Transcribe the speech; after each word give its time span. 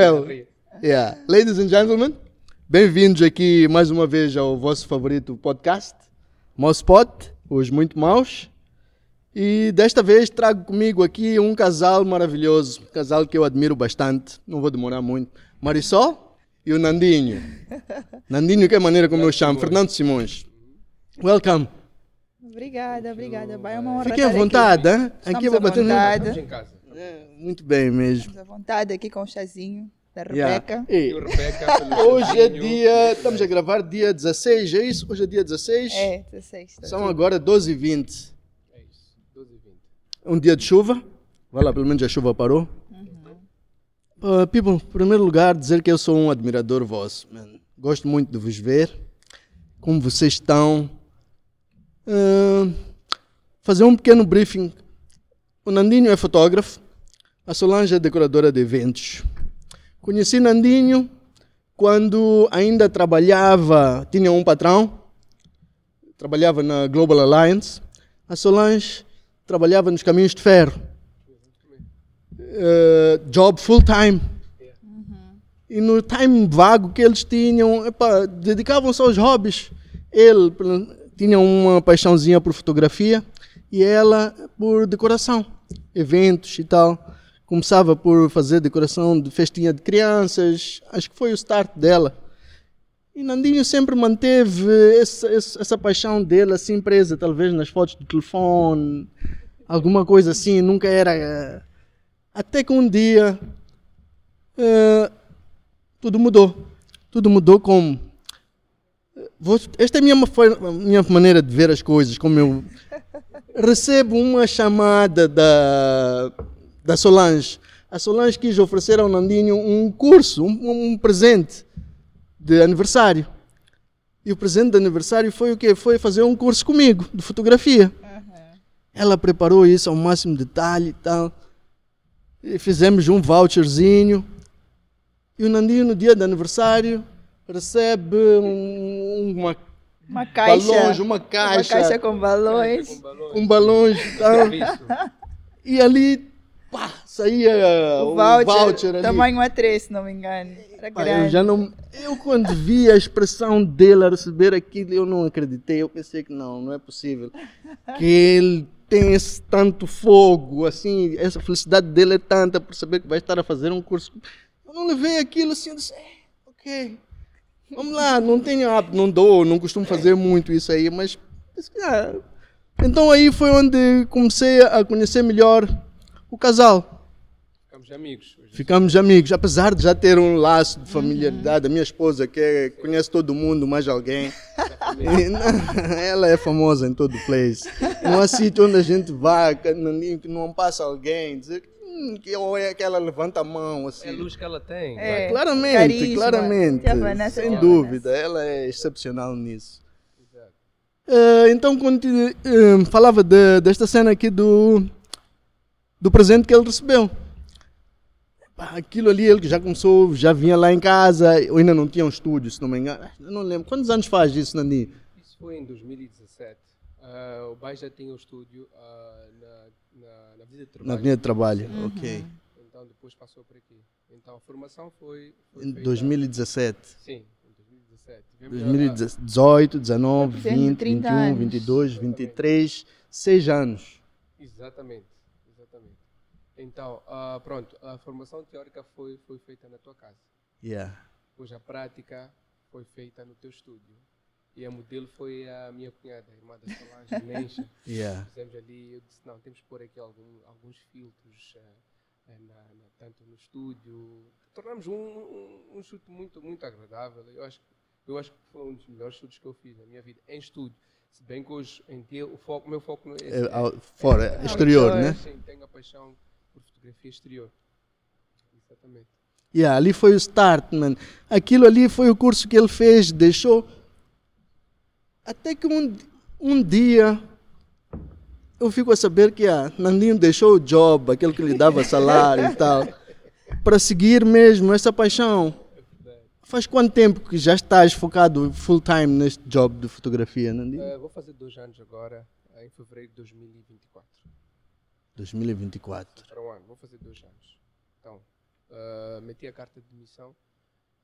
Well, 0.00 0.26
yeah. 0.82 1.16
Ladies 1.26 1.58
and 1.58 1.68
gentlemen, 1.70 2.14
bem-vindos 2.68 3.22
aqui 3.22 3.66
mais 3.66 3.90
uma 3.90 4.06
vez 4.06 4.36
ao 4.36 4.54
vosso 4.58 4.86
favorito 4.86 5.38
podcast, 5.38 5.94
Mospot, 6.54 7.32
os 7.48 7.70
muito 7.70 7.98
maus. 7.98 8.50
E 9.34 9.72
desta 9.72 10.02
vez 10.02 10.28
trago 10.28 10.64
comigo 10.66 11.02
aqui 11.02 11.40
um 11.40 11.54
casal 11.54 12.04
maravilhoso, 12.04 12.82
um 12.82 12.92
casal 12.92 13.26
que 13.26 13.38
eu 13.38 13.42
admiro 13.44 13.74
bastante, 13.74 14.38
não 14.46 14.60
vou 14.60 14.70
demorar 14.70 15.00
muito. 15.00 15.30
Marisol 15.62 16.36
e 16.66 16.74
o 16.74 16.78
Nandinho. 16.78 17.42
Nandinho, 18.28 18.68
que 18.68 18.74
é 18.74 18.76
a 18.76 18.80
maneira 18.80 19.08
como 19.08 19.22
eu 19.22 19.32
chamo, 19.32 19.58
Fernando 19.58 19.88
Simões. 19.88 20.44
Welcome. 21.24 21.70
Obrigada, 22.44 23.12
obrigada. 23.12 23.56
Vai, 23.56 23.76
é 23.76 23.80
uma 23.80 23.92
honra 23.92 24.04
Fiquem 24.04 24.24
à 24.24 24.28
vontade, 24.28 24.88
aqui. 24.88 25.02
hein? 25.04 25.12
Estamos 25.20 25.36
Aqui 25.38 25.46
eu 25.46 25.50
vou 25.52 25.58
à 25.58 25.62
bater 25.62 25.82
no- 25.82 25.88
vontade. 25.88 26.28
Estamos 26.28 26.36
em 26.44 26.46
casa. 26.46 26.75
É, 26.98 27.26
muito 27.36 27.62
bem 27.62 27.90
mesmo. 27.90 28.20
Estamos 28.30 28.38
à 28.38 28.44
vontade 28.44 28.92
aqui 28.94 29.10
com 29.10 29.20
o 29.22 29.26
chazinho 29.26 29.90
da 30.14 30.22
Yeah. 30.22 30.54
Rebeca. 30.54 30.84
Ei, 30.88 31.12
Eu, 31.12 31.20
Rebeca, 31.26 31.66
Hoje 32.08 32.40
é 32.40 32.48
dia. 32.48 33.12
Estamos 33.12 33.42
a 33.42 33.46
gravar 33.46 33.82
dia 33.82 34.14
16, 34.14 34.72
é 34.72 34.82
isso? 34.86 35.06
Hoje 35.12 35.24
é 35.24 35.26
dia 35.26 35.44
16. 35.44 35.92
É, 35.92 36.24
16. 36.32 36.76
tá 36.76 36.86
São 36.86 37.00
tudo. 37.00 37.10
agora 37.10 37.38
12h20. 37.38 38.32
É 38.72 38.80
isso, 38.90 39.14
12 39.34 39.50
e 39.52 39.58
20. 39.58 39.76
Um 40.24 40.40
dia 40.40 40.56
de 40.56 40.64
chuva. 40.64 41.02
Vai 41.52 41.62
lá, 41.64 41.70
pelo 41.72 41.84
menos 41.84 42.02
a 42.02 42.08
chuva 42.08 42.34
parou. 42.34 42.66
Uh, 44.22 44.46
people, 44.46 44.72
em 44.72 44.78
primeiro 44.78 45.22
lugar, 45.22 45.54
dizer 45.54 45.82
que 45.82 45.92
eu 45.92 45.98
sou 45.98 46.16
um 46.16 46.30
admirador 46.30 46.82
vosso. 46.82 47.28
man. 47.30 47.60
Gosto 47.78 48.08
muito 48.08 48.32
de 48.32 48.38
vos 48.38 48.56
ver. 48.56 48.90
Como 49.82 50.00
vocês 50.00 50.32
estão. 50.32 50.90
Uh, 52.06 52.72
fazer 53.60 53.84
um 53.84 53.94
pequeno 53.94 54.24
briefing. 54.24 54.72
O 55.62 55.70
Nandinho 55.70 56.10
é 56.10 56.16
fotógrafo. 56.16 56.80
A 57.46 57.54
Solange 57.54 57.94
é 57.94 58.00
decoradora 58.00 58.50
de 58.50 58.60
eventos. 58.60 59.22
Conheci 60.00 60.40
Nandinho 60.40 61.08
quando 61.76 62.48
ainda 62.50 62.88
trabalhava, 62.88 64.04
tinha 64.10 64.32
um 64.32 64.42
patrão, 64.42 64.98
trabalhava 66.18 66.60
na 66.60 66.88
Global 66.88 67.20
Alliance. 67.20 67.80
A 68.28 68.34
Solange 68.34 69.06
trabalhava 69.46 69.92
nos 69.92 70.02
caminhos 70.02 70.34
de 70.34 70.42
ferro. 70.42 70.72
Eh, 72.40 73.20
job 73.30 73.60
full 73.60 73.80
time. 73.80 74.20
E 75.70 75.80
no 75.80 76.02
time 76.02 76.48
vago 76.50 76.88
que 76.88 77.02
eles 77.02 77.22
tinham, 77.22 77.84
dedicavam-se 78.40 79.00
aos 79.00 79.16
hobbies. 79.16 79.70
Ele 80.10 80.52
tinha 81.16 81.38
uma 81.38 81.80
paixãozinha 81.80 82.40
por 82.40 82.52
fotografia 82.52 83.22
e 83.70 83.84
ela 83.84 84.34
por 84.58 84.84
decoração, 84.84 85.46
eventos 85.94 86.58
e 86.58 86.64
tal. 86.64 87.15
Começava 87.46 87.94
por 87.94 88.28
fazer 88.28 88.60
decoração 88.60 89.20
de 89.20 89.30
festinha 89.30 89.72
de 89.72 89.80
crianças, 89.80 90.80
acho 90.90 91.08
que 91.08 91.16
foi 91.16 91.30
o 91.30 91.34
start 91.34 91.70
dela. 91.76 92.18
E 93.14 93.22
Nandinho 93.22 93.64
sempre 93.64 93.94
manteve 93.94 94.66
essa, 95.00 95.28
essa, 95.32 95.78
paixão 95.78 96.22
dele 96.22 96.52
assim 96.52 96.80
presa, 96.82 97.16
talvez 97.16 97.54
nas 97.54 97.68
fotos 97.68 97.94
do 97.94 98.04
telefone, 98.04 99.08
alguma 99.66 100.04
coisa 100.04 100.32
assim, 100.32 100.60
nunca 100.60 100.88
era. 100.88 101.14
eh, 101.14 101.62
Até 102.34 102.62
que 102.62 102.72
um 102.72 102.86
dia 102.86 103.38
eh, 104.58 105.10
tudo 106.00 106.18
mudou. 106.18 106.66
Tudo 107.10 107.30
mudou 107.30 107.58
como. 107.58 107.98
Esta 109.78 109.98
é 109.98 110.00
a 110.00 110.02
minha, 110.02 110.16
minha 110.72 111.02
maneira 111.08 111.40
de 111.40 111.54
ver 111.54 111.70
as 111.70 111.80
coisas, 111.80 112.18
como 112.18 112.38
eu 112.38 112.64
recebo 113.54 114.16
uma 114.16 114.46
chamada 114.46 115.26
da, 115.26 116.32
da 116.86 116.96
Solange. 116.96 117.58
A 117.90 117.98
Solange 117.98 118.38
quis 118.38 118.58
oferecer 118.58 118.98
ao 119.00 119.08
Nandinho 119.08 119.56
um 119.56 119.90
curso, 119.90 120.44
um, 120.44 120.92
um 120.92 120.98
presente 120.98 121.64
de 122.38 122.62
aniversário. 122.62 123.26
E 124.24 124.32
o 124.32 124.36
presente 124.36 124.72
de 124.72 124.76
aniversário 124.76 125.30
foi 125.30 125.52
o 125.52 125.56
quê? 125.56 125.74
Foi 125.74 125.98
fazer 125.98 126.22
um 126.22 126.34
curso 126.34 126.64
comigo, 126.66 127.06
de 127.14 127.22
fotografia. 127.22 127.92
Ela 128.92 129.16
preparou 129.18 129.66
isso 129.66 129.88
ao 129.90 129.94
máximo 129.96 130.36
detalhe 130.36 130.88
e 130.90 130.92
tal. 130.94 131.30
E 132.42 132.58
fizemos 132.58 133.08
um 133.08 133.20
voucherzinho. 133.20 134.24
E 135.38 135.44
o 135.44 135.48
Nandinho, 135.48 135.84
no 135.84 135.94
dia 135.94 136.14
do 136.14 136.24
aniversário, 136.24 137.04
recebe 137.46 138.16
um- 138.16 139.34
uma, 139.36 139.56
Uma 140.08 140.26
caixa. 140.26 140.66
balões, 140.72 140.98
uma 140.98 141.20
caixa, 141.20 141.74
Uma 141.74 141.82
caixa 141.82 141.98
com 141.98 142.18
balões. 142.18 142.88
Com 142.88 143.00
balões. 143.00 143.32
com 143.32 143.46
balões 143.46 143.98
e. 145.64 145.72
E 145.74 145.80
ali, 145.80 146.26
pá, 146.70 146.92
saía 147.06 147.54
O 148.02 148.12
o 148.12 148.14
voucher, 148.14 148.44
voucher, 148.46 148.94
ali. 148.94 149.02
tamanho 149.02 149.38
A3, 149.38 149.78
se 149.78 149.92
não 149.92 150.02
me 150.04 150.12
engano. 150.12 150.56
Pá, 150.94 151.06
eu 151.06 151.28
já 151.28 151.42
não. 151.42 151.72
Eu 151.92 152.16
quando 152.16 152.54
vi 152.54 152.90
a 152.90 152.96
expressão 152.96 153.62
dele 153.64 154.04
a 154.04 154.08
receber 154.10 154.52
aquilo, 154.54 154.92
eu 154.94 155.06
não 155.06 155.24
acreditei. 155.24 155.78
Eu 155.82 155.88
pensei 155.88 156.22
que 156.22 156.32
não, 156.32 156.60
não 156.60 156.72
é 156.72 156.78
possível. 156.78 157.30
Que 157.98 158.04
ele 158.04 158.68
tem 158.88 159.14
esse 159.14 159.42
tanto 159.42 159.86
fogo, 159.86 160.64
assim, 160.66 161.16
essa 161.18 161.40
felicidade 161.40 161.88
dele 161.88 162.14
é 162.14 162.18
tanta 162.18 162.60
por 162.60 162.74
saber 162.74 163.00
que 163.00 163.08
vai 163.08 163.18
estar 163.18 163.38
a 163.38 163.42
fazer 163.42 163.72
um 163.72 163.82
curso. 163.82 164.12
Eu 164.66 164.72
não 164.74 164.86
levei 164.86 165.18
aquilo 165.18 165.52
assim, 165.52 165.70
eu 165.70 165.76
disse, 165.76 165.92
"É, 165.92 165.98
ok. 166.46 166.96
Vamos 167.74 167.92
lá, 167.94 168.20
não 168.20 168.38
tenho 168.38 168.70
hábito, 168.70 168.96
não 168.96 169.10
dou, 169.10 169.44
não 169.44 169.58
costumo 169.58 169.84
fazer 169.84 170.14
muito 170.14 170.52
isso 170.52 170.70
aí, 170.70 170.88
mas. 170.88 171.18
"Ah." 171.82 172.12
Então 172.84 173.10
aí 173.10 173.32
foi 173.32 173.50
onde 173.50 174.06
comecei 174.10 174.60
a 174.62 174.84
conhecer 174.84 175.22
melhor 175.22 175.66
o 176.30 176.36
casal. 176.38 176.92
Ficamos 177.66 177.92
amigos. 177.92 178.36
Ficamos 178.52 178.96
amigos, 178.96 179.32
apesar 179.32 179.74
de 179.74 179.82
já 179.82 179.94
ter 179.94 180.18
um 180.18 180.36
laço 180.36 180.80
de 180.80 180.90
familiaridade. 180.90 181.66
A 181.66 181.68
minha 181.68 181.82
esposa, 181.82 182.26
que 182.26 182.40
é- 182.40 182.70
conhece 182.70 183.10
todo 183.10 183.34
mundo, 183.34 183.66
mais 183.66 183.86
alguém. 183.86 184.32
E, 184.98 185.28
não, 185.28 185.40
ela 186.00 186.26
é 186.28 186.36
famosa 186.38 186.86
em 186.88 186.94
todo 186.94 187.14
o 187.14 187.26
place. 187.26 187.68
Não 188.02 188.20
há 188.20 188.26
sítio 188.26 188.64
onde 188.66 188.76
a 188.76 188.82
gente 188.82 189.12
vai, 189.12 189.54
que 189.54 189.74
não, 189.74 189.92
passa 190.54 190.84
alguém, 190.84 191.38
dizer 191.38 191.62
"Hum, 191.84 192.16
que 192.22 192.34
ou 192.34 192.56
é 192.56 192.72
que 192.72 192.82
ela 192.82 192.98
levanta 192.98 193.40
a 193.40 193.44
mão, 193.44 193.82
É 193.82 193.84
a 193.84 193.88
assim. 193.88 194.10
luz 194.12 194.34
que 194.36 194.44
ela 194.44 194.58
tem. 194.60 194.98
É. 194.98 195.28
Claramente, 195.28 195.76
Carisma. 195.76 196.14
claramente. 196.16 196.84
Sem 197.30 197.56
dúvida, 197.58 198.10
ela 198.16 198.42
é 198.42 198.68
excepcional 198.68 199.36
nisso. 199.36 199.82
Exato. 200.32 200.52
Eh, 201.08 201.50
então, 201.50 201.76
eh, 201.76 202.84
falava 202.90 203.22
de- 203.22 203.60
desta 203.62 203.86
cena 203.86 204.12
aqui 204.12 204.30
do, 204.30 204.82
do 206.00 206.10
presente 206.10 206.46
que 206.46 206.54
ele 206.54 206.64
recebeu. 206.64 207.10
Aquilo 208.56 209.10
ali, 209.10 209.24
ele 209.24 209.40
que 209.40 209.48
já 209.48 209.60
começou, 209.60 210.14
já 210.14 210.32
vinha 210.32 210.56
lá 210.56 210.72
em 210.72 210.80
casa, 210.80 211.38
eu 211.42 211.58
ainda 211.58 211.74
não 211.74 211.86
tinha 211.86 212.04
um 212.06 212.08
estúdio, 212.08 212.50
se 212.50 212.60
não 212.62 212.68
me 212.68 212.78
engano. 212.78 213.06
Eu 213.20 213.30
não 213.30 213.42
lembro. 213.42 213.68
Quantos 213.68 213.90
anos 213.90 214.06
faz 214.06 214.34
isso, 214.34 214.56
Nandi? 214.56 214.88
Isso 215.22 215.36
foi 215.38 215.58
em 215.58 215.64
2017. 215.64 216.58
Ah, 217.02 217.48
o 217.52 217.56
Bai 217.56 217.76
já 217.76 217.90
tinha 217.90 218.12
o 218.12 218.16
estúdio 218.16 218.66
ah, 218.74 219.26
na, 219.40 220.06
na, 220.06 220.36
na 220.38 220.44
Avenida 220.44 220.64
de 220.64 220.70
Trabalho. 220.72 220.88
Na 220.88 220.94
Avenida 220.94 221.16
de 221.16 221.22
Trabalho, 221.22 221.70
ok. 221.86 222.24
Então 222.66 222.86
depois 222.86 223.14
passou 223.14 223.44
por 223.44 223.56
aqui. 223.58 223.78
Então 224.10 224.36
a 224.36 224.40
formação 224.40 224.90
foi. 224.98 225.34
foi 225.52 225.62
Em 225.64 225.72
feita- 225.74 225.82
2017. 225.82 226.78
Sim, 226.98 227.12
em 227.44 227.52
2017. 227.58 228.22
Tivemos 228.38 228.62
a- 228.62 228.64
2018, 228.64 229.78
19, 229.78 230.36
Representa 230.36 230.60
20, 230.62 230.78
30 230.78 231.08
21, 231.10 231.18
anos. 231.26 231.38
22, 231.38 231.94
23, 231.94 232.86
6 233.10 233.48
anos. 233.50 234.00
Exatamente. 234.40 235.04
Então, 236.56 237.02
ah, 237.06 237.40
pronto, 237.42 237.76
a 237.82 237.98
formação 237.98 238.42
teórica 238.44 238.82
foi, 238.82 239.18
foi 239.18 239.38
feita 239.38 239.68
na 239.68 239.78
tua 239.78 239.94
casa. 239.94 240.18
Yeah. 240.62 240.98
Depois 241.30 241.52
a 241.52 241.60
prática 241.60 242.32
foi 242.70 242.84
feita 242.84 243.24
no 243.24 243.34
teu 243.34 243.50
estúdio. 243.50 243.96
E 244.54 244.64
a 244.64 244.70
modelo 244.70 245.06
foi 245.06 245.46
a 245.50 245.70
minha 245.70 245.92
cunhada, 245.92 246.32
a 246.32 246.34
irmã 246.34 246.58
da 246.58 246.66
Solange, 246.74 247.24
Nencha. 247.26 247.68
Yeah. 247.86 248.24
Fizemos 248.24 248.54
ali, 248.54 248.94
eu 248.94 249.00
disse, 249.00 249.20
não, 249.26 249.38
temos 249.38 249.60
que 249.60 249.66
pôr 249.66 249.82
aqui 249.82 250.00
algum, 250.00 250.40
alguns 250.46 250.78
filtros, 250.90 251.54
eh, 252.26 252.38
na, 252.40 252.54
na- 252.54 252.88
tanto 252.98 253.22
no 253.26 253.34
estúdio. 253.34 254.32
Tornamos 254.54 254.86
um, 254.86 254.94
um, 254.94 255.72
um 255.78 255.82
chute 255.82 256.10
muito, 256.10 256.40
muito 256.42 256.64
agradável. 256.64 257.22
Eu 257.34 257.44
acho, 257.44 257.60
que- 257.60 258.10
eu 258.10 258.16
acho 258.16 258.32
que 258.32 258.38
foi 258.50 258.62
um 258.62 258.74
dos 258.74 258.86
melhores 258.86 259.16
chutes 259.16 259.38
que 259.38 259.46
eu 259.46 259.52
fiz 259.52 259.76
na 259.76 259.84
minha 259.84 260.00
vida, 260.00 260.22
em 260.26 260.38
estúdio. 260.38 260.76
Se 261.10 261.22
bem 261.22 261.44
que 261.44 261.52
hoje 261.52 261.84
em 261.86 262.00
dia 262.02 262.26
o 262.26 262.36
foco, 262.38 262.68
meu 262.68 262.80
foco 262.80 263.08
não 263.10 263.16
é, 263.16 263.28
É, 263.28 263.54
ao- 263.54 263.72
fora, 263.78 264.42
exterior, 264.44 264.94
né? 264.94 265.12
Sim, 265.14 265.38
tenho 265.42 265.62
a 265.64 265.68
paixão 265.68 266.16
por 266.60 266.62
fotografia 266.62 267.10
exterior. 267.10 267.50
Exatamente. 268.54 269.06
Yeah, 269.54 269.76
ali 269.76 269.92
foi 269.92 270.12
o 270.12 270.16
start, 270.16 270.72
man. 270.72 270.96
Aquilo 271.30 271.66
ali 271.66 271.88
foi 271.88 272.10
o 272.10 272.16
curso 272.16 272.48
que 272.48 272.56
ele 272.58 272.68
fez, 272.68 273.12
deixou. 273.12 273.66
Até 275.24 275.54
que 275.54 275.66
um, 275.66 275.96
um 276.40 276.62
dia 276.62 277.20
eu 278.58 278.70
fico 278.70 278.90
a 278.90 278.96
saber 278.96 279.32
que 279.32 279.46
a 279.46 279.72
Nandinho 279.78 280.18
deixou 280.18 280.54
o 280.54 280.60
job, 280.60 281.12
aquele 281.12 281.32
que 281.32 281.42
lhe 281.42 281.54
dava 281.54 281.84
salário 281.84 282.46
e 282.46 282.56
tal, 282.56 282.86
para 283.62 283.78
seguir 283.78 284.24
mesmo 284.24 284.72
essa 284.72 284.92
paixão. 284.92 285.54
Faz 286.42 286.66
quanto 286.66 286.92
tempo 286.92 287.20
que 287.20 287.36
já 287.36 287.54
estás 287.54 287.92
focado 287.92 288.52
full 288.52 288.80
time 288.80 289.06
neste 289.08 289.42
job 289.48 289.80
de 289.80 289.88
fotografia, 289.88 290.54
Nandinho? 290.54 290.82
Eh, 290.82 290.96
vou 290.96 291.08
fazer 291.08 291.32
dois 291.32 291.56
anos 291.58 291.80
agora, 291.80 292.26
em 292.62 292.70
fevereiro 292.70 293.10
de 293.10 293.16
2024. 293.16 294.08
2024. 295.16 296.26
Para 296.26 296.40
um 296.42 296.50
ano, 296.50 296.66
vou 296.66 296.76
fazer 296.76 296.98
dois 296.98 297.22
anos. 297.24 297.58
Então, 298.00 298.22
ah, 298.70 299.20
meti 299.22 299.46
a 299.46 299.52
carta 299.52 299.80
de 299.80 299.88
demissão 299.88 300.36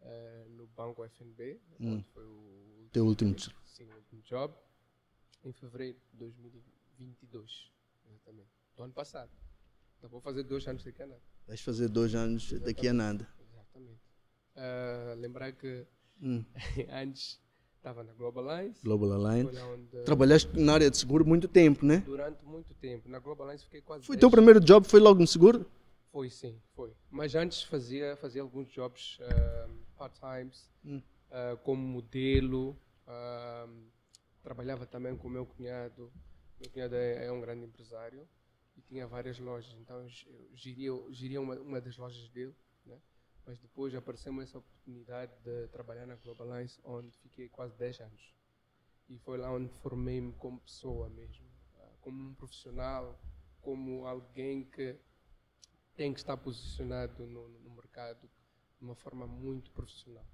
ah, 0.02 0.44
no 0.50 0.66
banco 0.68 1.04
FNB, 1.04 1.60
Hum. 1.80 1.94
onde 1.94 2.04
foi 2.12 2.24
o 2.24 2.88
Teu 2.92 3.06
último 3.06 3.34
jo- 3.34 3.50
sim, 3.64 3.84
o 3.90 3.94
último 3.96 4.22
job, 4.22 4.54
em 5.44 5.52
fevereiro 5.52 5.98
de 6.12 6.16
2022, 6.18 7.72
exatamente, 8.06 8.50
do 8.76 8.82
ano 8.82 8.92
passado. 8.92 9.30
Então 9.98 10.10
vou 10.10 10.20
fazer 10.20 10.42
dois 10.44 10.66
anos 10.68 10.82
de 10.82 10.92
Canadá. 10.92 11.20
Vais 11.46 11.60
fazer 11.60 11.88
dois 11.88 12.14
anos 12.14 12.52
daqui 12.60 12.88
a 12.88 12.92
nada. 12.92 13.28
Exatamente. 13.40 14.00
Ah, 14.54 15.14
lembrar 15.16 15.52
que 15.52 15.86
Hum. 16.20 16.44
antes 16.90 17.40
estava 17.82 18.04
na 18.04 18.12
Global 18.12 18.44
Lines, 18.44 18.80
Global 18.80 19.08
lá 19.18 19.34
onde, 19.34 20.04
Trabalhaste 20.04 20.58
na 20.58 20.74
área 20.74 20.88
de 20.88 20.96
seguro 20.96 21.26
muito 21.26 21.48
tempo, 21.48 21.84
né? 21.84 21.98
durante 22.06 22.44
muito 22.44 22.72
tempo. 22.74 23.08
Na 23.08 23.18
Global 23.18 23.48
Lines 23.48 23.64
fiquei 23.64 23.80
quase 23.80 24.06
Foi 24.06 24.14
o 24.14 24.16
10 24.16 24.20
teu 24.20 24.30
primeiro 24.30 24.60
job, 24.60 24.86
foi 24.86 25.00
logo 25.00 25.20
no 25.20 25.26
seguro? 25.26 25.66
Foi 26.12 26.30
sim, 26.30 26.60
foi. 26.76 26.92
Mas 27.10 27.34
antes 27.34 27.64
fazia, 27.64 28.16
fazia 28.16 28.40
alguns 28.40 28.68
jobs 28.70 29.18
ah, 29.20 29.68
part-times, 29.96 30.70
Hum. 30.84 31.02
ah, 31.30 31.56
como 31.64 31.82
modelo. 31.82 32.76
ah, 33.06 33.66
trabalhava 34.42 34.86
também 34.86 35.16
com 35.16 35.26
o 35.26 35.30
meu 35.30 35.44
cunhado. 35.44 36.12
Meu 36.60 36.70
cunhado 36.70 36.94
é, 36.94 37.26
é 37.26 37.32
um 37.32 37.40
grande 37.40 37.64
empresário 37.64 38.28
e 38.76 38.80
tinha 38.80 39.06
várias 39.08 39.38
lojas. 39.40 39.74
Então 39.80 40.00
eu 40.00 40.08
geria, 40.54 40.92
geria 41.10 41.40
uma, 41.40 41.54
uma 41.56 41.80
das 41.80 41.96
lojas 41.96 42.28
dele. 42.30 42.54
Mas 43.46 43.58
depois 43.58 43.94
apareceu-me 43.94 44.42
essa 44.42 44.58
oportunidade 44.58 45.32
de 45.44 45.66
trabalhar 45.68 46.06
na 46.06 46.14
Global 46.16 46.56
Lines, 46.56 46.80
onde 46.84 47.10
fiquei 47.18 47.48
quase 47.48 47.76
10 47.76 48.00
anos. 48.00 48.34
E 49.08 49.18
foi 49.18 49.36
lá 49.36 49.52
onde 49.52 49.68
formei-me 49.80 50.32
como 50.34 50.60
pessoa 50.60 51.08
mesmo, 51.08 51.44
ah, 51.76 51.90
como 52.00 52.30
um 52.30 52.34
profissional, 52.34 53.20
como 53.60 54.06
alguém 54.06 54.64
que 54.64 54.96
tem 55.96 56.12
que 56.12 56.20
estar 56.20 56.36
posicionado 56.36 57.26
no, 57.26 57.48
no 57.48 57.70
mercado 57.70 58.28
de 58.78 58.84
uma 58.84 58.94
forma 58.94 59.26
muito 59.26 59.70
profissional. 59.72 60.24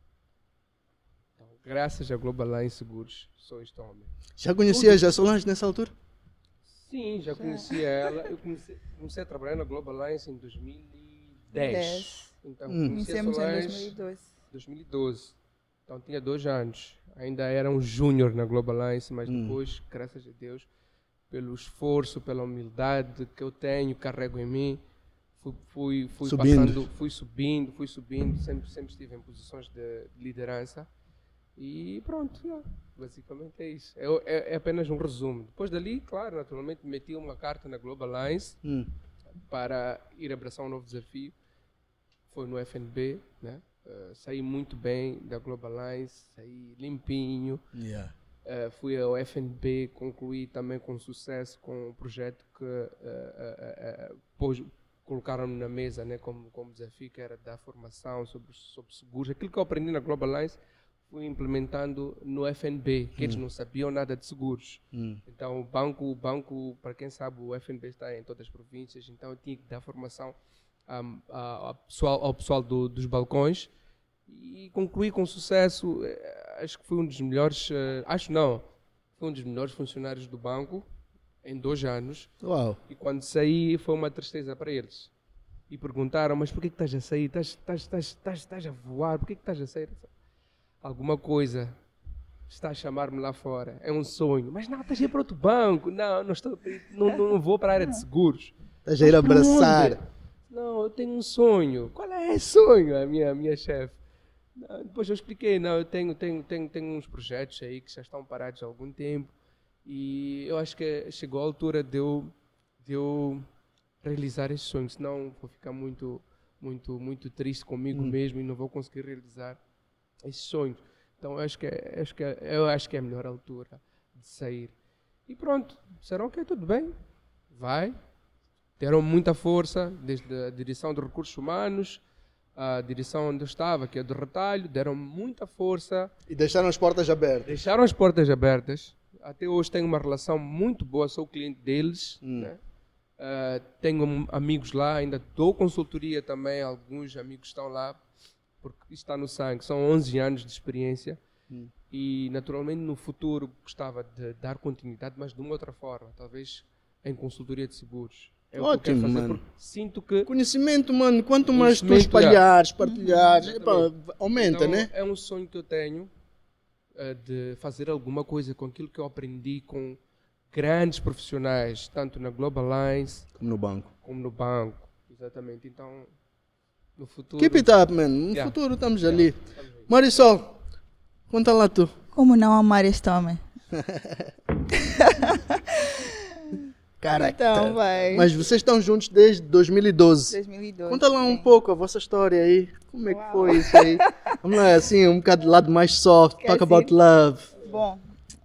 Então, 1.35 1.49
graças 1.65 2.11
à 2.11 2.17
Global 2.17 2.59
Line 2.59 2.71
Seguros, 2.71 3.31
sou 3.37 3.63
este 3.63 3.81
homem. 3.81 4.07
Já 4.37 4.55
conhecias 4.55 5.03
a 5.05 5.13
Solange 5.13 5.47
nessa 5.47 5.67
altura? 5.67 5.91
Sim, 6.65 7.21
já 7.21 7.35
conhecia 7.35 7.89
ela. 7.89 8.23
Eu 8.23 8.39
comecei, 8.39 8.79
comecei 8.97 9.23
a 9.23 9.27
trabalhar 9.27 9.57
na 9.57 9.65
Global 9.65 10.09
Lines 10.09 10.27
em 10.27 10.37
2010. 10.37 11.53
Dez. 11.53 12.28
Então, 12.45 12.71
Hum. 12.71 12.97
em 12.99 13.05
Solange 13.05 13.69
2012. 13.69 14.21
2012. 14.53 15.33
Então 15.85 16.01
tinha 16.01 16.21
dois 16.21 16.47
anos. 16.47 16.97
Ainda 17.17 17.45
era 17.45 17.71
um 17.71 17.81
júnior 17.81 18.35
na 18.35 18.45
Global 18.45 18.91
Lines, 18.91 19.11
mas 19.11 19.29
Hum. 19.29 19.43
depois, 19.43 19.83
graças 19.91 20.27
a 20.27 20.31
Deus, 20.39 20.67
pelo 21.31 21.55
esforço, 21.55 22.21
pela 22.21 22.43
humildade 22.43 23.27
que 23.37 23.43
eu 23.43 23.51
tenho, 23.51 23.95
carrego 23.97 24.39
em 24.39 24.47
mim, 24.47 24.79
fui, 25.41 25.53
fui, 25.69 26.09
fui 26.09 26.29
Subindo. 26.29 26.57
passando, 26.57 26.87
fui 26.97 27.11
subindo, 27.11 27.73
fui 27.73 27.87
subindo, 27.87 28.39
sempre, 28.39 28.71
sempre 28.71 28.93
estive 28.93 29.15
em 29.17 29.21
posições 29.21 29.69
de 29.69 30.07
liderança. 30.19 30.87
E 31.57 32.01
pronto, 32.03 32.41
yeah, 32.45 32.63
basicamente 32.97 33.55
é 33.59 33.69
isso. 33.71 33.93
É, 33.99 34.07
é, 34.25 34.53
é 34.53 34.57
apenas 34.57 34.89
um 34.89 34.97
resumo. 34.97 35.43
Depois 35.43 35.71
dali, 35.71 36.01
claro, 36.01 36.37
naturalmente, 36.37 36.87
meti 36.87 37.17
uma 37.17 37.35
carta 37.35 37.69
na 37.69 37.77
Global 37.79 38.09
Lines 38.29 38.57
Hum. 38.65 38.87
para 39.51 40.01
ir 40.19 40.33
abraçar 40.33 40.65
um 40.65 40.69
novo 40.69 40.85
desafio. 40.87 41.33
Foi 42.33 42.47
no 42.47 42.59
FNB, 42.59 43.21
né? 43.43 43.61
Eh, 43.87 44.13
saí 44.15 44.43
muito 44.43 44.77
bem 44.77 45.19
da 45.21 45.39
Global 45.39 45.71
Lines, 45.73 46.31
saí 46.35 46.75
limpinho. 46.79 47.59
Yeah. 47.75 48.13
Eh, 48.45 48.71
fui 48.71 48.97
ao 49.01 49.17
FNB, 49.17 49.89
concluí 49.95 50.47
também 50.47 50.79
com 50.79 50.99
sucesso 50.99 51.59
com 51.61 51.89
um 51.91 51.95
projeto 51.95 52.45
que 52.57 52.65
eh, 52.65 52.91
eh, 53.03 54.15
pôs- 54.37 54.63
colocaram 55.05 55.47
na 55.47 55.69
mesa 55.69 56.05
né, 56.05 56.19
como, 56.19 56.51
como 56.51 56.73
desafio, 56.73 57.11
que 57.11 57.21
era 57.21 57.37
dar 57.39 57.57
formação 57.59 58.27
sobre, 58.27 58.53
sobre 58.53 58.95
seguros. 58.95 59.31
Aquilo 59.31 59.51
que 59.51 59.59
eu 59.59 59.63
aprendi 59.63 59.91
na 59.91 60.01
Global 60.01 60.29
Lines 60.29 60.59
fui 61.11 61.25
implementando 61.25 62.15
no 62.23 62.47
FNB, 62.47 63.07
que 63.17 63.25
eles 63.25 63.37
não 63.37 63.49
sabiam 63.49 63.91
nada 63.91 64.15
de 64.15 64.27
seguros. 64.27 64.83
Hum. 64.93 65.19
Então, 65.27 65.59
o 65.59 65.65
banco, 65.65 66.05
o 66.05 66.15
banco, 66.15 66.77
para 66.83 66.93
quem 66.93 67.09
sabe, 67.09 67.41
o 67.41 67.55
FNB 67.55 67.89
está 67.89 68.15
em 68.15 68.23
todas 68.23 68.47
as 68.47 68.51
províncias, 68.53 69.09
então 69.09 69.31
eu 69.31 69.37
tinha 69.37 69.57
que 69.57 69.63
dar 69.63 69.81
formação 69.81 70.35
ao 70.89 71.75
pessoal, 71.75 72.25
ao 72.25 72.35
pessoal 72.35 72.63
do- 72.63 72.89
dos 72.89 73.07
balcões 73.07 73.69
e 74.29 74.71
concluí 74.73 75.11
com 75.11 75.25
sucesso. 75.27 76.05
Eh, 76.05 76.47
Acho 76.61 76.77
que 76.77 76.85
fui 76.87 76.99
um 76.99 77.07
dos 77.07 77.21
melhores, 77.21 77.71
eh, 77.71 78.03
acho 78.05 78.33
não, 78.33 78.61
fui 79.17 79.29
um 79.29 79.33
dos 79.33 79.45
melhores 79.45 79.73
funcionários 79.73 80.27
do 80.27 80.37
banco 80.37 80.85
em 81.45 81.57
dois 81.57 81.85
anos. 81.85 82.29
Uau. 82.43 82.77
E 82.91 82.97
quando 82.97 83.23
saí 83.23 83.79
foi 83.79 83.95
uma 83.95 84.11
tristeza 84.11 84.57
para 84.57 84.73
eles. 84.73 85.09
E 85.71 85.79
perguntaram, 85.79 86.35
mas 86.35 86.51
por 86.51 86.61
que, 86.61 86.67
estás 86.67 86.93
a 86.95 87.01
sair? 87.01 87.31
Estás, 87.37 88.67
a 88.67 88.71
voar? 88.73 89.21
Por 89.21 89.27
que, 89.27 89.35
estás 89.35 89.61
a 89.61 89.67
sair? 89.69 89.89
Alguma 90.83 91.17
coisa 91.17 91.73
está 92.49 92.71
a 92.71 92.75
chamar-me 92.75 93.21
lá 93.21 93.33
fora. 93.33 93.79
É 93.83 93.93
um 93.93 94.03
sonho. 94.03 94.51
Mas 94.51 94.67
não, 94.67 94.81
estás 94.81 95.01
a 95.01 95.05
ir 95.05 95.09
para 95.09 95.21
outro 95.21 95.37
banco. 95.37 95.91
Não, 95.93 96.25
não, 96.25 96.33
estou, 96.33 96.59
não, 96.91 97.17
não 97.17 97.41
vou 97.41 97.57
para 97.57 97.71
a 97.73 97.75
área 97.75 97.87
de 97.87 97.97
seguros. 97.97 98.53
Estás 98.81 99.01
a 99.01 99.07
ir 99.07 99.15
abraçar. 99.15 100.11
Não, 100.51 100.83
eu 100.83 100.91
tenho 100.91 101.11
um 101.11 101.23
sonho. 101.23 101.91
Qual 101.91 102.11
é 102.11 102.35
esse 102.35 102.47
sonho? 102.51 102.97
A 102.97 103.07
minha, 103.07 103.31
a 103.31 103.35
minha 103.35 103.57
chefe. 103.57 103.95
Depois 104.85 105.09
eu 105.09 105.15
expliquei, 105.15 105.59
não, 105.59 105.79
eu 105.79 105.85
tenho, 105.85 106.15
tenho, 106.15 106.43
tenho, 106.43 106.69
tenho 106.69 106.97
uns 106.97 107.07
projetos 107.07 107.63
aí 107.63 107.81
que 107.81 107.93
já 107.93 108.03
estão 108.03 108.25
parados 108.25 108.63
há 108.63 108.67
algum 108.67 108.91
tempo 108.91 109.33
e 109.87 110.45
eu 110.49 110.59
acho 110.59 110.77
que 110.77 111.11
chegou 111.13 111.41
a 111.41 111.45
altura 111.45 111.83
de 111.83 111.99
eu, 111.99 112.27
de 112.81 112.93
eu 112.93 113.43
realizar 114.03 114.51
esse 114.51 114.65
sonho, 114.65 114.91
senão 114.91 115.35
vou 115.41 115.49
ficar 115.49 115.73
muito, 115.73 116.21
muito, 116.61 116.99
muito 116.99 117.31
triste 117.31 117.65
comigo 117.65 118.03
mesmo 118.03 118.41
e 118.41 118.43
não 118.43 118.55
vou 118.55 118.69
conseguir 118.69 119.05
realizar 119.05 119.57
esse 120.25 120.41
sonho. 120.41 120.77
Então 121.17 121.33
eu 121.33 121.39
acho 121.39 121.59
que, 121.59 121.67
acho 121.67 122.15
que, 122.15 122.23
eu 122.23 122.67
acho 122.67 122.91
que 122.91 122.97
é 122.97 122.99
a 122.99 123.03
melhor 123.03 123.27
altura 123.27 123.81
de 124.15 124.27
sair. 124.27 124.71
E 125.29 125.37
pronto, 125.37 125.79
disseram 126.01 126.27
ok, 126.27 126.45
tudo 126.45 126.67
bem, 126.67 126.93
vai, 127.51 127.95
deram 128.79 129.03
muita 129.03 129.35
força, 129.35 129.91
desde 130.03 130.33
a 130.45 130.51
direção 130.51 130.95
de 130.95 131.01
recursos 131.01 131.37
humanos, 131.37 132.01
a 132.57 132.81
direção 132.81 133.29
onde 133.29 133.43
eu 133.43 133.47
estava, 133.47 133.87
que 133.87 133.99
é 133.99 134.03
do 134.03 134.15
retalho, 134.15 134.69
deram 134.69 134.95
muita 134.95 135.47
força, 135.47 136.11
E 136.29 136.35
deixaram 136.35 136.69
as 136.69 136.77
portas 136.77 137.09
abertas. 137.09 137.47
deixaram 137.47 137.83
as 137.83 137.93
portas 137.93 138.29
abertas. 138.29 138.97
Até 139.23 139.47
hoje 139.49 139.71
tenho 139.71 139.87
uma 139.87 139.99
relação 139.99 140.39
muito 140.39 140.85
boa, 140.85 141.09
sou 141.09 141.27
cliente 141.27 141.61
deles. 141.61 142.19
Hum. 142.23 142.41
né? 142.41 142.59
Ah, 143.19 143.61
tenho 143.81 144.27
amigos 144.31 144.73
lá, 144.73 144.97
ainda 144.97 145.21
dou 145.35 145.53
consultoria 145.53 146.23
também, 146.23 146.63
alguns 146.63 147.17
amigos 147.17 147.49
estão 147.49 147.69
lá, 147.69 148.01
porque 148.63 148.95
está 148.95 149.17
no 149.17 149.27
sangue, 149.27 149.65
são 149.65 149.91
11 149.91 150.19
anos 150.19 150.45
de 150.45 150.51
experiência. 150.51 151.19
Hum. 151.51 151.69
E 151.91 152.29
naturalmente 152.31 152.81
no 152.81 152.95
futuro 152.95 153.51
gostava 153.63 154.05
de 154.05 154.35
dar 154.35 154.59
continuidade, 154.59 155.15
mas 155.19 155.33
de 155.33 155.41
uma 155.41 155.51
outra 155.51 155.73
forma, 155.73 156.11
talvez 156.17 156.65
em 157.05 157.15
consultoria 157.15 157.67
de 157.67 157.75
seguros. 157.75 158.31
É 158.51 158.61
o 158.61 158.65
que 158.65 158.69
eu 158.71 158.79
quero 158.81 158.97
Ótimo, 158.99 159.03
fazer, 159.03 159.29
mano. 159.29 159.41
sinto 159.57 160.01
que 160.03 160.25
Conhecimento, 160.25 160.93
mano, 160.93 161.23
quanto 161.23 161.53
mais 161.53 161.81
tu 161.81 161.93
espalhares, 161.95 162.73
partilhares, 162.73 163.49
Exatamente. 163.49 163.95
epá, 163.97 164.15
aumenta, 164.19 164.65
Então, 164.65 164.69
né? 164.71 164.91
É 164.95 165.05
um 165.05 165.15
sonho 165.15 165.47
que 165.47 165.59
eu 165.59 165.63
tenho 165.63 166.11
eh, 166.97 167.15
de 167.15 167.57
fazer 167.61 167.91
alguma 167.91 168.25
coisa 168.25 168.55
com 168.55 168.65
aquilo 168.65 168.89
que 168.89 168.99
eu 168.99 169.05
aprendi 169.05 169.61
com 169.67 169.97
grandes 170.51 170.99
profissionais, 170.99 171.89
tanto 171.89 172.19
na 172.19 172.31
Global 172.31 172.65
Lines 172.65 173.27
Como 173.39 173.51
no 173.51 173.59
banco. 173.59 173.93
como 174.01 174.21
no 174.21 174.31
banco. 174.31 174.89
Exatamente. 175.11 175.69
Então, 175.69 176.07
no 176.97 177.07
futuro. 177.07 177.41
Keep 177.43 177.57
it 177.59 177.71
up, 177.71 177.93
man. 177.93 178.09
No 178.09 178.31
Yeah. 178.33 178.45
futuro 178.51 178.75
estamos 178.75 179.05
ali. 179.05 179.35
Marisol, 179.87 180.59
conta 181.29 181.53
lá 181.53 181.69
tu. 181.69 181.89
Como 182.11 182.35
não 182.35 182.53
amar 182.55 182.85
este 182.87 183.11
homem? 183.11 183.39
Caraca. 187.01 187.31
Então, 187.31 187.75
vai. 187.75 188.15
Mas 188.17 188.33
vocês 188.33 188.59
estão 188.61 188.81
juntos 188.81 189.09
desde 189.09 189.43
2012. 189.43 190.33
2012. 190.33 190.91
Conta 190.91 191.09
lá 191.09 191.23
um 191.23 191.37
sim. 191.37 191.43
pouco 191.43 191.71
a 191.71 191.75
vossa 191.75 191.99
história 191.99 192.43
aí. 192.43 192.69
Como 192.91 193.09
é 193.09 193.15
que 193.15 193.21
Uau. 193.21 193.33
foi 193.33 193.57
isso 193.57 193.77
aí? 193.77 193.99
Vamos 194.43 194.59
lá, 194.59 194.75
assim, 194.75 195.07
um 195.07 195.19
bocado 195.19 195.43
do 195.43 195.49
lado 195.49 195.71
mais 195.71 195.95
soft. 195.95 196.39
Quer 196.39 196.49
Talk 196.49 196.65
assim? 196.65 196.75
about 196.75 196.93
love. 196.93 197.43
Bom, 197.71 197.99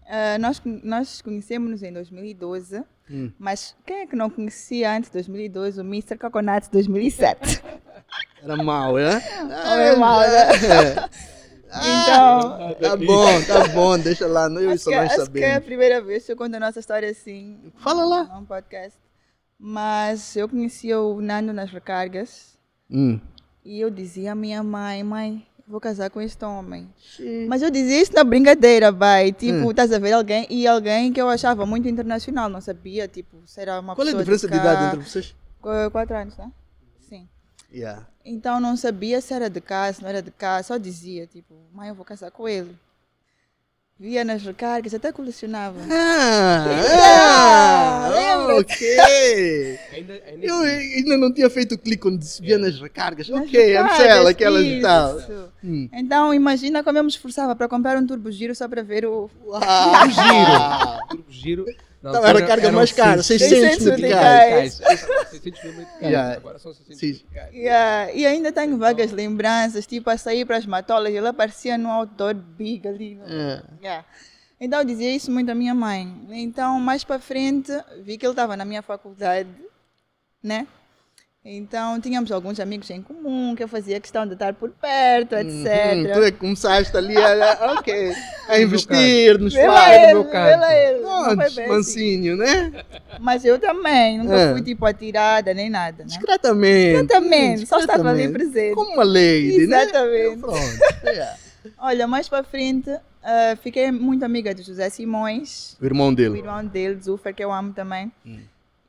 ah, 0.08 0.38
nós, 0.38 0.62
nós 0.84 1.22
conhecemos-nos 1.22 1.82
em 1.82 1.92
2012, 1.92 2.84
Hum. 3.10 3.32
mas 3.38 3.76
quem 3.86 4.02
é 4.02 4.08
que 4.08 4.16
não 4.16 4.30
conhecia 4.30 4.96
antes 4.96 5.10
de 5.10 5.14
2012 5.14 5.82
o 5.82 5.84
Mr. 5.84 6.18
Coconut 6.18 6.70
2007? 6.72 7.64
Era 8.42 8.56
mau, 8.58 8.98
é? 8.98 9.22
Homem 9.74 9.98
mau, 9.98 10.20
né? 10.20 11.10
Então, 11.78 12.76
Tá 12.80 12.96
bom, 12.98 13.42
tá 13.48 13.68
bom, 13.70 13.98
deixa 13.98 14.28
lá. 14.28 14.46
Eu 14.48 14.62
e 14.62 14.68
acho 14.68 14.74
que, 14.74 14.78
Solange 14.80 15.14
acho 15.22 15.32
que 15.32 15.40
é 15.40 15.56
a 15.56 15.62
primeira 15.62 16.02
vez 16.02 16.26
que 16.26 16.32
eu 16.32 16.38
conto 16.38 16.56
a 16.56 16.60
nossa 16.60 16.80
história 16.80 17.10
assim 17.10 17.58
Fala 17.78 18.06
lá. 18.06 18.24
num 18.26 18.46
podcast. 18.46 18.98
Mas 19.60 20.36
eu 20.36 20.50
conhecia 20.50 21.00
o 21.00 21.22
Nando 21.22 21.54
nas 21.54 21.72
recargas 21.72 22.58
Hum. 22.92 23.20
e 23.64 23.80
eu 23.80 23.90
dizia 23.90 24.34
à 24.34 24.36
minha 24.36 24.62
mãe, 24.62 25.04
mãe, 25.04 25.46
vou 25.68 25.80
casar 25.80 26.10
com 26.10 26.20
este 26.22 26.44
homem. 26.44 26.90
Sim. 27.16 27.48
Mas 27.48 27.62
eu 27.62 27.72
dizia 27.72 28.02
isso 28.02 28.14
na 28.14 28.24
brincadeira, 28.24 28.92
vai. 28.92 29.32
Tipo, 29.32 29.60
Hum. 29.68 29.72
estás 29.72 29.92
a 29.94 30.00
ver 30.00 30.12
alguém 30.14 30.46
e 30.50 30.68
alguém 30.68 31.14
que 31.14 31.22
eu 31.22 31.30
achava 31.30 31.66
muito 31.66 31.88
internacional, 31.88 32.50
não 32.50 32.60
sabia, 32.62 33.08
tipo, 33.08 33.38
se 33.46 33.62
era 33.62 33.80
uma 33.80 33.96
Qual 33.96 34.06
é 34.06 34.12
a 34.12 34.16
pessoa 34.18 34.24
diferença 34.24 34.48
de 34.48 34.54
cá. 34.54 34.60
idade 34.60 34.96
entre 34.98 35.10
vocês? 35.10 35.36
Qu- 35.62 35.92
Quatro 35.92 36.16
anos, 36.18 36.38
né? 36.38 36.52
Yeah. 37.74 38.06
Então 38.24 38.60
não 38.60 38.78
sabia 38.78 39.20
se 39.20 39.34
era 39.34 39.50
de 39.50 39.60
cá, 39.60 39.92
se 39.92 40.02
não 40.02 40.10
era 40.10 40.22
de 40.22 40.32
cá, 40.32 40.62
só 40.62 40.78
dizia, 40.78 41.26
tipo, 41.28 41.56
mãe, 41.74 41.90
eu 41.90 41.96
vou 41.96 42.06
casar 42.06 42.30
com 42.32 42.48
ele. 42.48 42.76
Via 44.00 44.24
nas 44.26 44.44
recargas, 44.44 44.94
até 44.94 45.12
colecionava. 45.12 45.80
Ah, 45.90 46.66
Ah, 47.06 48.10
ah, 48.12 48.56
ok. 48.56 48.78
Ainda, 49.94 50.14
ainda 50.14 50.46
Eu 50.46 50.56
ainda 50.58 51.18
não 51.18 51.32
tinha 51.34 51.50
feito 51.50 51.76
o 51.76 51.78
clique 51.78 52.02
quando 52.02 52.22
se 52.24 52.42
via 52.42 52.58
nas 52.58 52.80
recargas. 52.82 53.30
Nas 53.30 53.42
ok, 53.48 53.66
recargas, 53.66 53.92
Amstel, 54.00 54.28
aquelas 54.28 54.64
e 54.64 54.74
isso. 54.74 54.82
tal. 54.82 55.18
Hum. 55.64 55.90
Então 55.94 56.34
imagina 56.34 56.84
como 56.84 56.98
eu 56.98 57.04
me 57.04 57.10
esforçava 57.10 57.56
para 57.56 57.68
comprar 57.70 57.98
um 57.98 58.06
turbo 58.06 58.32
giro 58.32 58.54
só 58.56 58.68
para 58.68 58.84
ver 58.84 59.06
o. 59.06 59.30
Uau. 59.46 59.62
giro. 60.10 61.08
Turbo 61.10 61.32
giro. 61.32 61.66
Então 62.10 62.16
era 62.26 62.28
altura 62.30 62.48
carga 62.48 62.72
mais 62.72 62.92
cara, 62.92 63.24
600 63.24 63.50
600 63.50 63.84
600 63.84 64.02
meticais. 64.02 64.80
meticais. 64.80 65.30
600 65.30 65.64
mil. 65.64 65.88
Yeah. 66.02 66.34
Agora 66.38 66.60
são 66.60 66.74
600 66.74 67.00
Sim. 67.00 67.08
meticais. 67.08 67.54
Yeah, 67.54 68.12
E 68.14 68.26
ainda 68.26 68.52
tenho 68.52 68.78
vagas 68.78 69.12
lembranças, 69.12 69.88
tipo 69.88 70.10
a 70.10 70.18
sair 70.18 70.44
para 70.46 70.58
as 70.58 70.66
matolas, 70.66 71.14
ele 71.14 71.28
aparecia 71.28 71.78
no 71.78 71.90
outdoor 71.90 72.34
big 72.34 72.86
ali. 72.88 73.16
no- 73.16 73.26
É. 73.26 73.64
Yeah. 73.82 74.06
Então 74.60 74.80
eu 74.80 74.86
dizia 74.86 75.16
isso 75.16 75.32
muito 75.32 75.50
à 75.50 75.56
minha 75.56 75.74
mãe. 75.74 76.14
Então, 76.32 76.80
mais 76.80 77.04
para 77.04 77.20
frente, 77.20 77.72
vi 78.04 78.18
que 78.18 78.26
ele 78.26 78.34
estava 78.34 78.56
na 78.58 78.66
minha 78.66 78.82
faculdade, 78.82 79.50
né? 80.42 80.68
Então, 81.46 82.00
tínhamos 82.00 82.32
alguns 82.32 82.58
amigos 82.58 82.90
em 82.90 83.02
comum, 83.02 83.54
que 83.54 83.62
eu 83.62 83.68
fazia 83.68 84.00
questão 84.00 84.26
de 84.26 84.32
estar 84.32 84.54
por 84.54 84.70
perto, 84.70 85.36
Hum, 85.36 85.40
etc. 85.40 86.14
tu 86.14 86.24
é 86.24 86.32
que 86.32 86.38
começaste 86.38 86.96
ali 86.96 87.18
a, 87.18 87.74
ok, 87.78 88.14
a 88.48 88.60
investir 88.62 89.38
nos 89.40 89.54
pais. 89.54 90.02
vê 90.14 90.24
canto. 90.32 91.42
assim. 91.42 91.68
mansinho, 91.68 92.38
né? 92.38 92.72
Mas 93.20 93.44
eu 93.44 93.60
também, 93.60 94.20
nunca 94.20 94.36
É. 94.40 94.52
fui 94.54 94.62
tipo 94.62 94.86
atirada 94.86 95.54
nem 95.54 95.70
nada, 95.70 96.04
né? 96.04 96.06
Discretamente. 96.06 97.02
Discretamente, 97.02 97.66
só 97.68 97.80
estava 97.80 98.10
ali 98.12 98.30
presente. 98.30 98.76
Como 98.76 98.94
uma 98.94 99.04
lady, 99.04 99.68
né? 99.68 99.84
Exatamente. 99.84 100.38
Pronto. 100.38 100.58
yeah. 101.04 101.36
Olha, 101.78 102.08
mais 102.08 102.30
para 102.30 102.44
frente, 102.46 102.90
ah, 103.22 103.58
fiquei 103.62 103.92
muito 103.92 104.24
amiga 104.24 104.54
de 104.56 104.64
José 104.64 104.90
Simões, 104.90 105.76
O 105.82 105.86
irmão 105.86 106.08
o 106.08 106.16
dele. 106.16 106.38
irmão 106.38 106.66
dele, 106.66 107.02
Zufer, 107.02 107.36
que 107.36 107.44
eu 107.44 107.52
amo 107.52 107.74
também. 107.74 108.10
Hum. 108.26 108.40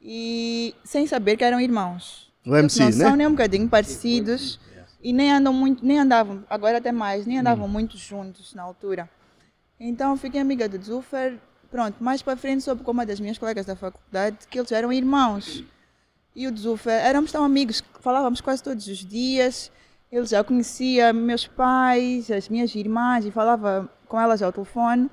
E 0.00 0.72
sem 0.84 1.04
saber 1.08 1.36
que 1.36 1.42
eram 1.42 1.60
irmãos. 1.60 2.32
MC, 2.46 2.84
não 2.84 2.92
são 2.92 3.10
né? 3.10 3.16
nem 3.16 3.26
um 3.26 3.30
bocadinho 3.30 3.68
parecidos 3.68 4.60
e 5.02 5.12
nem 5.12 5.32
andam 5.32 5.52
muito, 5.52 5.84
nem 5.84 5.98
andavam, 5.98 6.44
agora 6.48 6.78
até 6.78 6.90
mais, 6.90 7.26
nem 7.26 7.38
andavam 7.38 7.68
muito 7.68 7.96
juntos 7.96 8.54
na 8.54 8.62
altura. 8.62 9.08
Então 9.78 10.16
fiquei 10.16 10.40
amiga 10.40 10.68
do 10.68 10.82
Zufer. 10.82 11.38
Pronto, 11.70 12.02
mais 12.02 12.22
para 12.22 12.36
frente 12.36 12.62
soube 12.62 12.82
com 12.82 12.90
uma 12.90 13.04
das 13.04 13.18
minhas 13.18 13.36
colegas 13.36 13.66
da 13.66 13.74
faculdade 13.74 14.38
que 14.48 14.58
eles 14.58 14.72
eram 14.72 14.92
irmãos. 14.92 15.64
E 16.34 16.46
o 16.46 16.56
Zufer, 16.56 16.92
éramos 16.92 17.32
tão 17.32 17.44
amigos, 17.44 17.82
falávamos 18.00 18.40
quase 18.40 18.62
todos 18.62 18.86
os 18.86 18.98
dias. 18.98 19.70
Ele 20.10 20.26
já 20.26 20.44
conhecia 20.44 21.12
meus 21.12 21.46
pais, 21.46 22.30
as 22.30 22.48
minhas 22.48 22.74
irmãs 22.74 23.24
e 23.24 23.30
falava 23.30 23.90
com 24.06 24.20
elas 24.20 24.42
ao 24.42 24.52
telefone. 24.52 25.10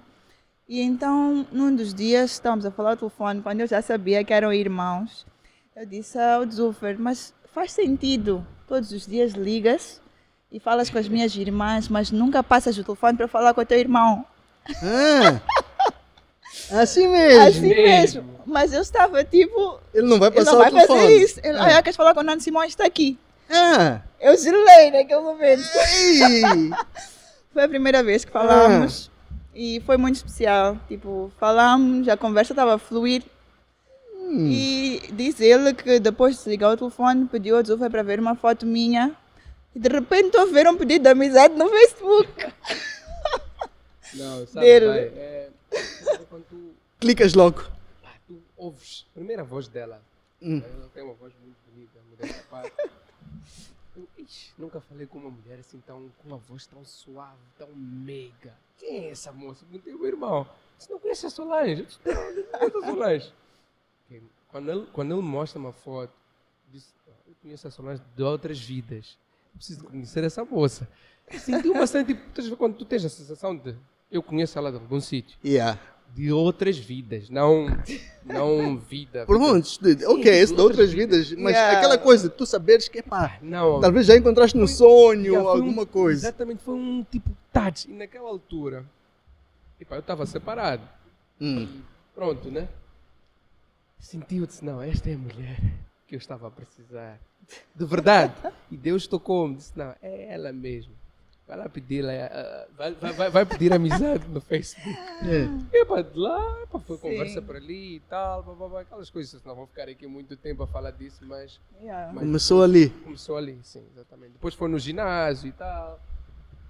E 0.70 0.80
então, 0.80 1.46
num 1.52 1.76
dos 1.76 1.94
dias, 1.94 2.32
estávamos 2.32 2.66
a 2.66 2.72
falar 2.72 2.92
ao 2.92 2.98
telefone, 2.98 3.42
quando 3.42 3.60
eu 3.60 3.68
já 3.68 3.82
sabia 3.82 4.24
que 4.24 4.32
eram 4.32 4.54
irmãos, 4.54 5.26
eu 5.76 5.86
disse 5.86 6.18
ao 6.20 6.50
Zufer, 6.50 6.98
mas 7.00 7.34
faz 7.54 7.72
sentido, 7.72 8.46
todos 8.68 8.92
os 8.92 9.06
dias 9.06 9.32
ligas 9.34 10.02
e 10.52 10.60
falas 10.60 10.90
com 10.90 10.98
as 10.98 11.08
minhas 11.08 11.36
irmãs, 11.36 11.88
mas 11.88 12.12
nunca 12.12 12.44
passas 12.44 12.78
o 12.78 12.84
telefone 12.84 13.18
para 13.18 13.28
falar 13.28 13.54
com 13.54 13.62
o 13.62 13.66
teu 13.66 13.80
irmão. 13.80 14.26
Ah, 14.84 16.82
assim 16.82 17.08
mesmo. 17.08 17.42
Assim 17.42 17.62
mesmo. 17.70 17.84
mesmo. 18.24 18.42
Mas 18.46 18.74
eu 18.74 18.82
estava 18.82 19.24
tipo, 19.24 19.80
Ele 19.94 20.08
não 20.08 20.20
vai 20.20 20.30
ele 20.30 20.36
passar 20.38 20.52
não 20.52 20.60
vai 20.60 20.68
o 20.70 20.72
telefone. 20.74 21.00
fazer 21.02 21.18
isso. 21.18 21.40
Ele, 21.44 21.58
Ah. 21.58 21.78
ah, 21.78 21.84
queres 21.84 21.96
falar 21.96 22.14
com 22.14 22.20
o 22.20 22.24
Nando 22.24 22.44
Simões? 22.44 22.70
Está 22.70 22.86
aqui. 22.86 23.18
Ah, 23.50 24.02
Eu 24.20 24.38
gelei 24.38 24.92
naquele 24.92 25.22
momento. 25.22 25.64
Foi 27.54 27.64
a 27.64 27.68
primeira 27.70 28.02
vez 28.04 28.24
que 28.24 28.32
falamos 28.32 29.12
e 29.54 29.82
foi 29.86 29.98
muito 29.98 30.16
especial. 30.16 30.78
Tipo, 30.88 31.30
falamos, 31.38 32.08
a 32.08 32.16
conversa 32.16 32.54
estava 32.54 32.76
a 32.76 32.78
fluir 32.78 33.24
Hum. 34.32 34.48
e 34.50 35.10
diz 35.12 35.40
ele 35.42 35.74
que 35.74 36.00
depois 36.00 36.34
de 36.36 36.38
desligar 36.44 36.72
o 36.72 36.78
telefone 36.78 37.26
pediu 37.28 37.58
ao 37.58 37.66
Zufa 37.66 37.90
para 37.90 38.02
ver 38.02 38.18
uma 38.20 38.34
foto 38.36 38.66
minha 38.66 39.14
e 39.76 39.80
de 39.80 39.90
repente 39.90 40.28
estou 40.28 40.42
a 40.42 40.46
ver 40.46 40.68
um 40.70 40.78
pedido 40.78 41.04
de 41.04 41.10
amizade 41.10 41.54
no 41.56 41.68
Facebook. 41.70 42.32
Não, 44.14 44.46
sabe, 44.48 44.66
Dele. 44.66 44.86
vai, 44.88 45.00
é, 45.00 45.50
quando 46.30 46.44
tu, 46.50 46.74
Clicas 47.00 47.34
logo. 47.34 47.62
pá, 48.02 48.10
tu 48.28 48.42
ouves 48.58 49.06
a 49.12 49.20
primeira 49.20 49.44
voz 49.44 49.68
dela, 49.68 50.02
Hum. 50.42 50.62
ela 50.66 50.90
tem 50.94 51.04
uma 51.04 51.14
voz 51.14 51.32
muito 51.44 51.56
bonita, 51.72 52.00
mulher 52.10 52.34
da 52.36 52.44
paz. 52.50 52.72
Eu, 53.96 54.08
ixi, 54.18 54.52
nunca 54.58 54.80
falei 54.82 55.06
com 55.06 55.20
uma 55.20 55.30
mulher 55.30 55.60
assim 55.60 55.82
tão, 55.86 56.10
com 56.22 56.28
uma 56.28 56.38
voz 56.38 56.66
tão 56.66 56.84
suave, 56.84 57.38
tão 57.58 57.68
meiga. 57.76 58.54
Quem 58.80 59.06
é 59.06 59.12
essa 59.12 59.32
moça? 59.32 59.64
Perguntei 59.70 59.94
ao 59.94 60.00
meu 60.00 60.08
irmão. 60.08 60.48
Você 60.80 60.92
não 60.92 61.00
conhece 61.00 61.26
a 61.28 61.30
Solange? 61.30 61.82
Eu 61.82 61.86
disse, 61.86 62.00
não, 62.06 62.14
não 62.14 62.44
conheço 62.60 62.78
a 62.78 62.82
Solange. 62.82 63.34
Quando 64.50 64.70
ele, 64.72 64.86
quando 64.92 65.14
ele 65.14 65.22
mostra 65.22 65.60
uma 65.60 65.72
foto, 65.72 66.14
"Ah, 67.08 67.12
eu 67.28 67.36
conheço 67.42 67.68
a 67.68 67.72
Solange 67.72 68.02
de 68.16 68.24
outras 68.24 68.60
vidas. 68.60 69.18
Eu 69.54 69.58
preciso 69.58 69.84
conhecer 69.86 70.24
essa 70.24 70.44
moça. 70.46 70.88
Senti 71.40 71.70
uma 71.70 71.88
tipo, 72.06 72.58
quando 72.58 72.76
tu 72.76 72.86
tens 72.86 73.06
a 73.06 73.10
sensação 73.10 73.56
de 73.56 73.76
eu 74.12 74.22
conheço 74.22 74.58
ela 74.58 74.70
de 74.72 74.78
algum 74.78 75.00
sítio, 75.00 75.38
Yeah. 75.44 75.80
de 76.14 76.32
outras 76.34 76.78
vidas, 76.78 77.30
não, 77.30 77.68
não 78.26 78.78
vida. 78.78 79.26
Por 79.26 79.38
vida- 79.40 79.50
muitos, 79.52 79.78
de- 79.78 80.06
ok, 80.06 80.42
isso 80.44 80.54
de 80.54 80.62
outras 80.62 80.92
vidas, 80.92 81.32
mas 81.34 81.54
Yeah. 81.54 81.78
aquela 81.78 81.98
coisa 81.98 82.28
de 82.28 82.36
tu 82.36 82.46
saberes 82.46 82.90
que, 82.90 83.02
pá, 83.02 83.38
Não, 83.42 83.80
talvez 83.80 84.06
já 84.06 84.18
encontraste 84.18 84.58
no 84.58 84.68
sonho 84.68 85.28
Yeah, 85.34 85.42
foi 85.50 85.62
um- 85.62 85.64
alguma 85.64 85.86
coisa. 85.86 86.28
Exatamente, 86.28 86.62
foi 86.64 86.76
um 86.76 87.04
tipo 87.10 87.30
touch. 87.54 87.90
E 87.90 87.94
naquela 87.94 88.28
altura, 88.28 88.86
epá, 89.80 89.96
eu 89.96 90.02
estava 90.02 90.26
separado. 90.26 90.84
Hum. 91.40 91.82
Pronto, 92.14 92.52
né? 92.52 92.68
Senti, 94.02 94.38
eu 94.38 94.46
disse, 94.48 94.66
não, 94.66 94.82
esta 94.82 95.10
é 95.10 95.14
a 95.14 95.18
mulher 95.18 95.58
que 96.08 96.16
eu 96.16 96.18
estava 96.18 96.48
a 96.48 96.52
precisar. 96.52 97.20
De 97.76 97.86
verdade. 97.86 98.34
E 98.70 98.76
Deus 98.78 99.08
tocou-me, 99.08 99.56
disse, 99.56 99.78
não, 99.78 99.96
é 100.02 100.34
ela 100.34 100.52
mesmo. 100.52 100.94
Vai 101.48 101.58
lá 101.58 101.68
pedir, 101.68 102.02
lá, 102.02 102.14
ah, 102.14 102.68
vai, 102.78 102.94
vai, 102.94 103.14
vai- 103.14 103.30
vai 103.30 103.46
pedir 103.46 103.74
amizade 103.74 104.26
no 104.30 104.40
Facebook. 104.40 104.90
É. 105.24 105.76
E 105.78 105.86
pá, 105.86 106.02
de 106.02 106.18
lá, 106.18 106.66
pá, 106.72 106.80
foi 106.80 106.96
Sim. 106.98 107.02
conversa 107.02 107.42
por 107.42 107.56
ali 107.58 107.96
e 107.98 108.00
tal, 108.02 108.42
blá, 108.44 108.54
blá, 108.56 108.68
blá, 108.70 108.82
aquelas 108.82 109.10
coisas. 109.10 109.44
Não 109.44 109.54
vou 109.56 109.68
ficar 109.68 109.90
aqui 109.90 110.08
muito 110.08 110.38
tempo 110.38 110.64
a 110.64 110.68
falar 110.68 110.92
disso, 110.92 111.20
mas 111.26 111.60
Yeah. 111.82 112.14
Mas- 112.14 112.24
Começou 112.24 112.64
ali. 112.64 112.90
começou 112.90 113.36
ali, 113.38 113.60
sim, 113.64 113.84
exatamente. 113.94 114.34
Depois 114.34 114.54
foi 114.54 114.70
no 114.70 114.80
ginásio 114.80 115.50
e 115.50 115.52
tal. 115.52 116.00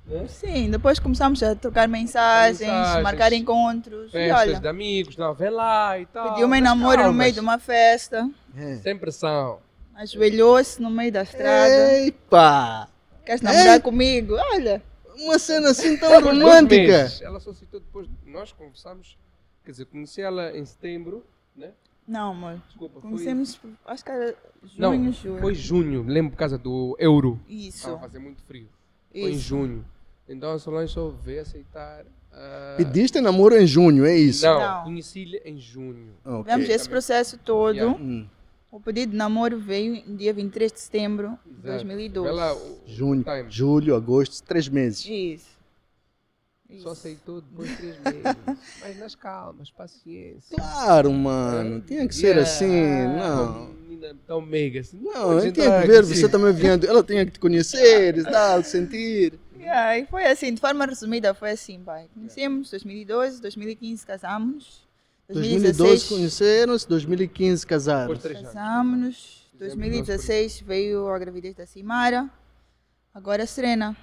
Né? 0.05 0.27
Sim, 0.27 0.69
depois 0.71 0.99
começamos 0.99 1.41
a 1.43 1.55
trocar 1.55 1.87
mensagens, 1.87 2.59
Mensagens, 2.59 3.03
marcar 3.03 3.31
encontros. 3.33 4.09
E 4.09 4.11
Festas 4.11 4.39
olha, 4.39 4.59
de 4.59 4.67
amigos, 4.67 5.15
não, 5.15 5.33
vem 5.33 5.49
lá 5.49 5.97
e 5.99 6.05
tal. 6.07 6.29
pediu-me 6.33 6.57
em 6.57 6.61
namoro 6.61 7.03
no 7.03 7.13
meio 7.13 7.31
de 7.31 7.39
uma 7.39 7.59
festa, 7.59 8.29
É. 8.57 8.75
Sem 8.77 8.97
pressão. 8.97 9.59
ajoelhou-se 9.95 10.81
no 10.81 10.89
meio 10.89 11.11
da 11.11 11.21
estrada. 11.23 11.99
Epa! 12.05 12.89
Queres 13.25 13.41
namorar 13.41 13.77
É? 13.77 13.79
comigo? 13.79 14.35
Olha, 14.53 14.81
Uma 15.15 15.37
cena 15.37 15.69
assim 15.69 15.95
tão 15.97 16.19
romântica. 16.19 17.07
Ela 17.21 17.39
só 17.39 17.53
citou 17.53 17.79
depois. 17.79 18.07
Nós 18.25 18.51
conversamos, 18.51 19.17
quer 19.63 19.71
dizer, 19.71 19.85
conheci 19.85 20.19
ela 20.21 20.57
em 20.57 20.65
setembro, 20.65 21.23
né? 21.55 21.71
não, 22.07 22.31
amor. 22.31 22.59
Desculpa, 22.67 22.99
foi. 22.99 23.11
Conhecemos, 23.11 23.59
acho 23.85 24.03
que 24.03 24.11
era 24.11 24.35
Não, 24.77 24.93
junho, 24.95 25.13
julho. 25.13 25.39
foi 25.41 25.53
junho, 25.53 26.03
lembro 26.07 26.31
por 26.31 26.37
causa 26.39 26.57
do 26.57 26.95
euro. 26.99 27.39
Isso, 27.47 27.77
Estava 27.77 27.97
a 27.97 27.99
fazer 27.99 28.17
muito 28.19 28.41
frio. 28.43 28.67
Foi 29.11 29.21
em 29.21 29.29
isso. 29.31 29.39
junho. 29.41 29.85
Então 30.27 30.51
a 30.53 30.59
Solange 30.59 30.93
só 30.93 31.09
veio 31.09 31.41
aceitar. 31.41 32.05
ah, 32.31 32.75
Pediste 32.77 33.19
namoro 33.19 33.55
em 33.57 33.67
junho, 33.67 34.05
é 34.05 34.15
isso? 34.15 34.45
Não, 34.45 34.59
Não. 34.59 34.83
conheci-lhe 34.85 35.41
em 35.45 35.57
junho. 35.59 36.13
Ok. 36.23 36.43
Tivemos 36.53 36.69
esse 36.69 36.87
processo 36.89 37.37
todo. 37.37 37.75
Yeah. 37.75 37.97
Hum. 37.99 38.25
O 38.71 38.79
pedido 38.79 39.11
de 39.11 39.17
namoro 39.17 39.59
veio 39.59 40.01
no 40.07 40.15
dia 40.15 40.33
23 40.33 40.71
de 40.71 40.79
setembro 40.79 41.37
de 41.45 41.51
Exato. 41.67 41.83
2012. 41.83 42.29
Vê 42.29 42.33
lá, 42.33 42.53
o- 42.55 42.79
Junho, 42.87 43.21
time. 43.23 43.45
julho, 43.51 43.95
agosto, 43.95 44.41
três 44.45 44.69
meses. 44.69 45.05
Isso. 45.05 45.51
Só 46.69 46.75
Isso. 46.77 46.89
aceitou 46.89 47.41
depois 47.41 47.69
de 47.69 47.75
três 47.75 47.95
meses. 47.99 48.37
Mas 48.81 48.97
nas 48.97 49.13
calmas, 49.15 49.69
paciência. 49.69 50.55
Claro, 50.55 51.11
mano. 51.11 51.81
Tinha 51.81 52.07
que 52.07 52.15
ser 52.15 52.37
Yeah. 52.37 52.43
assim, 52.43 53.07
não. 53.17 53.80
Menina 54.01 54.19
tão 54.25 54.41
meiga 54.41 54.79
assim. 54.79 54.99
Não, 54.99 55.39
tinha 55.39 55.49
entrar 55.49 55.81
que 55.81 55.87
ver, 55.87 56.03
você 56.03 56.27
também 56.27 56.53
vendo. 56.53 56.87
Ela 56.87 57.03
tinha 57.03 57.25
que 57.25 57.33
te 57.33 57.39
conhecer 57.39 58.17
e 58.17 58.23
tal, 58.23 58.63
sentir. 58.63 59.39
Yeah, 59.57 59.99
e 59.99 60.05
foi 60.07 60.25
assim, 60.25 60.53
de 60.53 60.59
forma 60.59 60.85
resumida, 60.85 61.33
foi 61.33 61.51
assim, 61.51 61.79
pai. 61.83 62.07
Conhecemos 62.13 62.71
2012, 62.71 63.41
2015 63.41 64.05
casamos. 64.05 64.89
2012 65.29 65.71
2016 65.71 66.09
conheceram-se, 66.09 66.89
2015 66.89 67.67
casaram. 67.67 68.15
Fizemos 68.15 69.49
2016 69.53 70.61
veio 70.61 71.07
a 71.07 71.19
gravidez 71.19 71.55
da 71.55 71.65
Simara. 71.65 72.29
Agora 73.13 73.43
a 73.43 73.47
Serena. 73.47 73.95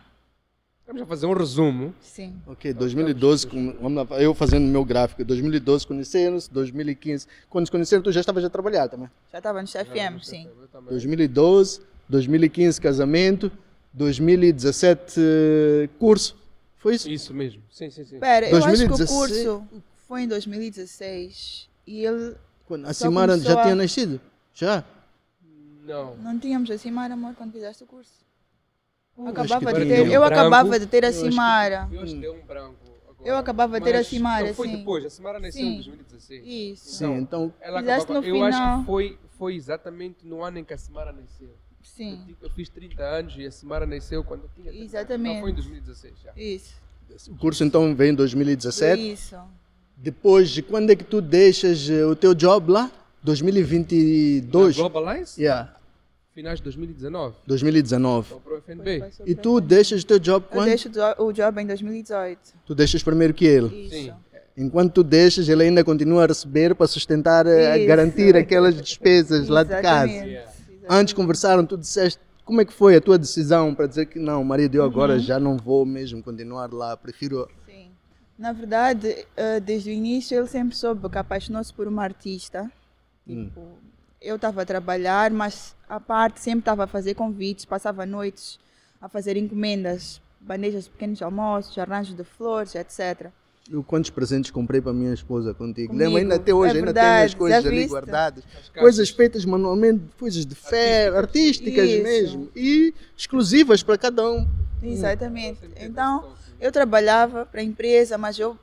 Vamos 0.89 1.03
a 1.03 1.07
fazer 1.07 1.27
um 1.27 1.35
resumo. 1.35 1.95
Sim. 2.01 2.35
Ok, 2.47 2.73
2012, 2.73 3.47
com- 3.47 3.75
vamos 3.79 4.09
lá, 4.09 4.19
eu 4.23 4.33
fazendo 4.35 4.65
o 4.65 4.69
meu 4.69 4.83
gráfico. 4.87 5.23
2012 5.23 5.87
conheceram-se, 5.87 6.51
2015. 6.51 7.27
Quando 7.51 7.67
se 7.67 7.71
conheceram, 7.71 8.03
tu 8.03 8.11
já 8.11 8.21
estavas 8.21 8.43
a 8.43 8.49
trabalhar 8.49 8.89
também. 8.89 9.11
Já 9.31 9.37
estava 9.37 9.61
no 9.61 9.69
Já, 9.69 9.85
FM, 9.85 9.95
já 9.95 10.19
sim. 10.25 10.49
foi, 10.55 10.63
eu 10.65 10.69
também. 10.69 10.89
2012, 10.89 11.83
2015 12.09 12.81
casamento, 12.81 13.53
2017 13.93 15.21
eh, 15.21 15.89
curso. 15.99 16.35
Foi 16.79 16.95
isso? 16.95 17.11
Isso 17.11 17.35
mesmo. 17.35 17.63
Sim, 17.71 17.91
sim, 17.91 18.07
sim. 18.07 18.19
Pera, 18.19 18.49
eu 18.49 18.57
acho 18.57 18.67
que 18.69 18.73
o 18.85 18.89
2016. 18.89 19.11
curso 19.11 19.65
foi 20.07 20.23
em 20.23 20.29
2016 20.29 21.69
e 21.87 22.03
ele 22.07 22.35
Quando 22.67 22.87
a 22.87 22.95
Simara 22.95 23.39
já 23.39 23.61
a- 23.61 23.63
tinha 23.65 23.75
nascido? 23.75 24.19
Já? 24.55 24.83
Não. 25.85 26.17
não 26.17 26.39
tínhamos 26.39 26.71
a 26.71 26.79
Simara, 26.79 27.13
amor, 27.13 27.35
quando 27.35 27.53
fizeste 27.53 27.83
o 27.85 27.87
curso. 27.87 28.11
Eu 29.19 29.25
acho 29.27 29.55
acabava 29.55 29.73
de 29.81 29.87
ter, 29.87 29.99
eu 29.99 30.21
Branco. 30.21 30.25
acabava 30.27 30.79
de 30.79 30.87
ter 30.87 31.05
a 31.05 31.09
Eu 31.09 31.11
acho 31.11 31.21
Simara. 31.21 31.89
Eu 31.93 32.03
acho 32.03 32.15
que 32.15 32.21
deu 32.21 32.35
um 32.35 32.47
branco. 32.47 32.77
Agora. 33.09 33.29
Eu 33.29 33.37
acabava 33.37 33.79
de 33.81 33.85
ter 33.85 33.95
a 33.95 33.99
Mas- 33.99 34.07
Simara, 34.07 34.55
foi 34.55 34.69
sim. 34.69 34.77
depois. 34.77 35.05
A 35.05 35.11
Simara 35.11 35.39
nasceu 35.41 35.61
Sim. 35.63 35.73
em 35.73 35.75
2016. 35.77 36.43
Isso. 36.47 36.91
Sim, 36.97 37.15
então. 37.17 37.53
Ela 37.61 37.81
acabava, 37.81 38.21
no 38.21 38.27
eu 38.27 38.45
acho 38.45 38.57
final. 38.59 38.79
que 38.81 38.87
foi, 38.87 39.19
foi 39.37 39.55
exatamente 39.57 40.19
no 40.25 40.43
ano 40.45 40.59
em 40.59 40.65
que 40.65 40.73
a 40.73 40.79
Simara 40.79 41.13
nasceu. 41.13 41.51
Sim. 41.83 42.21
Eu, 42.29 42.49
eu 42.49 42.51
fiz 42.55 42.69
30 42.69 43.03
anos 43.03 43.35
e 43.37 43.45
a 43.47 43.51
Simara 43.51 43.87
nasceu 43.87 44.23
quando 44.23 44.43
eu 44.45 44.51
tinha 44.55 44.71
30 44.71 44.85
Exatamente. 44.85 45.35
Não, 45.35 45.41
foi 45.43 45.51
em 45.51 45.55
2016 45.55 46.15
já. 46.23 46.33
Isso. 46.37 46.75
O 47.31 47.37
curso 47.39 47.65
então 47.65 47.95
vem 47.97 48.11
em 48.11 48.15
2017. 48.15 49.13
Isso. 49.13 49.37
Depois, 49.97 50.51
de 50.51 50.63
quando 50.63 50.91
é 50.91 50.97
que 50.97 51.03
tu 51.03 51.21
deixas 51.21 51.91
eh, 51.91 52.05
o 52.05 52.15
teu 52.15 52.35
job 52.35 52.71
lá? 52.71 52.91
2022? 53.23 54.77
Na 54.77 54.89
Globalize, 54.89 55.41
Yeah, 55.43 55.75
finais 56.39 56.59
de 56.61 56.63
2019. 56.65 57.35
2019. 57.47 58.27
Então, 58.29 58.41
para 58.41 58.55
o 58.55 58.59
FNB. 58.59 59.05
E 59.27 59.35
tu 59.35 59.61
deixas 59.61 60.03
o 60.03 60.07
teu 60.07 60.19
job 60.21 60.47
Eu 60.49 60.53
quando? 60.57 60.69
deixo 60.69 60.89
o 60.89 60.93
jo- 60.93 61.25
o 61.25 61.33
job 61.33 61.61
em 61.63 61.67
2018. 61.67 62.39
Tu 62.65 62.75
deixas 62.77 63.03
primeiro 63.03 63.35
que 63.35 63.45
ele. 63.45 63.67
Isso. 63.87 63.91
Sim. 63.91 64.13
Enquanto 64.57 64.93
tu 64.93 65.03
deixas, 65.03 65.49
ele 65.49 65.65
ainda 65.65 65.83
continua 65.83 66.23
a 66.25 66.27
receber 66.29 66.75
para 66.77 66.87
sustentar, 66.87 67.45
eh, 67.47 67.73
a 67.73 67.87
garantir 67.87 68.37
aquelas 68.37 68.81
despesas 68.81 69.49
lá 69.49 69.63
de 69.65 69.81
casa. 69.83 70.13
Yeah. 70.13 70.51
Antes 70.89 71.13
conversaram, 71.13 71.67
tu 71.67 71.77
disseste 71.77 72.21
como 72.45 72.61
é 72.61 72.65
que 72.65 72.73
foi 72.73 72.95
a 72.97 73.01
tua 73.01 73.19
decisão 73.19 73.75
para 73.75 73.87
dizer 73.87 74.07
que 74.07 74.19
não, 74.21 74.43
marido, 74.45 74.77
eu 74.77 74.83
Uhum. 74.83 74.89
agora 74.91 75.19
já 75.19 75.39
não 75.41 75.57
vou 75.57 75.85
mesmo 75.85 76.23
continuar 76.23 76.73
lá, 76.73 76.97
prefiro. 76.97 77.49
Sim. 77.67 77.91
Na 78.39 78.53
verdade, 78.53 79.27
eh, 79.37 79.59
desde 79.61 79.91
o 79.91 79.93
início 79.93 80.39
ele 80.39 80.47
sempre 80.49 80.77
soube 80.77 81.09
que 81.09 81.19
apaixonou-se 81.19 81.73
por 81.75 81.87
uma 81.89 82.03
artista. 82.05 82.71
Tipo, 83.27 83.61
eu 84.21 84.37
estava 84.37 84.63
a 84.63 84.67
trabalhar, 84.67 85.31
mas 85.31 85.75
à 85.89 86.01
parte 86.01 86.41
sempre 86.41 86.61
estava 86.61 86.85
a 86.85 86.87
fazer 86.87 87.15
convites, 87.15 87.65
passava 87.65 88.05
noites 88.05 88.59
a 89.01 89.09
fazer 89.09 89.37
encomendas, 89.37 90.21
bandejas 90.41 90.85
de 90.85 90.91
pequenos 90.91 91.23
almoços, 91.23 91.77
arranjos 91.79 92.17
de 92.17 92.25
flores, 92.25 92.75
etc. 92.75 93.31
Eu 93.71 93.83
quantos 93.83 94.09
presentes 94.11 94.51
comprei 94.51 94.81
para 94.81 94.93
minha 94.95 95.13
esposa 95.13 95.53
contigo? 95.53 95.89
Comigo. 95.89 96.05
Lembro 96.05 96.19
ainda 96.19 96.37
até 96.37 96.55
hoje, 96.55 96.75
É 96.75 96.79
ainda 96.79 96.95
tenho 96.95 97.07
as 97.07 97.13
verdade, 97.35 97.37
coisas 97.37 97.67
ali 97.67 97.87
guardadas. 97.87 98.45
Coisas 98.77 99.11
feitas 99.11 99.45
manualmente, 99.45 100.03
coisas 100.19 100.47
de 100.47 100.55
fé, 100.55 101.09
artísticas 101.09 101.89
Isso. 101.89 102.03
mesmo. 102.03 102.49
E 102.57 102.95
exclusivas 103.17 103.83
para 103.83 103.99
cada 103.99 104.29
um. 104.29 104.49
Exatamente. 104.83 105.61
Teve 105.61 105.85
Então, 105.85 106.33
eu 106.59 106.73
trabalhava 106.73 107.45
para 107.45 107.61
a 107.61 107.65
empresa, 107.65 108.17
mas 108.17 108.39
eu 108.39 108.57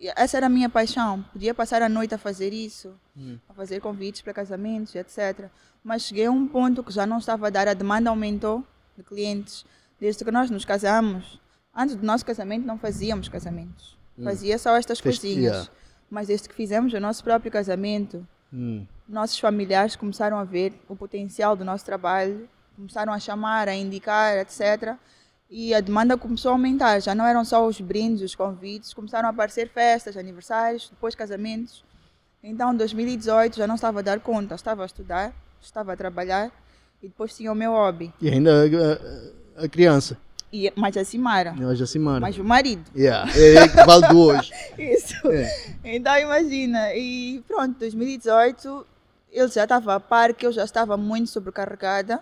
essa 0.00 0.36
era 0.36 0.46
a 0.46 0.48
minha 0.48 0.68
paixão. 0.68 1.22
Podia 1.32 1.52
passar 1.54 1.82
a 1.82 1.88
noite 1.88 2.14
a 2.14 2.18
fazer 2.18 2.52
isso, 2.52 2.94
a 3.48 3.54
fazer 3.54 3.80
convites 3.80 4.20
para 4.22 4.32
casamentos, 4.32 4.94
etc. 4.94 5.48
Mas 5.82 6.02
cheguei 6.02 6.26
a 6.26 6.30
um 6.30 6.46
ponto 6.46 6.82
que 6.84 6.92
já 6.92 7.06
não 7.06 7.18
estava 7.18 7.46
a 7.46 7.50
dar, 7.50 7.66
a 7.68 7.74
demanda 7.74 8.10
aumentou 8.10 8.64
de 8.96 9.02
clientes. 9.02 9.64
Desde 10.00 10.24
que 10.24 10.30
nós 10.30 10.50
nos 10.50 10.64
casamos, 10.64 11.40
antes 11.74 11.96
do 11.96 12.06
nosso 12.06 12.24
casamento 12.24 12.64
não 12.66 12.78
fazíamos 12.78 13.28
casamentos. 13.28 13.96
Fazia 14.22 14.58
só 14.58 14.76
estas 14.76 15.00
Fez- 15.00 15.18
coisinhas. 15.18 15.52
yeah. 15.56 15.70
Mas 16.10 16.26
desde 16.28 16.48
que 16.48 16.54
fizemos 16.54 16.92
o 16.92 17.00
nosso 17.00 17.22
próprio 17.22 17.50
casamento, 17.52 18.26
Hum. 18.52 18.86
nossos 19.08 19.38
familiares 19.38 19.94
começaram 19.94 20.38
a 20.38 20.44
ver 20.44 20.72
o 20.88 20.96
potencial 20.96 21.54
do 21.54 21.64
nosso 21.64 21.84
trabalho, 21.84 22.48
começaram 22.76 23.12
a 23.12 23.18
chamar, 23.18 23.68
a 23.68 23.74
indicar, 23.74 24.38
etc. 24.38 24.96
E 25.50 25.72
a 25.74 25.80
demanda 25.80 26.16
começou 26.16 26.50
a 26.50 26.54
aumentar. 26.54 27.00
Já 27.00 27.14
não 27.14 27.24
eram 27.26 27.44
só 27.44 27.66
os 27.66 27.80
brindes, 27.80 28.22
os 28.22 28.34
convites, 28.34 28.92
começaram 28.92 29.28
a 29.28 29.30
aparecer 29.30 29.68
festas, 29.70 30.16
aniversários, 30.16 30.88
depois 30.90 31.14
casamentos. 31.14 31.82
Então, 32.42 32.72
em 32.72 32.76
2018 32.76 33.56
já 33.56 33.66
não 33.66 33.74
estava 33.74 34.00
a 34.00 34.02
dar 34.02 34.20
conta, 34.20 34.54
estava 34.54 34.82
a 34.82 34.86
estudar, 34.86 35.32
estava 35.60 35.92
a 35.92 35.96
trabalhar 35.96 36.50
e 37.02 37.08
depois 37.08 37.34
tinha 37.36 37.50
o 37.50 37.54
meu 37.54 37.72
hobby. 37.72 38.12
E 38.20 38.28
ainda 38.28 38.52
a, 38.62 39.62
a- 39.62 39.64
a 39.64 39.68
criança, 39.68 40.16
E, 40.52 40.72
mas 40.76 40.96
a 40.96 41.04
Simara, 41.04 41.52
hoje 41.60 41.82
a 41.82 41.86
Simara. 41.86 42.20
mas 42.20 42.38
o 42.38 42.44
marido. 42.44 42.84
Yeah. 42.94 43.30
É, 43.36 43.54
é 43.56 43.68
que 43.68 43.76
vale 43.84 44.06
do 44.08 44.18
hoje. 44.20 44.52
Isso. 44.78 45.14
É. 45.32 45.74
Então 45.82 46.16
imagina, 46.18 46.94
e 46.94 47.42
pronto, 47.48 47.76
2018 47.78 48.86
ele 49.32 49.48
já 49.48 49.64
estava 49.64 49.94
a 49.96 50.00
par 50.00 50.32
que 50.34 50.46
eu 50.46 50.52
já 50.52 50.64
estava 50.64 50.96
muito 50.96 51.28
sobrecarregada. 51.30 52.20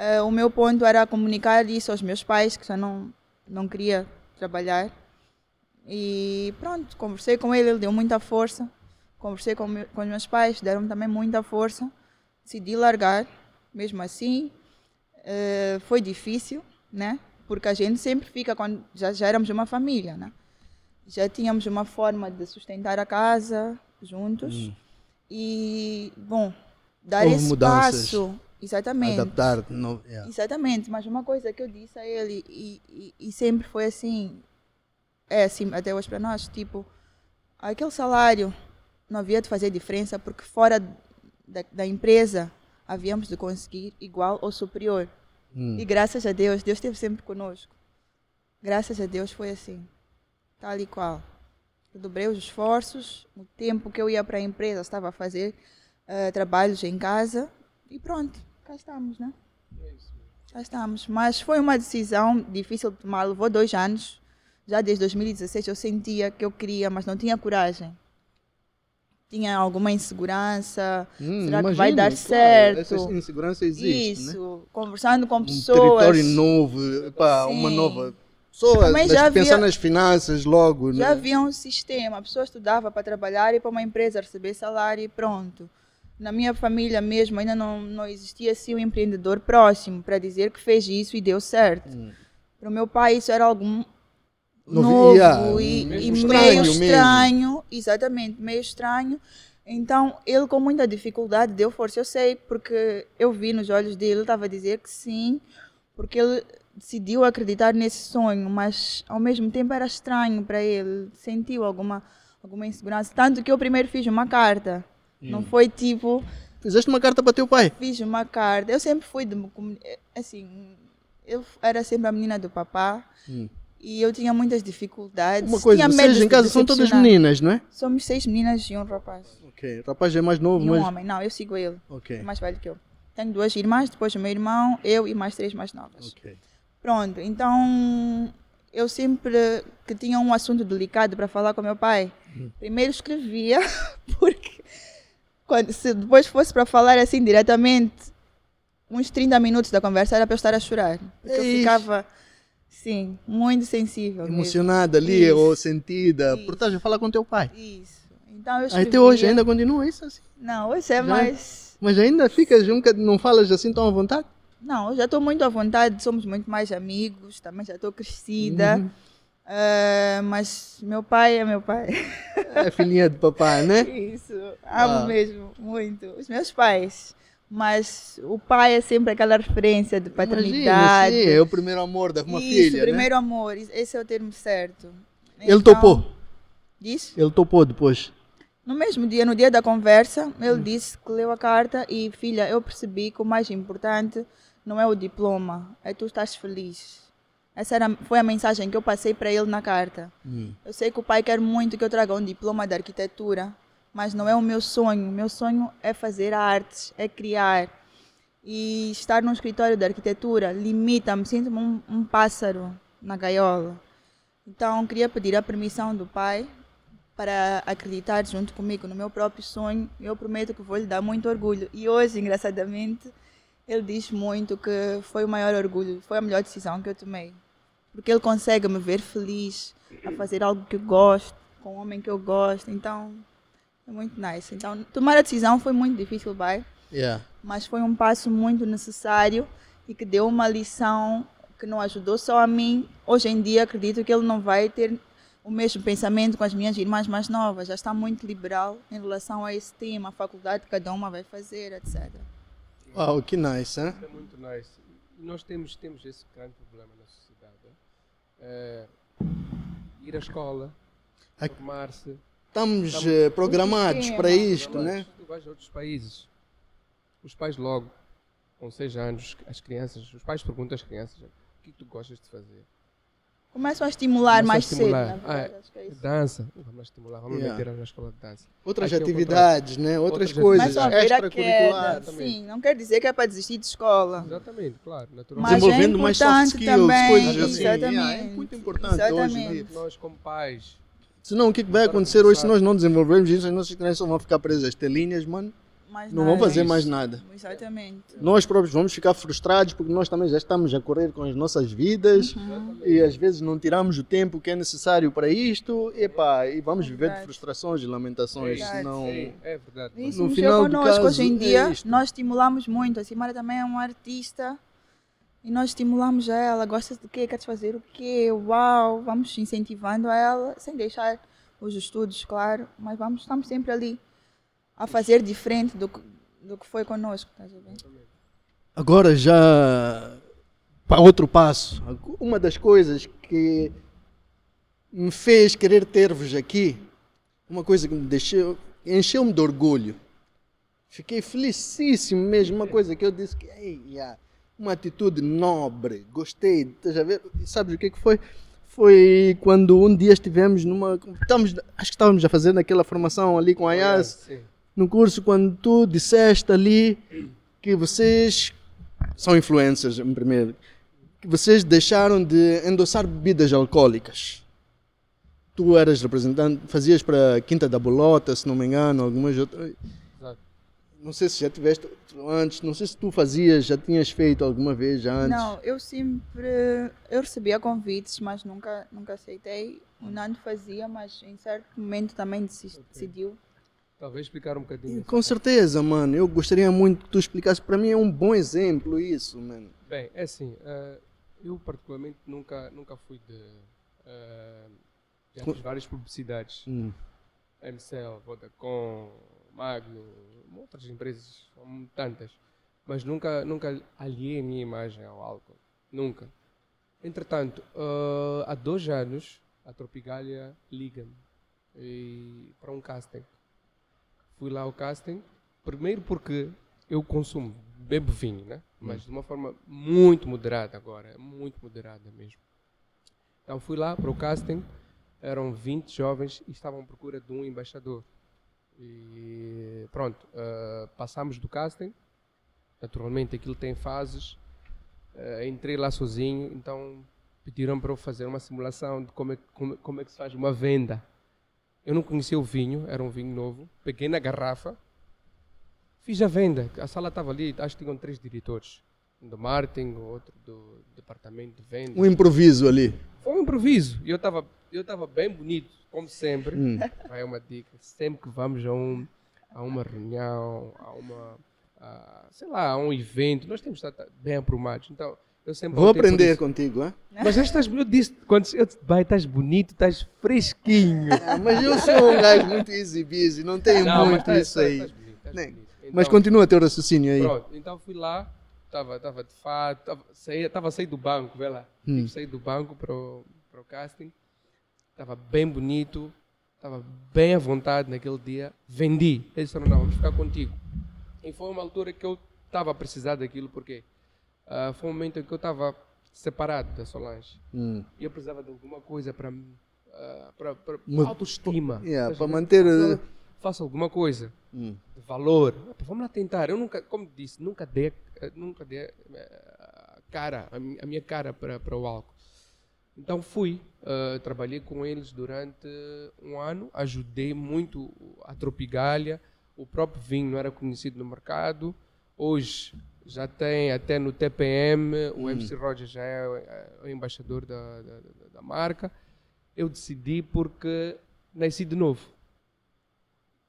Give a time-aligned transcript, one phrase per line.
[0.00, 3.12] Eh, o meu ponto era comunicar isso aos meus pais, que já não,
[3.48, 4.06] não queria
[4.38, 4.90] trabalhar.
[5.86, 8.70] E pronto, conversei com ele, ele deu muita força.
[9.18, 11.90] Conversei com, meu- com os meus pais, deram também muita força.
[12.44, 13.26] Decidi largar,
[13.74, 14.52] mesmo assim.
[15.24, 17.18] Eh, foi difícil, né?
[17.48, 20.32] Porque a gente sempre fica, quando já, já éramos uma família, né?
[21.10, 24.70] já tínhamos uma forma de sustentar a casa juntos
[25.30, 26.52] e bom
[27.02, 28.04] dar Houve esse mudanças.
[28.04, 29.64] espaço exatamente Adaptar.
[29.70, 30.28] No, yeah.
[30.28, 34.42] exatamente mas uma coisa que eu disse a ele e, e, e sempre foi assim
[35.28, 36.84] é assim até hoje para nós tipo
[37.58, 38.52] aquele salário
[39.08, 40.80] não havia de fazer diferença porque fora
[41.46, 42.50] da, da empresa
[42.86, 45.08] havíamos de conseguir igual ou superior
[45.54, 45.76] Hum.
[45.78, 47.74] e graças a Deus, Deus esteve sempre conosco.
[48.62, 49.86] Graças a Deus foi assim,
[50.58, 51.22] tal e qual.
[51.94, 55.54] Eu dobrei os esforços, o tempo que eu ia para a empresa estava a fazer
[56.06, 57.50] eh, trabalhos em casa
[57.88, 58.38] e pronto,
[58.68, 59.32] cá estamos, né?
[60.52, 61.06] Cá estamos.
[61.08, 64.20] Mas foi uma decisão difícil de tomar, levou dois anos.
[64.66, 67.96] Já desde 2016 eu sentia que eu queria, mas não tinha coragem.
[69.30, 71.06] Tinha alguma insegurança.
[71.20, 72.78] Hum, Será que vai dar claro, certo?
[72.80, 74.22] Essa insegurança existe.
[74.22, 74.30] Né?
[74.32, 75.78] Isso, conversando com Um pessoas.
[75.78, 76.78] território novo,
[77.12, 78.14] pá, uma nova
[78.50, 78.86] pessoa.
[78.86, 80.92] Também já havia- pensar nas finanças logo.
[80.94, 81.12] Já né?
[81.12, 85.08] havia um sistema, a pessoa estudava para trabalhar e para uma empresa receber salário e
[85.08, 85.68] pronto.
[86.18, 90.60] Na minha família mesmo ainda não, não existia assim um empreendedor próximo para dizer que
[90.60, 91.96] fez isso e deu certo.
[92.58, 93.86] Para o meu pai isso era Novi-
[94.66, 96.84] novo yeah, e, mesmo e estranho meio mesmo.
[96.84, 99.20] estranho, exatamente, meio estranho.
[99.64, 104.12] Então ele com muita dificuldade deu força, eu sei, porque eu vi nos olhos dele,
[104.12, 105.40] ele estava a dizer que sim,
[105.94, 106.42] porque ele
[106.74, 112.02] decidiu acreditar nesse sonho, mas ao mesmo tempo era estranho para ele, sentiu alguma
[112.42, 114.84] alguma insegurança, tanto que eu primeiro fiz uma carta.
[115.20, 116.22] Não foi tipo,
[116.60, 117.72] Fizeste uma carta para teu pai.
[117.78, 118.72] fiz uma carta.
[118.72, 119.36] Eu sempre fui de
[120.16, 120.76] assim,
[121.26, 123.04] eu era sempre a menina do papá.
[123.80, 125.48] E eu tinha muitas dificuldades.
[125.48, 127.60] Uma coisa, tinha vocês em casa são todas meninas, não é?
[127.70, 129.24] Somos seis meninas e um rapaz.
[129.46, 129.80] Ok.
[129.80, 130.84] O rapaz é mais novo, E um mas.
[130.84, 131.04] homem.
[131.04, 131.76] Não, eu sigo ele.
[131.88, 132.16] Ok.
[132.16, 132.76] É mais velho que eu.
[133.14, 136.12] Tenho duas irmãs, depois o meu irmão, eu e mais três mais novas.
[136.12, 136.36] Ok.
[136.82, 138.32] Pronto, então
[138.72, 142.12] eu sempre que tinha um assunto delicado para falar com meu pai,
[142.58, 143.58] primeiro escrevia,
[144.18, 144.62] porque
[145.48, 148.12] quando, se depois fosse para falar assim diretamente,
[148.88, 150.98] uns 30 minutos da conversa era para eu estar a chorar.
[151.22, 151.58] Porque eu Ixi.
[151.58, 152.06] ficava,
[152.68, 154.24] sim, muito sensível.
[154.24, 154.36] mesmo.
[154.36, 155.36] Emocionada ali Isso.
[155.36, 156.44] ou sentida Isso.
[156.44, 157.50] por estás a falar com teu pai.
[157.56, 157.98] Isso.
[158.30, 160.20] Então eu Até hoje ainda continua isso assim.
[160.40, 161.02] Não, hoje é Já?
[161.02, 161.76] mais...
[161.80, 164.26] Mas ainda ficas, nunca não falas assim tão à vontade?
[164.60, 168.76] Não, eu já estou muito à vontade, somos muito mais amigos, também já estou crescida.
[168.76, 168.90] Uhum.
[169.50, 171.86] Ah, mas meu pai é meu pai.
[172.54, 173.80] É filhinha de papai, né?
[173.82, 175.06] Isso, amo Ah.
[175.06, 176.04] mesmo, muito.
[176.18, 177.14] Os meus pais.
[177.50, 181.14] Mas o pai é sempre aquela referência de Imagina, paternidade.
[181.16, 184.04] sim, é o primeiro amor da uma Isso, filha, primeiro amor, is- esse é o
[184.04, 184.88] termo certo.
[185.38, 185.46] né?
[185.46, 186.12] Ele Então, topou,
[186.78, 187.18] Disse?
[187.18, 188.12] ele topou depois.
[188.66, 190.32] No mesmo dia, no dia da conversa, Hum.
[190.42, 194.26] ele disse que leu a carta e, filha, eu percebi que o mais importante
[194.66, 197.07] não é o diploma, é tu estás feliz.
[197.58, 200.12] Essa era, foi a mensagem que eu passei para ele na carta.
[200.24, 200.54] Hum.
[200.64, 203.52] Eu sei que o pai quer muito que eu traga um diploma de arquitetura,
[203.92, 205.08] mas não é o meu sonho.
[205.08, 207.68] O meu sonho é fazer artes, é criar.
[208.44, 213.74] E estar num escritório de arquitetura limita-me, sinto-me um, um pássaro na gaiola.
[214.46, 216.48] Então, queria pedir a permissão do pai
[217.16, 219.90] para acreditar junto comigo no meu próprio sonho.
[220.00, 221.68] Eu prometo que vou lhe dar muito orgulho.
[221.74, 223.12] E hoje, engraçadamente,
[223.66, 227.34] ele diz muito que foi o maior orgulho, foi a melhor decisão que eu tomei.
[227.92, 229.74] Porque ele consegue me ver feliz
[230.04, 232.70] a fazer algo que eu gosto, com um homem que eu gosto.
[232.70, 233.14] Então,
[233.86, 234.54] é muito nice.
[234.54, 237.22] Então, tomar a decisão foi muito difícil, pai Yeah.
[237.42, 239.46] mas foi um passo muito necessário
[239.86, 241.26] e que deu uma lição
[241.58, 242.88] que não ajudou só a mim.
[243.06, 244.98] Hoje em dia acredito que ele não vai ter
[245.44, 249.44] o mesmo pensamento com as minhas irmãs mais novas, já está muito liberal em relação
[249.44, 252.10] a esse tema, a faculdade que cada uma vai fazer, etc.
[252.94, 253.94] Uau, que nice, hein?
[254.02, 254.70] É muito nice.
[255.18, 257.27] Nós temos, temos esse grande problema na sociedade.
[258.40, 258.86] É,
[260.02, 260.72] ir à escola,
[261.38, 262.16] formar-se.
[262.48, 265.06] Estamos Estamos- eh, programados sistema, para isto, Mas né?
[265.16, 266.28] Tu vais a outros países.
[267.22, 267.90] Os pais logo,
[268.58, 271.30] com 6 anos, as crianças, os pais perguntam às crianças o
[271.62, 272.64] que tu gostas de fazer.
[273.52, 275.06] Começam a estimular Começam a mais estimular.
[275.06, 276.00] cedo, na verdade, Ah, acho que é isso.
[276.02, 277.58] Dança, vamos estimular, vamos Yeah.
[277.58, 278.44] meter na escola de dança.
[278.64, 279.98] Outras Aqui é atividades, né?
[279.98, 282.02] Outras, Outras coisas a a extracurriculares.
[282.08, 282.30] Exatamente.
[282.32, 284.22] sim, não quer dizer que é para desistir de escola.
[284.26, 285.54] Exatamente, claro, Mas naturalmente.
[285.54, 287.60] Desenvolvendo é mais soft skills, também, coisas assim.
[287.60, 287.98] exatamente.
[287.98, 289.52] É muito importante hoje Exatamente.
[289.64, 289.66] dia.
[289.74, 290.78] Nós, como pais,
[291.22, 293.46] Senão o que que vai acontecer hoje se nós não desenvolvermos isso?
[293.46, 295.52] As nossas crianças vão ficar presas às telinhas, mano.
[295.90, 296.44] Mais Não vão nada.
[296.46, 297.22] fazer mais nada.
[297.34, 298.02] Exatamente.
[298.20, 301.72] Nós próprios vamos ficar frustrados porque nós também já estamos a correr com as nossas
[301.72, 302.80] vidas Uhum.
[302.84, 306.86] e às vezes não tiramos o tempo que é necessário para isto epá, e vamos
[306.86, 308.58] viver de frustrações e lamentações.
[308.58, 308.78] Verdade.
[308.78, 309.06] Senão...
[309.06, 309.94] sim, é verdade.
[310.08, 310.94] Isso No final do connosco.
[311.04, 311.88] caso, Hoje em é dia, isto.
[311.88, 313.00] nós estimulamos muito.
[313.00, 314.58] A Simara também é uma artista
[315.42, 316.66] e nós estimulamos ela.
[316.66, 317.26] Gosta de quê?
[317.26, 318.30] Queres fazer o quê?
[318.30, 319.00] Uau!
[319.02, 321.18] Vamos incentivando ela, sem deixar
[321.60, 323.98] os estudos, claro, mas vamos, estamos sempre ali
[324.78, 326.00] a fazer diferente do, que-
[326.42, 327.30] do que foi connosco.
[327.32, 327.76] Estás a ver?
[328.76, 330.16] Agora já
[330.86, 331.82] para outro passo.
[332.20, 333.72] Uma das coisas que
[334.92, 336.76] me fez querer ter-vos aqui,
[337.50, 339.94] uma coisa que me deixou, encheu-me de orgulho.
[340.88, 344.16] Fiquei felicíssimo mesmo, uma coisa que eu disse que ei, yeah,
[344.58, 347.20] uma atitude nobre, gostei, estás a ver?
[347.40, 348.18] E sabes o que que foi?
[348.66, 353.54] Foi quando um dia estivemos numa, estamos, acho que estávamos a fazer naquela formação ali
[353.54, 354.40] com a Yas, Sim.
[354.78, 356.96] No curso quando tu disseste ali
[357.60, 358.54] que vocês
[359.16, 360.54] são influencers, em primeiro,
[361.20, 364.40] que vocês deixaram de endossar bebidas alcoólicas.
[365.56, 369.74] Tu eras representante, fazias para a Quinta da Bolota, se não me engano, algumas outras.
[370.20, 370.38] Exato.
[371.02, 371.88] Não sei se já tiveste
[372.28, 375.36] antes, não sei se tu fazias, já tinhas feito alguma vez já antes.
[375.36, 379.82] Não, eu sempre eu recebia convites, mas nunca nunca aceitei.
[380.00, 383.36] O Nando fazia, mas em certo momento também decidiu.
[383.98, 385.04] Talvez explicar um bocadinho.
[385.04, 386.14] Com certeza, mano.
[386.14, 387.60] Eu gostaria muito que tu explicasse.
[387.60, 389.70] Para mim é um bom exemplo isso, mano.
[389.88, 391.00] Bem, é assim, eh,
[391.42, 393.56] eu particularmente nunca, nunca fui de.
[394.06, 394.68] eh,
[395.34, 396.64] já fiz várias publicidades.
[396.68, 396.92] Hum.
[397.60, 399.10] MCL, Vodacom,
[399.52, 400.04] Magno,
[400.56, 401.50] outras empresas,
[401.94, 402.30] tantas.
[402.86, 405.56] Mas nunca, nunca aliei a minha imagem ao álcool.
[405.90, 406.30] Nunca.
[407.02, 411.16] Entretanto, eh, há dois anos, a Tropigália liga-me
[412.60, 413.24] para um casting.
[414.38, 415.22] Fui lá ao casting,
[415.64, 416.48] primeiro porque
[416.88, 418.62] eu consumo, bebo vinho, né?
[418.80, 422.40] Mas de uma forma muito moderada agora, muito moderada mesmo.
[423.42, 424.62] Então fui lá para o casting,
[425.20, 428.04] eram 20 jovens e estavam à procura de um embaixador.
[428.78, 431.92] E pronto, eh, passámos do casting,
[432.80, 434.38] naturalmente aquilo tem fases,
[435.16, 437.04] eh, entrei lá sozinho, então
[437.44, 440.32] pediram para eu fazer uma simulação de como é, como, como é que se faz
[440.34, 441.02] uma venda.
[441.88, 444.76] Eu não conhecia o vinho, era um vinho novo, peguei na garrafa,
[446.08, 446.70] Fiz a venda.
[446.78, 448.82] A sala estava ali, acho que tinham três diretores.
[449.20, 451.94] Um do marketing, outro do departamento de vendas.
[451.94, 452.94] Um improviso ali.
[453.22, 454.00] Foi um improviso.
[454.02, 456.56] E eu estava eu tava bem bonito, como sempre.
[456.56, 456.78] Hum.
[457.06, 457.72] Vai uma dica.
[457.78, 459.06] Sempre que vamos a, um,
[459.50, 461.38] a uma reunião, a uma,
[461.78, 464.90] a, sei lá, a um evento, nós temos que estar bem aprumados.
[464.90, 465.14] Então,
[465.72, 466.94] Vou aprender contigo, hein?
[467.24, 471.08] Mas já estás, eu disse, quando eu disse, vai, estás bonito, estás fresquinho.
[471.26, 474.48] Ah, mas eu sou um gajo muito easy busy, não tenho Não, mas muito estás-
[474.48, 474.72] isso aí.
[474.74, 475.68] estás bonito, Nem- bonito.
[475.92, 477.20] Mas Então, continua teu raciocínio aí.
[477.22, 478.30] Pronto, então fui lá,
[478.66, 481.66] estava tava de fato, estava saí, tava sair do banco, vê lá.
[481.86, 482.04] Hum.
[482.04, 483.24] Que sair do banco para o
[483.66, 484.12] casting.
[484.92, 486.12] Estava bem bonito,
[486.56, 488.52] estava bem à vontade naquele dia.
[488.68, 489.22] Vendi.
[489.36, 490.52] Eles disseram, não, vamos ficar contigo.
[491.24, 493.82] E foi uma altura que eu estava a precisar daquilo, porque
[494.48, 495.74] ah, foi um momento em que eu estava
[496.12, 497.40] separado da Solange.
[497.54, 497.84] Hum.
[497.98, 499.32] E eu precisava de alguma coisa para
[499.92, 500.56] ah, para
[501.06, 501.80] autoestima.
[501.84, 504.76] Yeah, para manter, eh, Faço- Faço alguma coisa Hum.
[504.96, 505.54] de valor.
[505.86, 506.50] Vamos lá tentar.
[506.50, 510.86] Eu nunca, como disse, nunca dei, eh, nunca dei eh, a cara, a mi- a
[510.86, 512.14] minha cara para, o álcool.
[512.96, 515.68] Então fui, eh, trabalhei com eles durante
[516.20, 517.92] um ano, ajudei muito
[518.24, 519.20] a Tropigalha,
[519.56, 521.72] o próprio vinho não era conhecido no mercado.
[522.16, 522.74] Hoje
[523.08, 526.28] já tem até no TPM, o MC Roger já é
[526.82, 528.00] o embaixador da, da,
[528.34, 528.92] da- marca.
[529.56, 530.96] Eu decidi porque
[531.34, 532.00] nasci de novo.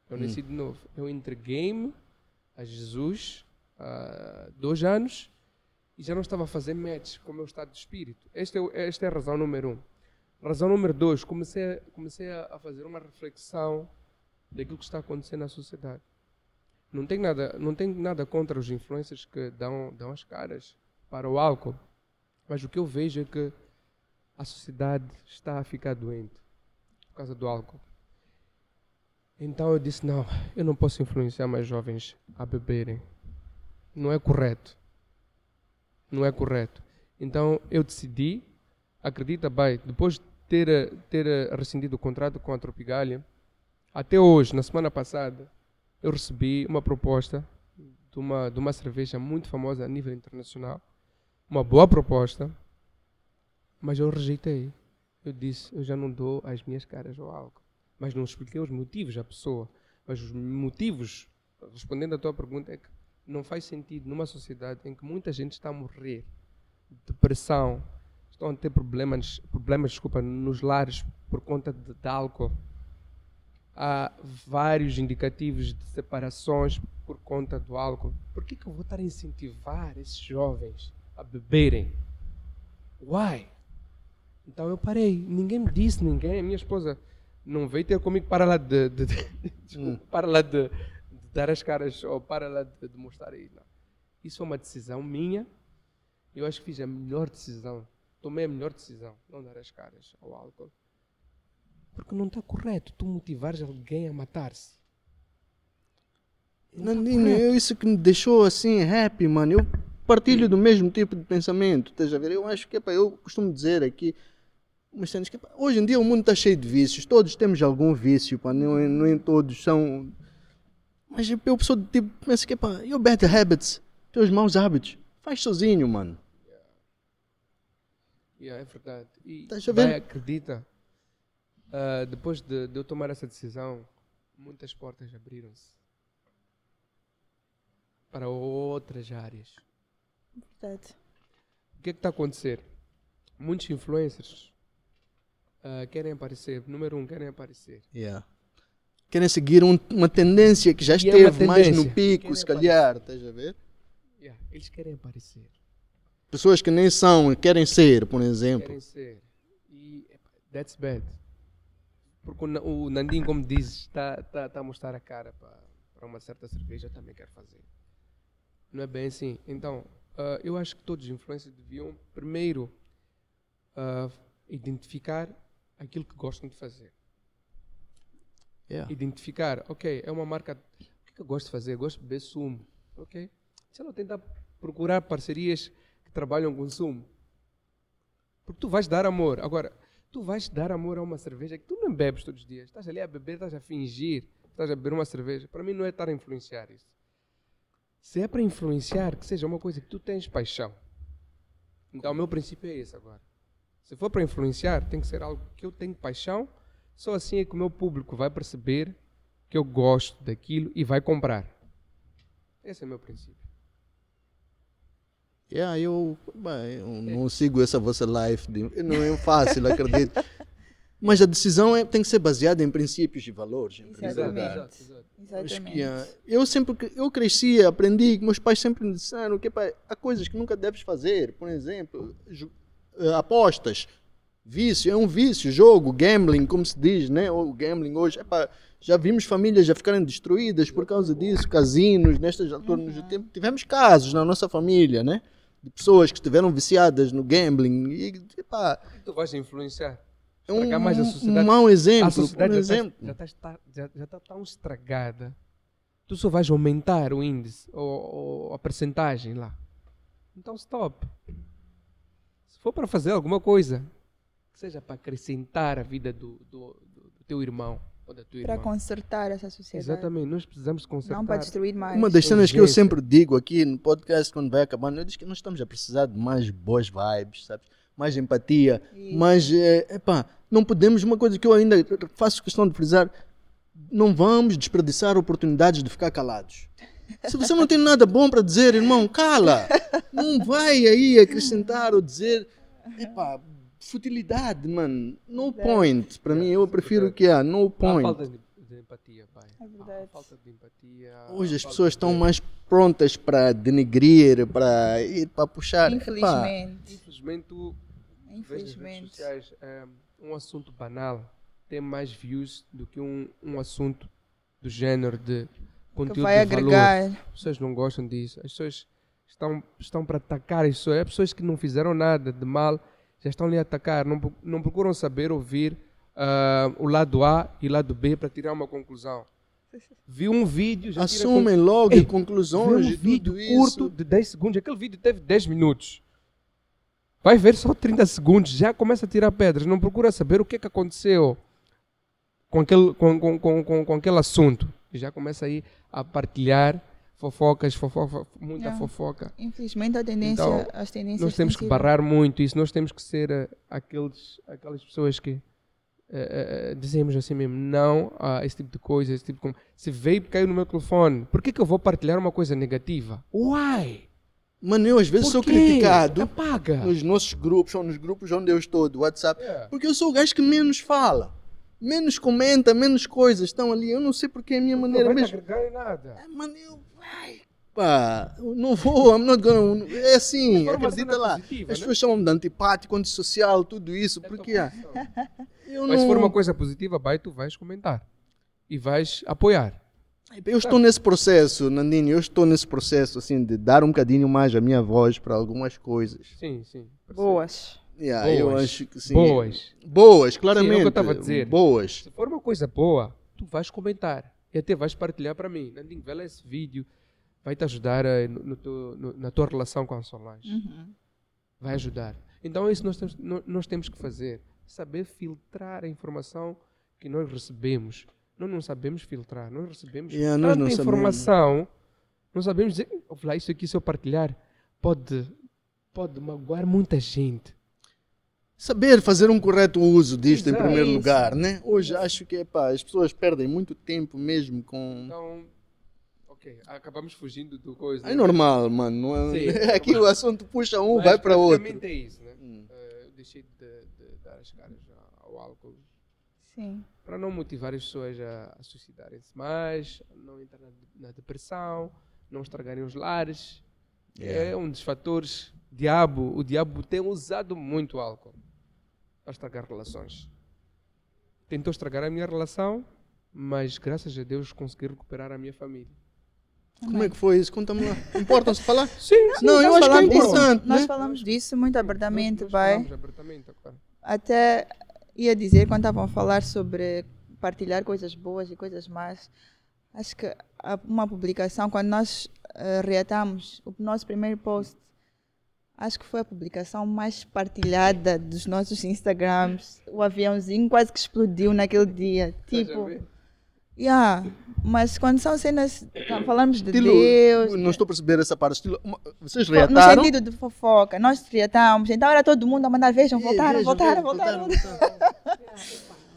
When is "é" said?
8.58-8.88, 9.06-9.10, 23.22-23.26, 34.12-34.20, 36.26-36.32, 62.72-62.78, 118.78-118.88, 128.62-128.66, 141.92-141.94, 150.94-150.98, 168.84-168.88, 180.06-180.12, 195.86-195.90, 198.22-198.28, 202.70-202.74, 207.40-207.46, 212.84-212.86, 219.02-219.18, 221.76-221.86, 234.92-234.96, 250.48-250.54, 279.52-279.96, 299.60-299.64, 340.56-340.60, 374.56-374.58, 379.90-380.16, 384.24-384.28, 400.38-400.42, 412.68-412.72, 438.06-438.10, 439.16-439.32, 439.58-439.72, 441.86-442.06, 454.50-454.58, 467.04-467.10, 469.98-470.08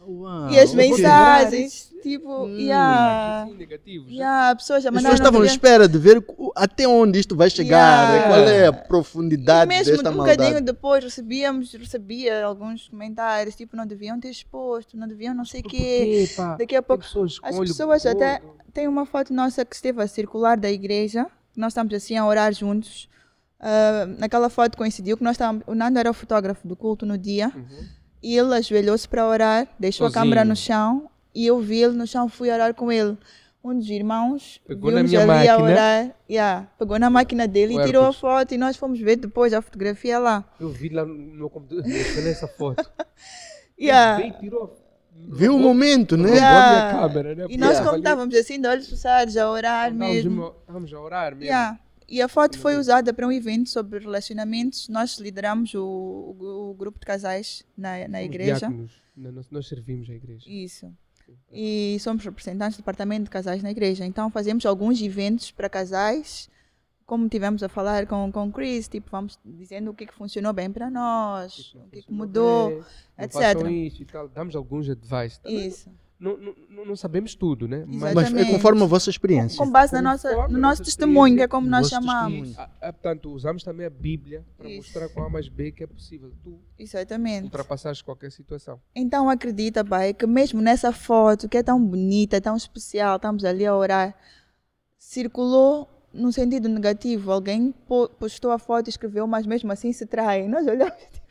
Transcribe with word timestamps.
Uau, 0.09 0.51
E 0.51 0.59
as 0.59 0.75
mensagens. 0.75 1.92
Tipo, 2.03 2.47
Hum. 2.47 2.57
yeah, 2.59 3.47
negativos. 3.57 4.11
yeah, 4.11 4.55
pessoas 4.57 4.83
já 4.83 4.91
As 4.91 4.97
pessoas 4.97 5.15
estavam 5.15 5.43
à 5.43 5.47
espera 5.47 5.89
de 5.89 5.99
ver 5.99 6.25
até 6.57 6.87
onde 6.89 7.19
isto 7.19 7.37
vai 7.37 7.49
chegar, 7.49 8.13
Yeah. 8.13 8.29
qual 8.29 8.41
é 8.49 8.67
a 8.67 8.71
E 8.71 8.89
profundidade 8.89 9.69
mesmo 9.69 9.93
desta 9.93 10.11
um 10.11 10.15
maldade. 10.17 10.37
bocadinho 10.39 10.61
depois 10.65 11.05
recebíamos, 11.05 11.73
recebia 11.75 12.45
alguns 12.45 12.89
comentários, 12.89 13.55
tipo, 13.55 13.77
não 13.77 13.87
deviam 13.87 14.19
ter 14.19 14.31
exposto, 14.31 14.97
não 14.97 15.07
deviam 15.07 15.35
não 15.35 15.45
sei 15.45 15.61
o 15.61 15.65
quê. 15.65 16.29
pá? 16.37 16.57
Daqui 16.57 16.75
a 16.77 16.83
pouco, 16.83 17.05
pessoas 17.05 17.39
as 17.43 17.57
pessoas 17.59 18.05
até 18.05 18.41
gordo. 18.41 18.57
tem 18.75 18.89
uma 18.89 19.07
foto 19.07 19.33
nossa 19.33 19.65
que 19.65 19.75
esteve 19.77 20.03
a 20.03 20.07
circular 20.09 20.57
da 20.59 20.71
igreja, 20.71 21.27
nós 21.57 21.73
estamos 21.73 21.95
assim 21.95 22.17
a 22.17 22.27
orar 22.27 22.53
juntos. 22.53 23.09
Ah, 23.61 24.07
naquela 24.19 24.51
foto 24.51 24.77
coincidiu 24.77 25.17
que 25.17 25.23
nós 25.23 25.35
estávamos, 25.35 25.63
o 25.69 25.75
Nando 25.75 25.97
era 25.99 26.11
o 26.11 26.15
fotógrafo 26.15 26.67
do 26.67 26.75
culto 26.75 27.07
no 27.07 27.17
dia 27.17 27.53
Uhum. 27.55 27.87
e 28.21 28.37
ele 28.37 28.53
ajoelhou-se 28.57 29.07
para 29.09 29.25
orar, 29.25 29.69
deixou 29.79 30.07
a 30.09 30.11
câmera 30.11 30.41
Sozinho. 30.41 30.49
no 30.49 30.57
chão 30.57 31.11
e 31.35 31.47
eu 31.47 31.61
vi 31.61 31.83
ele 31.83 31.95
no 31.95 32.07
chão, 32.07 32.29
fui 32.29 32.51
orar 32.51 32.75
com 32.75 32.91
ele. 32.93 33.17
Um 33.65 33.79
dos 33.79 33.89
irmãos 33.89 34.61
Pegou 34.67 34.91
na 34.91 35.05
minha 35.05 35.21
ali 35.23 35.31
a 35.49 35.57
máquina. 35.57 35.71
orar, 35.73 36.17
yeah, 36.29 36.67
pegou 36.77 36.99
na 36.99 37.09
máquina 37.09 37.47
dele 37.47 37.77
O 37.77 37.81
e 37.81 37.85
tirou 37.87 38.05
a 38.07 38.13
foto 38.13 38.53
e 38.53 38.59
nós 38.59 38.77
fomos 38.77 38.99
ver 38.99 39.15
depois 39.15 39.53
a 39.55 39.63
fotografia 39.63 40.19
lá. 40.19 40.45
Eu 40.59 40.69
vi 40.71 40.89
lá 40.89 41.05
no 41.07 41.15
meu 41.15 41.49
computador 41.49 41.85
nessa 41.87 42.49
foto. 42.49 42.85
Yeah. 43.81 44.19
Veio, 44.23 44.39
tirou. 44.39 44.77
Viu 45.15 45.57
o 45.57 45.59
momento, 45.59 46.17
né? 46.17 46.31
Yeah. 46.31 46.93
minha 46.93 47.09
câmera, 47.09 47.35
né? 47.35 47.47
E 47.49 47.57
nós 47.57 47.71
Yeah. 47.71 47.85
como 47.87 47.99
estávamos 47.99 48.35
assim 48.35 48.61
de 48.61 48.69
olhos 48.69 48.89
fechados 48.89 49.37
a 49.37 49.51
orar 49.51 49.93
mesmo. 49.93 50.55
Estávamos 50.61 50.93
a 50.93 51.01
orar 51.01 51.31
mesmo. 51.33 51.45
Yeah. 51.45 51.79
E 52.09 52.21
a 52.21 52.29
foto 52.29 52.59
foi 52.59 52.77
usada 52.77 53.13
para 53.15 53.27
um 53.27 53.33
evento 53.33 53.71
sobre 53.71 53.99
relacionamentos. 54.01 54.89
Nós 54.89 55.19
lideramos 55.19 55.73
o, 55.75 55.83
o- 56.39 56.71
o 56.71 56.75
grupo 56.75 56.99
de 57.01 57.07
casais 57.07 57.65
na, 57.77 57.97
na 58.09 58.19
Somos 58.19 58.25
igreja. 58.25 58.55
diáconos. 58.69 58.93
Nós 59.51 59.67
servimos 59.69 60.09
a 60.11 60.15
igreja. 60.15 60.45
Isso. 60.49 60.93
E 61.51 61.99
somos 62.01 62.25
representantes 62.25 62.77
do 62.77 62.81
departamento 62.81 63.25
de 63.25 63.31
casais 63.31 63.63
na 63.63 63.71
igreja. 63.71 64.07
Então 64.07 64.31
fazemos 64.31 64.65
alguns 64.65 65.01
eventos 65.03 65.51
para 65.51 65.69
casais, 65.69 66.49
como 67.05 67.29
tivemos 67.29 67.63
a 67.63 67.69
falar 67.69 68.07
com, 68.07 68.33
com 68.33 68.51
Chris, 68.51 68.89
tipo, 68.89 69.11
vamos 69.11 69.39
dizendo 69.45 69.91
o 69.91 69.95
que, 69.95 70.07
que 70.07 70.15
funcionou 70.15 70.53
bem 70.53 70.71
para 70.71 70.89
nós, 70.89 71.75
o 71.75 71.91
que, 71.91 72.03
que 72.03 72.13
mudou, 72.13 72.71
Não 72.71 73.25
etc. 73.25 73.69
isso 73.71 74.03
e 74.03 74.07
tal. 74.07 74.29
Damos 74.29 74.57
alguns 74.57 74.89
advice. 74.89 75.39
Isso. 75.45 75.91
Não, 76.23 76.37
não, 76.71 76.85
não- 76.87 76.95
sabemos 76.97 77.35
tudo, 77.35 77.67
né? 77.67 77.79
Exatamente. 77.91 78.33
Mas 78.33 78.49
é 78.49 78.51
conforme 78.53 78.81
a 78.83 78.87
vossa 78.87 79.11
experiência. 79.11 79.59
Com 79.59 79.69
base 79.69 79.93
na 79.93 80.01
nossa, 80.01 80.31
no 80.33 80.39
a 80.39 80.43
nosso 80.49 80.59
nossa 80.61 80.85
testemunho, 80.85 81.35
que 81.37 81.43
é 81.43 81.49
como 81.49 81.69
nós 81.69 81.89
chamamos. 81.89 82.49
testemunho. 82.51 82.55
Ah, 82.59 82.89
ah, 82.89 82.93
portanto, 82.93 83.33
usamos 83.33 83.65
também 83.65 83.87
a 83.87 83.91
Bíblia 83.91 84.45
para 84.57 84.69
Isso. 84.69 84.77
mostrar 84.77 85.09
com 85.09 85.21
A 85.23 85.29
mais 85.29 85.49
B 85.49 85.73
que 85.73 85.83
é 85.83 85.87
possível 85.87 86.31
tu 86.45 86.61
Exatamente. 86.79 87.45
ultrapassares 87.47 88.01
qualquer 88.03 88.31
situação. 88.31 88.81
Então 88.95 89.29
acredita, 89.29 89.85
pai, 89.85 90.15
que 90.15 90.25
mesmo 90.25 90.61
nessa 90.63 90.93
foto 90.93 91.49
que 91.49 91.57
é 91.59 91.63
tão 91.63 91.85
bonita, 91.85 92.41
tão 92.41 92.57
especial, 92.57 93.17
estamos 93.17 93.45
ali 93.45 93.67
a 93.67 93.75
orar, 93.75 94.15
circulou 94.99 95.89
no 96.13 96.33
sentido 96.33 96.69
negativo. 96.69 97.33
Alguém 97.33 97.73
po- 97.89 98.09
postou 98.11 98.51
a 98.53 98.59
foto 98.59 98.87
e 98.87 98.91
escreveu, 98.91 99.27
mas 99.27 99.47
mesmo 99.47 99.73
assim 99.73 99.93
se 99.93 100.07
traem. 100.07 100.49
Nós 100.49 100.67
olhamos. 100.67 100.95
tipo, 100.95 101.23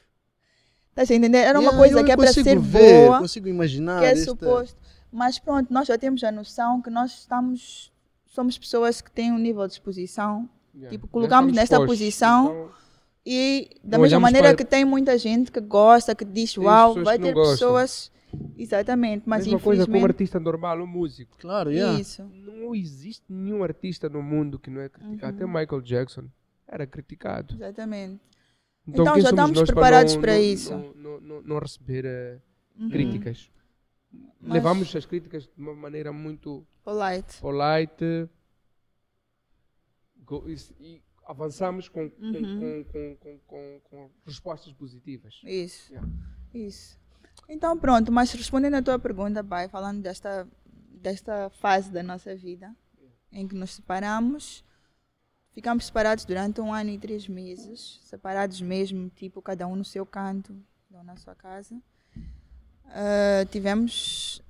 Estás 0.90 1.10
a 1.10 1.16
entender? 1.16 1.38
Era 1.38 1.58
uma 1.58 1.70
Yeah, 1.72 1.78
coisa 1.78 2.00
eu 2.02 2.06
que 2.06 2.12
é 2.12 2.18
para 2.18 2.34
ser 2.34 2.60
ver, 2.60 3.06
boa, 3.08 3.20
Consigo 3.20 3.48
imaginar. 3.48 4.00
que 4.02 4.06
é 4.08 4.12
esta- 4.12 4.26
suposto. 4.26 4.76
Mas 5.12 5.38
pronto, 5.40 5.72
nós 5.74 5.88
já 5.88 5.98
temos 5.98 6.24
a 6.24 6.32
noção 6.32 6.82
que 6.82 6.90
nós 6.90 7.12
estamos, 7.20 7.92
somos 8.26 8.58
pessoas 8.58 9.02
que 9.02 9.12
têm 9.12 9.32
um 9.32 9.38
nível 9.38 9.66
de 9.68 9.74
exposição 9.74 10.50
Yeah. 10.74 10.90
Tipo, 10.90 11.06
colocamos 11.10 11.52
nesta 11.52 11.76
expostos, 11.76 11.98
posição, 11.98 12.46
então, 12.46 12.72
E 13.26 13.70
da 13.84 13.98
mesma 14.00 14.22
maneira 14.22 14.48
para- 14.48 14.56
que 14.58 14.64
tem 14.64 14.86
muita 14.86 15.18
gente 15.18 15.52
que 15.52 15.60
gosta, 15.60 16.16
que 16.16 16.24
diz 16.24 16.54
Tem 16.54 16.64
uau, 16.64 17.04
vai 17.04 17.20
ter 17.20 17.34
gostam. 17.34 17.54
pessoas. 17.56 18.10
Exatamente, 18.58 19.24
mas 19.26 19.46
mesma 19.46 19.60
coisa 19.60 19.82
como 19.84 19.98
infelizmente. 19.98 20.12
artista 20.16 20.40
normal, 20.40 20.80
um 20.82 20.88
músico. 20.88 21.38
Claro, 21.38 21.72
yeah. 21.72 22.00
Isso. 22.00 22.24
Não 22.24 22.74
existe 22.74 23.26
nenhum 23.28 23.62
artista 23.66 24.08
no 24.08 24.24
mundo 24.24 24.58
que 24.58 24.70
não 24.70 24.80
é 24.80 24.88
criticado. 24.88 25.34
Uhum. 25.44 25.50
Até 25.52 25.60
Michael 25.60 25.82
Jackson 25.82 26.24
era 26.66 26.88
criticado. 26.88 27.54
Exatamente. 27.56 28.22
Então, 28.88 29.04
Então, 29.04 29.20
já 29.22 29.30
estamos 29.30 29.52
nós 29.58 29.66
para 29.68 29.74
preparados 29.76 30.14
não- 30.16 30.22
para 30.22 30.34
não- 30.36 30.40
isso. 30.42 30.72
Não, 30.96 31.20
não, 31.22 31.42
receber 31.60 32.06
eh, 32.06 32.38
Uhum. 32.80 32.90
críticas. 32.90 33.52
Mas- 34.40 34.54
Levamos 34.54 34.96
as 34.96 35.06
críticas 35.06 35.44
de 35.44 35.52
uma 35.62 35.74
maneira 35.74 36.12
muito 36.12 36.66
Polite. 36.84 37.40
polite 37.40 38.30
e, 40.80 41.02
avançamos 41.26 41.88
com, 41.88 42.02
Uhum. 42.20 42.60
com, 42.60 42.84
com, 42.86 43.16
com, 43.18 43.40
com, 43.48 43.80
com 43.90 44.10
respostas 44.26 44.74
positivas. 44.74 45.40
Isso. 45.44 45.92
Yeah. 45.92 46.10
Isso. 46.54 47.00
Então 47.48 47.78
pronto, 47.78 48.12
mas 48.12 48.32
respondendo 48.32 48.76
à 48.76 48.82
tua 48.82 49.00
pergunta, 49.00 49.44
pai, 49.44 49.68
falando 49.70 50.02
desta, 50.02 50.48
desta 50.92 51.50
fase 51.50 51.92
da 51.92 52.04
nossa 52.04 52.36
vida 52.36 52.76
em 53.32 53.48
que 53.48 53.56
nos 53.56 53.72
separamos, 53.76 54.64
ficamos 55.52 55.86
separados 55.86 56.26
durante 56.26 56.60
um 56.60 56.74
ano 56.74 56.90
e 56.90 56.98
três 57.00 57.28
meses, 57.28 58.00
separados 58.04 58.62
mesmo, 58.62 59.10
tipo, 59.10 59.42
cada 59.42 59.66
um 59.68 59.76
no 59.76 59.86
seu 59.86 60.06
canto, 60.06 60.62
cada 60.90 61.02
um 61.02 61.06
na 61.06 61.16
sua 61.16 61.34
casa. 61.36 61.82
Ah, 62.94 63.46
tivemos, 63.50 64.42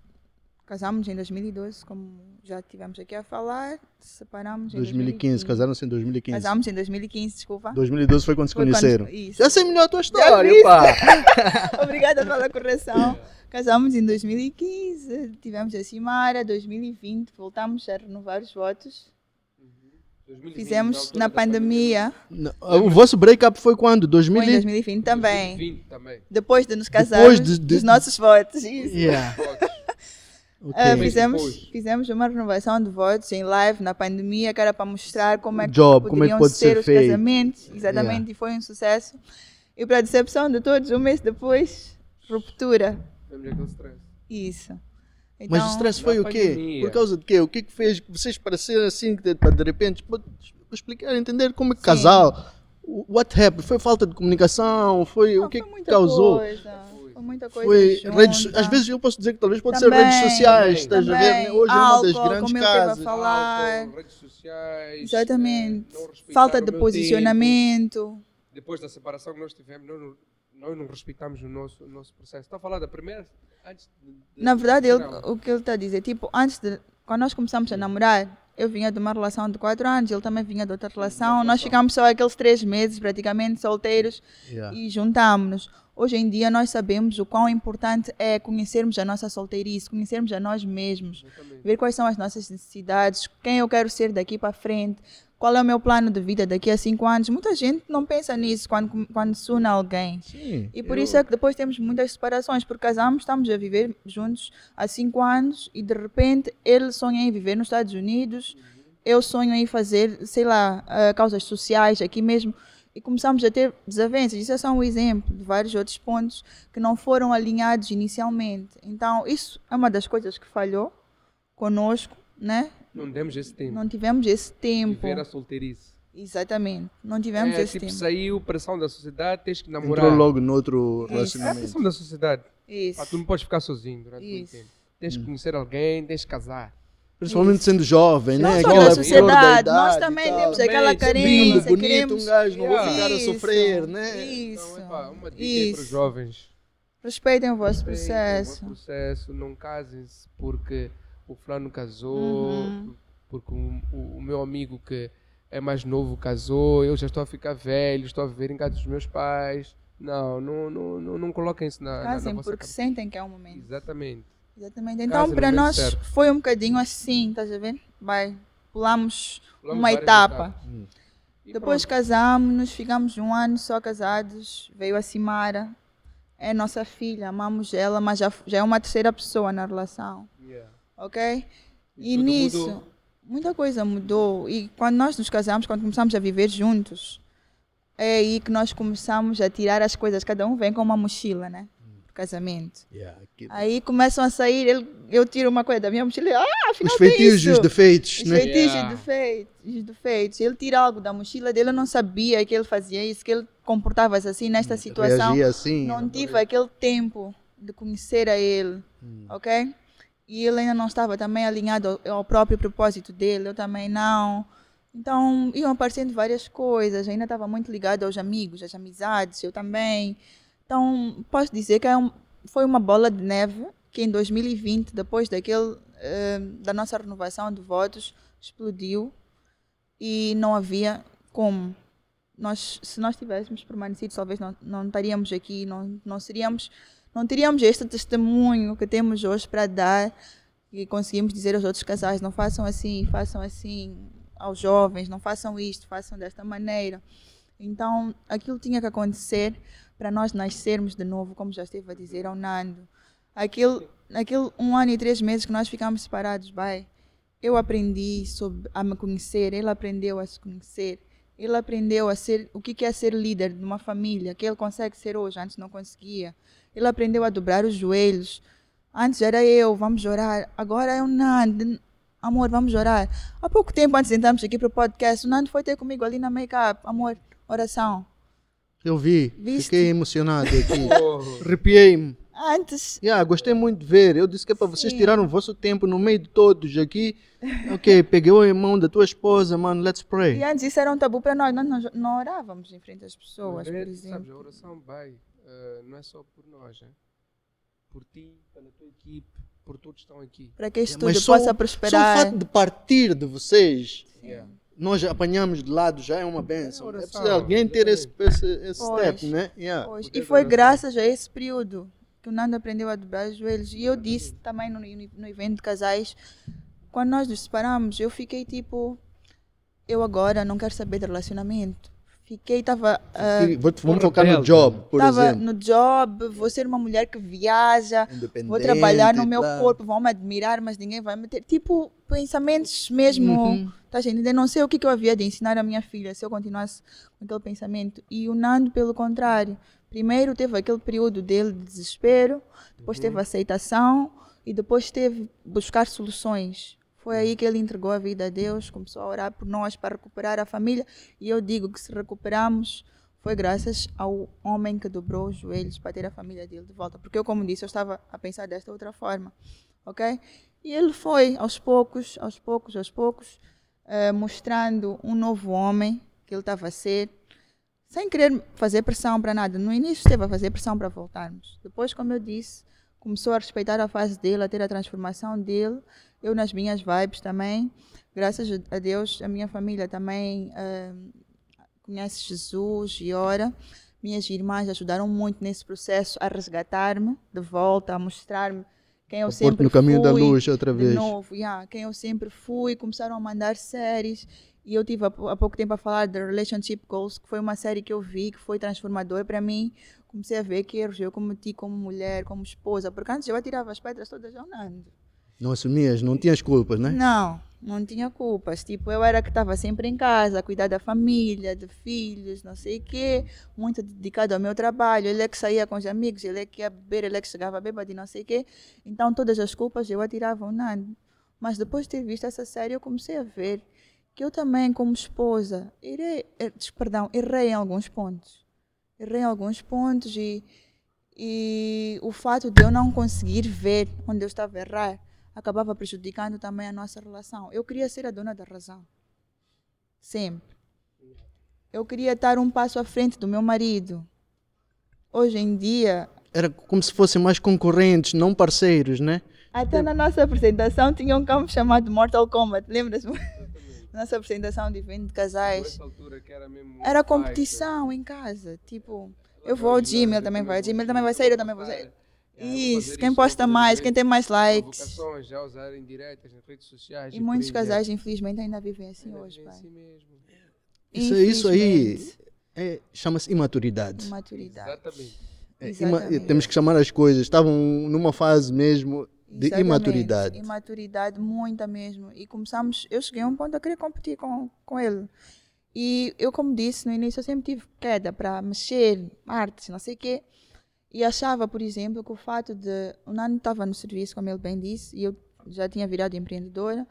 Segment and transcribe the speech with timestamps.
[0.66, 2.12] casamos em 2012, como
[2.44, 6.36] já tivemos aqui a falar, separamos em 2015, casaram-se em 2015.
[6.42, 7.72] Casamos em 2015, desculpa.
[7.74, 9.08] 2012 foi quando se Foi quando- conheceram.
[9.08, 9.38] isso.
[9.44, 10.84] Já sei melhor a tua história, pá.
[11.84, 13.18] Obrigada pela correção.
[13.50, 19.12] Casamos em 2015, tivemos a Cimara, 2020, voltamos a renovar os votos.
[20.36, 22.14] 2020, Fizemos na pandemia,
[22.60, 24.08] O vosso breakup foi quando?
[24.08, 25.58] 2000 foi em e- 2020 também.
[25.58, 26.20] 2020 também.
[26.30, 28.64] Depois de nos casarmos, de- de- dos nossos votos.
[28.64, 28.96] Isso.
[28.96, 29.36] Yeah.
[29.36, 29.70] Votos.
[30.62, 30.74] ok.
[30.76, 34.86] Ah, Mês fizemos, fizemos uma renovação de votos em live na pandemia, que era para
[34.86, 37.02] mostrar como é que Job, como é que poderiam pode ser, ser os feito.
[37.08, 37.70] casamentos.
[37.74, 39.16] Exatamente, e foi um sucesso.
[39.76, 41.98] E para a decepção de todos, um mês depois,
[42.30, 43.00] ruptura.
[43.30, 43.72] Temos
[45.42, 45.50] Isso.
[45.50, 46.50] Mas Então, o stress foi o quê?
[46.50, 46.82] pandemia.
[46.82, 47.40] Por causa de quê?
[47.42, 50.24] O que é que fez vocês parecerem assim, de, para de repente, pode
[50.72, 51.86] explicar, entender como é que Sim.
[51.86, 52.52] casal,
[52.84, 53.66] what happened?
[53.68, 55.06] Foi falta de comunicação?
[55.06, 56.38] Foi Não, o que é foi que causou?
[56.40, 56.84] Coisa,
[57.14, 57.68] foi muita coisa.
[57.70, 58.16] Foi junta.
[58.18, 61.18] redes, às vezes eu posso dizer que talvez pode Também, ser redes sociais, estás a
[61.18, 61.52] ver?
[61.52, 63.04] Hoje é uma das Álcool, grandes como eu teve a casas.
[63.04, 63.80] falar.
[63.82, 65.02] Álcool, redes sociais.
[65.04, 65.88] Exatamente.
[65.98, 68.00] respeitar Falta de posicionamento.
[68.10, 68.22] tempo.
[68.54, 70.16] Depois da separação que nós tivemos, nós não,
[70.56, 72.44] nós não respeitamos o nosso, o nosso processo.
[72.44, 73.26] Está a falar da primeira,
[74.36, 76.80] Na verdade, ele, o que ele está a dizer, tipo, antes de.
[77.06, 80.44] Quando nós começamos a namorar, eu vinha de uma relação de quatro anos, ele também
[80.44, 81.44] vinha de outra relação.
[81.44, 84.22] Nós ficámos só aqueles três meses, praticamente, solteiros.
[84.50, 84.76] Yeah.
[84.76, 85.70] e juntámos-nos.
[85.96, 90.40] Hoje em dia nós sabemos o quão importante é conhecermos a nossa solteirice, conhecermos a
[90.40, 91.26] nós mesmos,
[91.64, 95.02] ver quais são as nossas necessidades, quem eu quero ser daqui para frente,
[95.42, 97.28] qual é o meu plano de vida daqui a cinco anos.
[97.28, 100.22] Muita gente não pensa nisso quando, quando se une alguém.
[100.22, 100.70] Sim.
[100.72, 103.96] E por eu- isso é que depois temos muitas separações, porque casamos, estamos a viver
[104.06, 108.56] juntos há cinco anos e de repente ele sonha em viver nos Estados Unidos,
[109.04, 112.54] eu sonho em fazer, sei lá, ah, causas sociais aqui mesmo.
[112.94, 114.38] E começamos a ter desavenças.
[114.38, 118.78] Isso é só um exemplo de vários outros pontos que não foram alinhados inicialmente.
[118.84, 120.94] Então, isso é uma das coisas que falhou
[121.56, 122.70] conosco, né?
[122.94, 123.74] Não demos esse tempo.
[123.74, 125.02] Não tivemos esse tempo.
[125.02, 125.92] Viver a solteirice.
[126.14, 126.90] Exatamente.
[127.04, 127.98] Não tivemos É, esse tipo, tempo.
[127.98, 130.06] saiu, pressão da sociedade, tens que namorar.
[130.06, 131.12] Entrou logo no outro Isso.
[131.12, 131.60] É a relacionamento.
[131.60, 132.44] pressão da sociedade.
[132.68, 133.00] Isso.
[133.00, 134.58] Pá, tu não podes ficar sozinho durante muito Isso.
[134.58, 134.70] tempo.
[135.00, 136.74] tens que conhecer alguém, tens que casar.
[137.18, 138.62] Principalmente sendo jovem, Não né?
[138.62, 140.40] só Aquela sociedade, nós também tal.
[140.42, 142.24] temos aquela carência, Lindo, bonito, queremos...
[142.24, 142.92] um gajo, não vou Yeah.
[142.94, 144.26] ficar a Isso, sofrer, né?
[144.26, 145.92] Isso, Então, epá, uma dica aí para os isso.
[145.92, 146.50] jovens.
[147.04, 148.52] Respeitem o vosso Respeitem processo.
[148.66, 150.92] O vosso processo, não casem-se porque
[151.28, 152.94] o fulano casou, Uhum.
[153.30, 155.10] porque o, o- o meu amigo que
[155.50, 158.76] é mais novo casou, eu já estou a ficar velho, estou a viver em casa
[158.76, 159.76] dos meus pais.
[160.00, 162.74] Não, não, não, não, não coloquem isso na, na, na Casem vossa porque cabeça.
[162.74, 163.64] sentem que é o momento.
[163.66, 164.26] Exatamente.
[164.58, 165.04] Exatamente.
[165.04, 166.04] Então, Casem para nós certo.
[166.06, 167.80] foi um bocadinho assim, estás a ver?
[168.00, 168.36] Vai,
[168.74, 170.56] pulamos Pulamos uma etapa.
[171.46, 174.72] E Depois casámos-nos, ficamos um ano só casados.
[174.76, 175.70] Veio a Simara,
[176.38, 180.68] é nossa filha, amamos ela, mas já, já é uma terceira pessoa na relação, Yeah.
[181.06, 181.46] Ok?
[181.98, 182.84] E E, nisso, mudou.
[183.24, 184.50] muita coisa mudou.
[184.50, 187.20] E quando nós nos casamos, quando começamos a viver juntos,
[187.98, 190.24] é aí que nós começamos a tirar as coisas.
[190.24, 191.68] Cada um vem com uma mochila, né?
[192.06, 192.82] Pro casamento.
[192.92, 193.52] Yeah, aquilo.
[193.54, 196.94] Aí começam a sair, ele- eu tiro uma coisa da minha mochila e, ah, afinal
[196.94, 198.40] Os feitiços, os defeitos, Os né?
[198.40, 198.88] feitiços Yeah.
[198.92, 200.40] e defeitos, os defeitos.
[200.42, 203.48] Ele tira algo da mochila dele, eu não sabia que ele fazia isso, que ele
[203.64, 205.34] comportava-se assim nesta situação.
[205.36, 205.86] Reagia assim.
[205.86, 208.82] Não tive aquele tempo de conhecer a ele,
[209.30, 209.74] ok?
[210.32, 214.46] E ele ainda não estava também alinhado ao, próprio propósito dele, eu também não.
[214.96, 220.16] Então, iam aparecendo várias coisas, ainda estava muito ligado aos amigos, às amizades, eu também.
[220.66, 222.12] Então, posso dizer que é um-
[222.46, 227.62] foi uma bola de neve que em 2020, depois daquele, eh, da nossa renovação de
[227.62, 229.12] votos, explodiu
[230.00, 231.04] e não havia
[231.34, 231.76] como.
[232.38, 236.72] Nós, se nós tivéssemos permanecido, talvez não, não estaríamos aqui, não, não seríamos,
[237.14, 240.14] não teríamos este testemunho que temos hoje para dar
[240.72, 245.60] e conseguimos dizer aos outros casais, não façam assim, façam assim aos jovens, não façam
[245.60, 247.02] isto, façam desta maneira.
[247.60, 249.56] Então, aquilo tinha que acontecer
[249.98, 252.88] para nós nascermos de novo, como já esteve a dizer ao Nando.
[253.36, 256.88] Aquele, aquele um ano e três meses que nós ficámos separados, vai,
[257.42, 261.00] eu aprendi sobre, a me conhecer, ele aprendeu a se conhecer,
[261.38, 264.56] ele aprendeu a ser o que que é ser líder de uma família, que ele
[264.56, 266.36] consegue ser hoje, antes não conseguia.
[266.76, 268.42] Ele aprendeu a dobrar os joelhos.
[268.94, 270.50] Antes era eu, vamos orar.
[270.58, 271.80] Agora é o Nando.
[272.22, 273.10] Amor, vamos orar.
[273.42, 276.06] Há pouco tempo, antes de entrarmos aqui para o podcast, o Nando foi ter comigo
[276.06, 276.80] ali na make-up.
[276.84, 277.18] Amor,
[277.48, 278.06] oração.
[278.86, 279.66] Eu vi, Viste?
[279.66, 280.88] fiquei emocionado aqui.
[281.46, 282.18] Arrepiei-me.
[282.34, 284.16] Antes, Yeah, gostei muito de ver.
[284.16, 287.16] Eu disse que é para vocês tiraram o vosso tempo no meio de todos aqui.
[287.72, 290.38] Ok, peguei a mão da tua esposa, mano, let's pray.
[290.38, 291.54] e antes isso era um tabu para nós.
[291.54, 294.18] Nós não, não orávamos em frente às pessoas, por exemplo.
[294.18, 295.14] Sabes, a oração vai,
[295.52, 296.96] eh, não é só por nós, hein?
[297.90, 299.28] por ti, pela tua equipe,
[299.66, 300.54] por todos que estão aqui.
[300.56, 302.18] Para que isto tudo só- possa Só o prosperar.
[302.26, 304.48] fato de partir de vocês, Yeah.
[304.78, 306.86] nós apanhamos de lado, já é uma benção.
[306.86, 309.02] É oração, preciso alguém ter esse, esse, esse Pois.
[309.02, 309.52] step, né?
[309.58, 309.86] Yeah.
[309.88, 310.50] Pois, E foi da oração.
[310.50, 311.92] graças a esse período
[312.22, 313.74] que o Nando aprendeu a dobrar os joelhos.
[313.74, 316.16] E eu disse também no, no evento de casais,
[316.92, 318.98] quando nós nos separamos, eu fiquei tipo,
[319.86, 321.91] eu agora não quero saber de relacionamento.
[322.32, 322.98] Fiquei, estava
[323.46, 325.44] E vou- vamos focar no job, por estava exemplo.
[325.44, 328.08] no job, vou ser uma mulher que viaja,
[328.46, 329.60] vou trabalhar no meu tal.
[329.60, 331.42] corpo, vão me admirar, mas ninguém vai me ter.
[331.42, 333.34] Tipo, pensamentos mesmo.
[333.34, 333.72] Uhum.
[333.90, 334.32] Tá a entender?
[334.32, 336.82] Não sei o que, que eu havia de ensinar à minha filha se eu continuasse
[337.20, 338.02] com aquele pensamento.
[338.10, 339.58] E o Nando, pelo contrário,
[339.90, 342.42] primeiro teve aquele período dele de desespero,
[342.80, 344.10] depois teve aceitação
[344.46, 346.78] e depois teve buscar soluções.
[347.04, 349.96] Foi aí que ele entregou a vida a Deus, começou a orar por nós para
[349.96, 350.86] recuperar a família.
[351.20, 352.86] E eu digo que se recuperamos
[353.22, 356.98] foi graças ao homem que dobrou os joelhos para ter a família dele de volta.
[356.98, 359.32] Porque eu, como disse, eu estava a pensar desta outra forma,
[359.86, 360.20] ok?
[360.64, 363.40] E ele foi, aos poucos, aos poucos, aos poucos,
[363.86, 367.10] eh, mostrando um novo homem que ele estava a ser,
[367.88, 369.60] sem querer fazer pressão para nada.
[369.60, 371.60] No início esteve a fazer pressão para voltarmos.
[371.64, 372.64] Depois, como eu disse,
[373.00, 375.80] começou a respeitar a fase dele, a ter a transformação dele.
[376.22, 377.72] Eu nas minhas vibes também.
[378.16, 380.94] Graças a Deus, a minha família também eh,
[381.82, 383.54] conhece Jesus e ora.
[384.04, 388.66] Minhas irmãs ajudaram muito nesse processo a resgatar-me de volta, a mostrar-me
[389.08, 390.96] quem eu A sempre no caminho da fui luz outra de vez.
[390.96, 394.28] novo, yeah, quem eu sempre fui, começaram a mandar séries
[394.64, 397.82] e eu tive há pouco tempo a falar de Relationship Goals, que foi uma série
[397.82, 399.74] que eu vi, que foi transformadora para mim.
[400.08, 403.72] Comecei a ver que erros eu cometi como mulher, como esposa, porque antes eu atirava
[403.72, 404.86] as pedras todas ao Nando.
[405.42, 406.92] Não assumias, não tinhas culpas, né?
[406.92, 408.64] Não, não tinha culpas.
[408.64, 412.56] Tipo, eu era que estava sempre em casa, a cuidar da família, de filhos, não
[412.56, 413.26] sei o quê,
[413.58, 415.08] muito dedicado ao meu trabalho.
[415.08, 417.28] Ele é que saía com os amigos, ele é que ia beber, ele é que
[417.28, 418.46] chegava bêbado e não sei o quê.
[418.86, 420.96] Então, todas as culpas eu atirava ao Nando.
[421.40, 423.64] Mas depois de ter visto essa série, eu comecei a ver
[424.14, 426.24] que eu também, como esposa, irei,
[426.56, 428.46] des- perdão, errei em alguns pontos.
[429.00, 430.44] Errei em alguns pontos e
[431.18, 435.00] E o fato de eu não conseguir ver onde eu estava a errar
[435.36, 437.52] acabava prejudicando também a nossa relação.
[437.52, 438.86] Eu queria ser a dona da razão.
[440.00, 440.56] Sempre.
[441.72, 444.06] Eu queria estar um passo à frente do meu marido.
[445.12, 446.10] Hoje em dia.
[446.34, 449.22] Era como se fossem mais concorrentes, não parceiros, né?
[449.54, 453.04] Até na nossa apresentação tinha um campo chamado Mortal Kombat, lembras?
[453.94, 455.78] nossa apresentação de evento de casais.
[456.80, 458.58] Era, era competição em casa.
[458.66, 459.12] Tipo,
[459.44, 461.56] eu vou ao gym, ele também vai ao gym, ele também vai sair, eu também
[461.56, 461.92] vou sair.
[462.42, 464.98] É, isso, quem posta mais, quem tem mais likes.
[465.22, 467.14] Já usarem diretas nas redes sociais.
[467.14, 469.54] E, e muitos casais, infelizmente, ainda vivem assim hoje, pai.
[469.54, 470.10] Assim mesmo.
[470.92, 472.14] Isso, isso aí
[472.56, 474.08] é, chama-se imaturidade.
[474.08, 474.70] Imaturidade.
[474.70, 475.20] Exatamente.
[475.60, 476.16] É, Exatamente.
[476.16, 477.22] Ima temos que chamar as coisas.
[477.22, 479.66] Estavam numa fase mesmo de Exatamente.
[479.68, 480.38] imaturidade.
[480.40, 482.12] Imaturidade, muita mesmo.
[482.14, 485.08] E começamos, eu cheguei a um ponto a querer competir com, com ele.
[485.74, 489.94] E eu, como disse no início, eu sempre tive queda para mexer, artes, não sei
[489.94, 490.24] o quê.
[490.94, 492.94] E achava, por exemplo, que o fato de.
[493.06, 495.16] O Nano estava no serviço, como ele bem disse, e eu
[495.48, 496.86] já tinha virado empreendedora.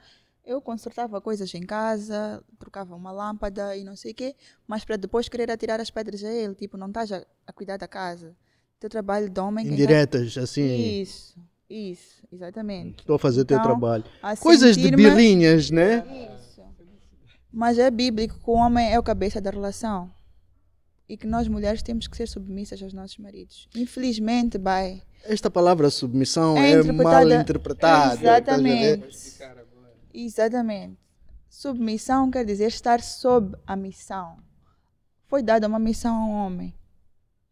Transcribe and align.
Eu 0.44 0.60
consertava 0.60 1.20
coisas 1.20 1.54
em 1.54 1.62
casa, 1.62 2.42
trocava 2.58 2.96
uma 2.96 3.12
lâmpada 3.12 3.76
e 3.76 3.84
não 3.84 3.94
sei 3.94 4.12
o 4.12 4.14
quê, 4.14 4.34
mas 4.66 4.84
para 4.84 4.96
depois 4.96 5.28
querer 5.28 5.50
atirar 5.50 5.80
as 5.80 5.90
pedras 5.90 6.24
a 6.24 6.32
ele. 6.32 6.54
Tipo, 6.54 6.78
não 6.78 6.88
estás 6.88 7.12
a, 7.12 7.24
a 7.46 7.52
cuidar 7.52 7.76
da 7.76 7.86
casa. 7.86 8.34
Teu 8.80 8.88
trabalho 8.88 9.28
de 9.28 9.38
homem. 9.38 9.66
Indiretas, 9.66 10.36
assim. 10.38 11.02
Isso, 11.02 11.38
isso, 11.68 12.22
exatamente. 12.32 13.00
Estou 13.00 13.16
a 13.16 13.18
fazer 13.18 13.42
então, 13.42 13.58
teu 13.58 13.64
trabalho. 13.64 14.04
Coisas 14.40 14.78
de 14.78 14.90
birrinhas, 14.90 15.70
né? 15.70 16.02
Isso. 16.34 16.62
Mas 17.52 17.78
é 17.78 17.90
bíblico 17.90 18.38
que 18.42 18.50
o 18.50 18.54
homem 18.54 18.90
é 18.90 18.98
o 18.98 19.02
cabeça 19.02 19.40
da 19.40 19.50
relação. 19.50 20.10
E 21.10 21.16
que 21.16 21.26
nós 21.26 21.48
mulheres 21.48 21.82
temos 21.82 22.06
que 22.06 22.16
ser 22.16 22.28
submissas 22.28 22.80
aos 22.80 22.92
nossos 22.92 23.18
maridos. 23.18 23.68
Infelizmente, 23.74 24.56
vai. 24.56 25.02
Esta 25.24 25.50
palavra 25.50 25.90
submissão 25.90 26.56
é, 26.56 26.70
é 26.70 26.92
mal 26.92 27.28
interpretada. 27.28 28.14
Exatamente. 28.14 29.40
Exatamente. 30.14 30.96
Submissão 31.48 32.30
quer 32.30 32.44
dizer 32.44 32.68
estar 32.68 33.02
sob 33.02 33.56
a 33.66 33.74
missão. 33.74 34.36
Foi 35.26 35.42
dada 35.42 35.66
uma 35.66 35.80
missão 35.80 36.14
ao 36.14 36.30
homem, 36.30 36.72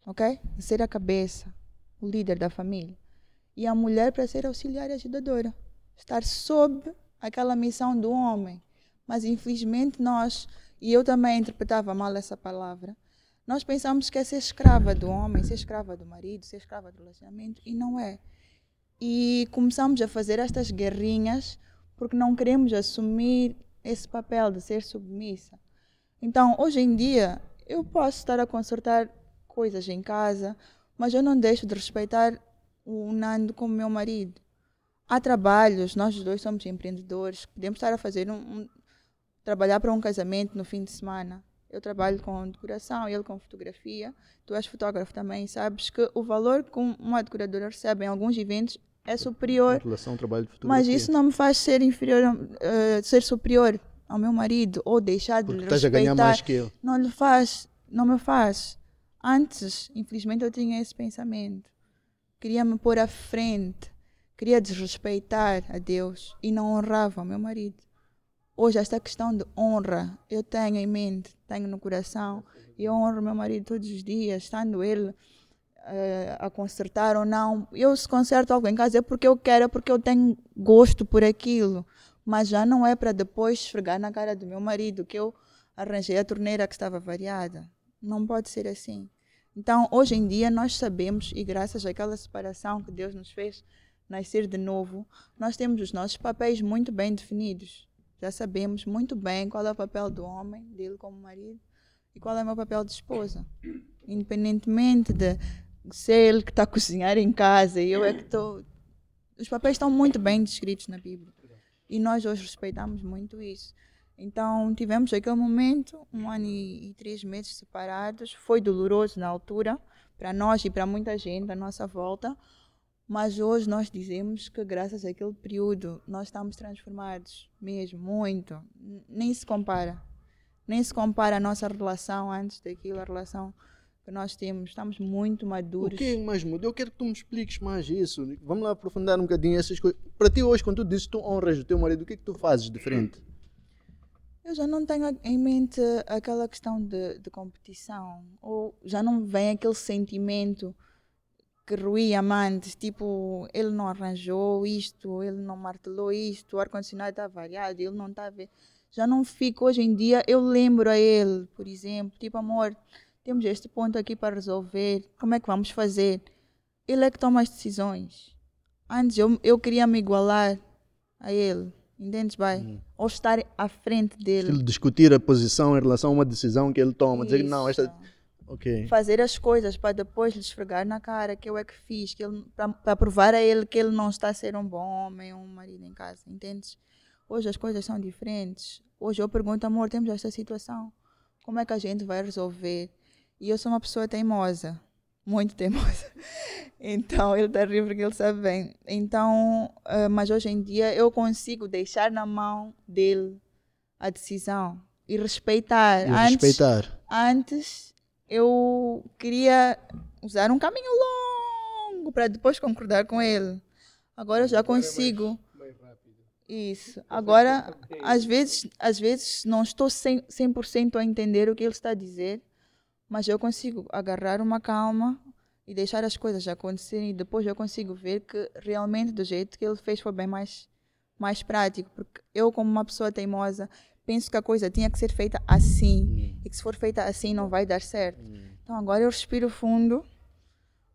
ok? 0.06 0.38
Ser 0.60 0.80
a 0.80 0.86
cabeça, 0.86 1.52
o 2.00 2.06
líder 2.06 2.38
da 2.38 2.48
família. 2.48 2.96
E 3.56 3.66
a 3.66 3.74
mulher 3.74 4.12
para 4.12 4.28
ser 4.28 4.46
auxiliar 4.46 4.88
e 4.88 4.92
ajudadora. 4.92 5.52
Estar 5.96 6.22
sob 6.22 6.80
aquela 7.20 7.56
missão 7.56 7.98
do 7.98 8.12
homem. 8.12 8.62
Mas 9.04 9.24
infelizmente 9.24 10.00
nós, 10.00 10.46
e 10.80 10.92
eu 10.92 11.02
também 11.02 11.40
interpretava 11.40 11.92
mal 11.92 12.14
essa 12.14 12.36
palavra, 12.36 12.96
nós 13.48 13.64
pensamos 13.64 14.10
que 14.10 14.18
é 14.18 14.24
ser 14.24 14.36
escrava 14.36 14.94
do 14.94 15.08
homem, 15.08 15.42
ser 15.42 15.54
escrava 15.54 15.96
do 15.96 16.04
marido, 16.04 16.44
ser 16.44 16.58
escrava 16.58 16.92
do 16.92 16.98
relacionamento, 16.98 17.62
e 17.64 17.72
não 17.72 17.98
é. 17.98 18.18
E 19.00 19.48
começamos 19.50 20.02
a 20.02 20.06
fazer 20.06 20.38
estas 20.38 20.70
guerrinhas 20.70 21.58
porque 21.96 22.14
não 22.14 22.36
queremos 22.36 22.74
assumir 22.74 23.56
esse 23.82 24.06
papel 24.06 24.50
de 24.52 24.60
ser 24.60 24.82
submissa. 24.82 25.58
Então, 26.20 26.56
hoje 26.58 26.80
em 26.80 26.94
dia, 26.94 27.40
eu 27.66 27.82
posso 27.82 28.18
estar 28.18 28.38
a 28.38 28.46
consertar 28.46 29.08
coisas 29.46 29.88
em 29.88 30.02
casa, 30.02 30.54
mas 30.98 31.14
eu 31.14 31.22
não 31.22 31.34
deixo 31.34 31.66
de 31.66 31.74
respeitar 31.74 32.38
o 32.84 33.12
Nando 33.12 33.54
como 33.54 33.72
meu 33.72 33.88
marido. 33.88 34.42
Há 35.08 35.18
trabalhos, 35.22 35.96
nós 35.96 36.22
dois 36.22 36.42
somos 36.42 36.66
empreendedores, 36.66 37.46
podemos 37.46 37.78
estar 37.78 37.94
a 37.94 37.98
fazer 37.98 38.30
um, 38.30 38.34
um 38.34 38.68
trabalhar 39.42 39.80
para 39.80 39.90
um 39.90 40.02
casamento 40.02 40.54
no 40.54 40.66
fim 40.66 40.84
de 40.84 40.90
semana. 40.90 41.42
Eu 41.70 41.80
trabalho 41.80 42.20
com 42.22 42.48
decoração, 42.48 43.08
ele 43.08 43.22
com 43.22 43.38
fotografia. 43.38 44.14
Tu 44.46 44.54
és 44.54 44.66
fotógrafo 44.66 45.12
também, 45.12 45.46
sabes 45.46 45.90
que 45.90 46.10
o 46.14 46.22
valor 46.22 46.64
que 46.64 46.78
uma 46.78 47.22
decoradora 47.22 47.66
recebe 47.66 48.04
em 48.04 48.08
alguns 48.08 48.36
eventos 48.38 48.78
é 49.04 49.16
superior. 49.16 49.80
Relação 49.82 50.14
ao 50.14 50.18
trabalho 50.18 50.44
de 50.46 50.52
fotografia. 50.52 50.86
Mas 50.86 50.88
isso 50.88 51.12
não 51.12 51.24
me 51.24 51.32
faz 51.32 51.58
ser 51.58 51.82
inferior, 51.82 52.22
uh, 52.34 53.02
ser 53.02 53.22
superior 53.22 53.78
ao 54.08 54.18
meu 54.18 54.32
marido 54.32 54.82
ou 54.84 55.00
deixar 55.00 55.44
Porque 55.44 55.58
de 55.58 55.64
lhe 55.64 55.70
respeitar. 55.70 55.86
a 55.86 56.00
ganhar 56.00 56.14
mais 56.14 56.40
que 56.40 56.52
ele. 56.52 56.72
Não 56.82 56.96
lhe 56.96 57.10
faz, 57.10 57.68
não 57.88 58.06
me 58.06 58.18
faz. 58.18 58.78
Antes, 59.22 59.90
infelizmente, 59.94 60.44
eu 60.44 60.50
tinha 60.50 60.80
esse 60.80 60.94
pensamento. 60.94 61.70
Queria 62.40 62.64
me 62.64 62.78
pôr 62.78 62.98
à 62.98 63.06
frente, 63.06 63.92
queria 64.36 64.60
desrespeitar 64.60 65.64
a 65.68 65.78
Deus 65.78 66.36
e 66.42 66.52
não 66.52 66.72
honrava 66.72 67.22
o 67.22 67.24
meu 67.24 67.38
marido. 67.38 67.87
Hoje, 68.60 68.76
esta 68.76 68.98
questão 68.98 69.32
de 69.32 69.44
honra, 69.56 70.18
eu 70.28 70.42
tenho 70.42 70.78
em 70.78 70.86
mente, 70.86 71.32
tenho 71.46 71.68
no 71.68 71.78
coração, 71.78 72.42
e 72.76 72.86
eu 72.86 72.92
honro 72.92 73.22
meu 73.22 73.32
marido 73.32 73.66
todos 73.66 73.88
os 73.88 74.02
dias, 74.02 74.42
estando 74.42 74.82
ele 74.82 75.10
uh, 75.10 75.14
a 76.40 76.50
consertar 76.50 77.16
ou 77.16 77.24
não. 77.24 77.68
Eu, 77.70 77.96
se 77.96 78.08
conserto 78.08 78.50
algo 78.50 78.66
em 78.66 78.74
casa, 78.74 78.98
é 78.98 79.00
porque 79.00 79.28
eu 79.28 79.36
quero, 79.36 79.66
é 79.66 79.68
porque 79.68 79.92
eu 79.92 79.98
tenho 80.00 80.36
gosto 80.56 81.04
por 81.06 81.22
aquilo. 81.22 81.86
Mas 82.24 82.48
já 82.48 82.66
não 82.66 82.84
é 82.84 82.96
para 82.96 83.12
depois 83.12 83.60
esfregar 83.60 84.00
na 84.00 84.10
cara 84.10 84.34
do 84.34 84.44
meu 84.44 84.58
marido 84.58 85.06
que 85.06 85.16
eu 85.16 85.32
arranjei 85.76 86.18
a 86.18 86.24
torneira 86.24 86.66
que 86.66 86.74
estava 86.74 86.98
variada. 86.98 87.70
Não 88.02 88.26
pode 88.26 88.48
ser 88.48 88.66
assim. 88.66 89.08
Então, 89.54 89.86
hoje 89.92 90.16
em 90.16 90.26
dia, 90.26 90.50
nós 90.50 90.74
sabemos, 90.74 91.30
e 91.32 91.44
graças 91.44 91.86
àquela 91.86 92.16
separação 92.16 92.82
que 92.82 92.90
Deus 92.90 93.14
nos 93.14 93.30
fez 93.30 93.64
nascer 94.08 94.48
de 94.48 94.58
novo, 94.58 95.06
nós 95.38 95.56
temos 95.56 95.80
os 95.80 95.92
nossos 95.92 96.16
papéis 96.16 96.60
muito 96.60 96.90
bem 96.90 97.14
definidos. 97.14 97.87
Já 98.20 98.30
sabemos 98.30 98.84
muito 98.84 99.14
bem 99.14 99.48
qual 99.48 99.64
é 99.66 99.70
o 99.70 99.74
papel 99.74 100.10
do 100.10 100.24
homem, 100.24 100.64
dele 100.74 100.96
como 100.96 101.20
marido, 101.20 101.60
e 102.14 102.20
qual 102.20 102.36
é 102.36 102.42
o 102.42 102.46
meu 102.46 102.56
papel 102.56 102.84
de 102.84 102.92
esposa. 102.92 103.46
Independentemente 104.06 105.12
de 105.12 105.38
ser 105.90 106.28
ele 106.28 106.42
que 106.42 106.50
está 106.50 106.64
a 106.64 106.66
cozinhar 106.68 107.16
em 107.16 107.32
casa 107.32 107.80
e 107.80 107.90
eu 107.90 108.04
é 108.04 108.12
que 108.12 108.22
estou. 108.22 108.64
Os 109.38 109.48
papéis 109.48 109.74
estão 109.74 109.90
muito 109.90 110.18
bem 110.18 110.42
descritos 110.42 110.88
na 110.88 110.98
Bíblia. 110.98 111.32
E 111.88 111.98
nós 111.98 112.24
hoje 112.26 112.42
respeitamos 112.42 113.02
muito 113.02 113.40
isso. 113.40 113.72
Então 114.16 114.74
tivemos 114.74 115.12
aquele 115.12 115.36
momento, 115.36 116.06
um 116.12 116.28
ano 116.28 116.44
e, 116.44 116.90
e 116.90 116.94
três 116.94 117.22
meses 117.22 117.56
separados. 117.56 118.32
Foi 118.32 118.60
doloroso 118.60 119.18
na 119.20 119.28
altura, 119.28 119.78
para 120.18 120.32
nós 120.32 120.64
e 120.64 120.70
para 120.70 120.84
muita 120.84 121.16
gente 121.16 121.50
à 121.50 121.56
nossa 121.56 121.86
volta. 121.86 122.36
Mas 123.08 123.38
hoje 123.38 123.66
nós 123.66 123.90
dizemos 123.90 124.50
que 124.50 124.62
graças 124.62 125.02
àquele 125.02 125.32
período 125.32 126.02
nós 126.06 126.28
estamos 126.28 126.56
transformados, 126.56 127.50
mesmo, 127.58 127.98
muito. 127.98 128.62
Nem 129.08 129.32
se 129.32 129.46
compara. 129.46 129.98
Nem 130.66 130.84
se 130.84 130.92
compara 130.92 131.38
a 131.38 131.40
nossa 131.40 131.66
relação 131.66 132.30
antes 132.30 132.60
daquilo, 132.60 133.00
a 133.00 133.04
relação 133.04 133.54
que 134.04 134.10
nós 134.10 134.36
temos. 134.36 134.68
Estamos 134.68 134.98
muito 134.98 135.46
maduros. 135.46 135.94
O 135.94 135.96
que 135.96 136.16
é 136.16 136.18
mais 136.18 136.44
mudou? 136.44 136.68
Eu 136.68 136.74
quero 136.74 136.90
que 136.90 136.98
tu 136.98 137.06
me 137.06 137.12
expliques 137.12 137.58
mais 137.60 137.88
isso. 137.88 138.26
Vamos 138.42 138.64
lá 138.64 138.72
aprofundar 138.72 139.18
um 139.18 139.22
bocadinho 139.22 139.58
essas 139.58 139.80
coisas. 139.80 139.98
Para 140.18 140.28
ti 140.28 140.42
hoje, 140.42 140.62
quando 140.62 140.84
tu 140.84 140.84
dizes 140.84 141.06
que 141.06 141.12
tu 141.12 141.20
honras 141.20 141.58
o 141.58 141.64
teu 141.64 141.78
marido, 141.78 142.02
o 142.02 142.04
que 142.04 142.12
é 142.12 142.16
que 142.16 142.24
tu 142.24 142.34
fazes 142.34 142.70
diferente? 142.70 143.22
Eu 144.44 144.54
já 144.54 144.66
não 144.66 144.84
tenho 144.84 145.18
em 145.24 145.38
mente 145.38 145.80
aquela 146.06 146.46
questão 146.46 146.78
de, 146.78 147.18
de 147.20 147.30
competição. 147.30 148.22
Ou 148.42 148.78
já 148.84 149.02
não 149.02 149.24
vem 149.24 149.50
aquele 149.52 149.74
sentimento 149.74 150.76
que 151.68 151.74
Rui 151.74 152.14
Amantes, 152.14 152.74
tipo, 152.74 153.46
ele 153.52 153.68
não 153.68 153.88
arranjou 153.88 154.66
isto, 154.66 155.22
ele 155.22 155.36
não 155.36 155.54
martelou 155.54 156.10
isto, 156.10 156.56
o 156.56 156.60
ar-condicionado 156.60 157.10
está 157.10 157.28
variado, 157.28 157.78
ele 157.78 157.94
não 157.94 158.08
está 158.08 158.24
a 158.24 158.30
ver. 158.30 158.48
Já 158.90 159.06
não 159.06 159.22
fico 159.22 159.66
hoje 159.66 159.82
em 159.82 159.94
dia, 159.94 160.22
eu 160.26 160.40
lembro 160.40 160.88
a 160.88 160.98
ele, 160.98 161.46
por 161.54 161.68
exemplo, 161.68 162.18
tipo, 162.18 162.38
amor, 162.38 162.74
temos 163.22 163.44
este 163.44 163.68
ponto 163.68 163.98
aqui 163.98 164.16
para 164.16 164.34
resolver, 164.34 165.04
como 165.20 165.34
é 165.34 165.40
que 165.40 165.46
vamos 165.46 165.68
fazer? 165.68 166.22
Ele 166.86 167.04
é 167.04 167.10
que 167.10 167.18
toma 167.18 167.42
as 167.42 167.50
decisões. 167.50 168.34
Antes 168.88 169.18
eu, 169.18 169.38
eu 169.42 169.58
queria 169.58 169.86
me 169.86 169.98
igualar 169.98 170.58
a 171.20 171.30
ele, 171.30 171.70
entendes 172.00 172.34
bem? 172.34 172.66
Hum. 172.66 172.80
Ou 172.96 173.08
estar 173.08 173.44
à 173.58 173.68
frente 173.68 174.16
dele. 174.16 174.48
Ele 174.48 174.62
discutir 174.62 175.12
a 175.12 175.20
posição 175.20 175.76
em 175.76 175.80
relação 175.82 176.08
a 176.08 176.14
uma 176.14 176.24
decisão 176.24 176.72
que 176.72 176.80
ele 176.80 176.94
toma, 176.94 177.26
Isso. 177.26 177.34
dizer 177.34 177.44
que 177.44 177.50
não, 177.50 177.68
esta 177.68 177.94
Okay. 178.48 178.88
Fazer 178.88 179.20
as 179.20 179.36
coisas 179.36 179.76
para 179.76 179.92
depois 179.92 180.34
lhe 180.34 180.40
esfregar 180.40 180.86
na 180.86 180.98
cara 180.98 181.36
que 181.36 181.48
eu 181.48 181.58
é 181.58 181.64
que 181.64 181.74
fiz, 181.74 182.14
que 182.14 182.24
para 182.82 182.96
provar 182.96 183.34
a 183.34 183.42
ele 183.42 183.66
que 183.66 183.78
ele 183.78 183.90
não 183.90 184.08
está 184.08 184.28
a 184.28 184.34
ser 184.34 184.56
um 184.56 184.66
bom 184.66 184.78
homem, 184.78 185.34
um 185.34 185.46
marido 185.46 185.84
em 185.84 185.92
casa, 185.92 186.22
entendes? 186.26 186.78
Hoje 187.28 187.48
as 187.48 187.56
coisas 187.56 187.84
são 187.84 188.00
diferentes. 188.00 188.82
Hoje 188.98 189.20
eu 189.20 189.28
pergunto, 189.28 189.66
amor, 189.66 189.90
temos 189.90 190.08
esta 190.08 190.30
situação. 190.30 190.90
Como 191.44 191.58
é 191.58 191.66
que 191.66 191.74
a 191.74 191.78
gente 191.78 192.04
vai 192.04 192.22
resolver? 192.22 192.90
E 193.38 193.50
eu 193.50 193.58
sou 193.58 193.70
uma 193.70 193.80
pessoa 193.80 194.08
teimosa, 194.08 194.80
muito 195.24 195.54
teimosa. 195.54 196.10
Então 196.80 197.36
ele 197.36 197.48
está 197.48 197.64
rir 197.64 197.84
porque 197.84 198.00
ele 198.00 198.14
sabe 198.14 198.40
bem. 198.40 198.72
Então, 198.86 199.68
uh, 199.84 200.08
mas 200.08 200.30
hoje 200.30 200.48
em 200.48 200.62
dia 200.62 200.94
eu 200.94 201.10
consigo 201.10 201.66
deixar 201.66 202.08
na 202.08 202.24
mão 202.24 202.72
dele 202.86 203.36
a 203.98 204.10
decisão 204.10 204.80
e 205.08 205.16
respeitar. 205.16 206.06
E 206.06 206.30
respeitar. 206.30 207.00
Antes 207.10 207.92
eu 208.28 209.04
queria 209.18 209.78
usar 210.22 210.50
um 210.50 210.58
caminho 210.58 210.90
longo 211.94 212.12
para 212.12 212.28
depois 212.28 212.58
concordar 212.58 213.06
com 213.06 213.20
ele. 213.20 213.60
Agora 214.16 214.44
eu 214.44 214.48
já 214.48 214.62
consigo. 214.62 215.38
Isso. 216.48 217.02
Agora, 217.08 217.76
às 218.02 218.24
vezes, 218.24 218.68
às 218.78 218.98
vezes 218.98 219.44
não 219.44 219.62
estou 219.62 219.88
100%, 219.88 220.64
100 220.64 220.90
a 220.96 221.04
entender 221.04 221.48
o 221.48 221.54
que 221.54 221.62
ele 221.62 221.72
está 221.72 221.90
a 221.90 221.94
dizer, 221.94 222.42
mas 223.08 223.28
eu 223.28 223.38
consigo 223.38 223.86
agarrar 223.90 224.40
uma 224.40 224.58
calma 224.58 225.20
e 225.66 225.74
deixar 225.74 226.02
as 226.04 226.16
coisas 226.16 226.48
acontecerem 226.48 227.10
e 227.10 227.12
depois 227.12 227.46
eu 227.46 227.54
consigo 227.54 227.94
ver 227.94 228.20
que 228.20 228.50
realmente 228.56 229.12
do 229.12 229.22
jeito 229.22 229.58
que 229.58 229.64
ele 229.64 229.76
fez 229.76 230.00
foi 230.00 230.12
bem 230.12 230.26
mais 230.26 230.66
mais 231.18 231.42
prático, 231.42 231.90
porque 231.96 232.20
eu 232.32 232.52
como 232.52 232.70
uma 232.70 232.84
pessoa 232.84 233.10
teimosa 233.10 233.68
penso 234.08 234.30
que 234.30 234.38
a 234.38 234.42
coisa 234.42 234.70
tinha 234.70 234.88
que 234.88 234.98
ser 234.98 235.12
feita 235.12 235.38
assim 235.46 236.04
hum. 236.04 236.40
e 236.42 236.48
que 236.48 236.56
se 236.56 236.62
for 236.62 236.74
feita 236.74 237.04
assim 237.04 237.34
não 237.34 237.50
vai 237.50 237.66
dar 237.66 237.82
certo. 237.82 238.18
Hum. 238.22 238.40
Então 238.62 238.74
agora 238.74 239.02
eu 239.02 239.10
respiro 239.10 239.50
fundo, 239.50 240.02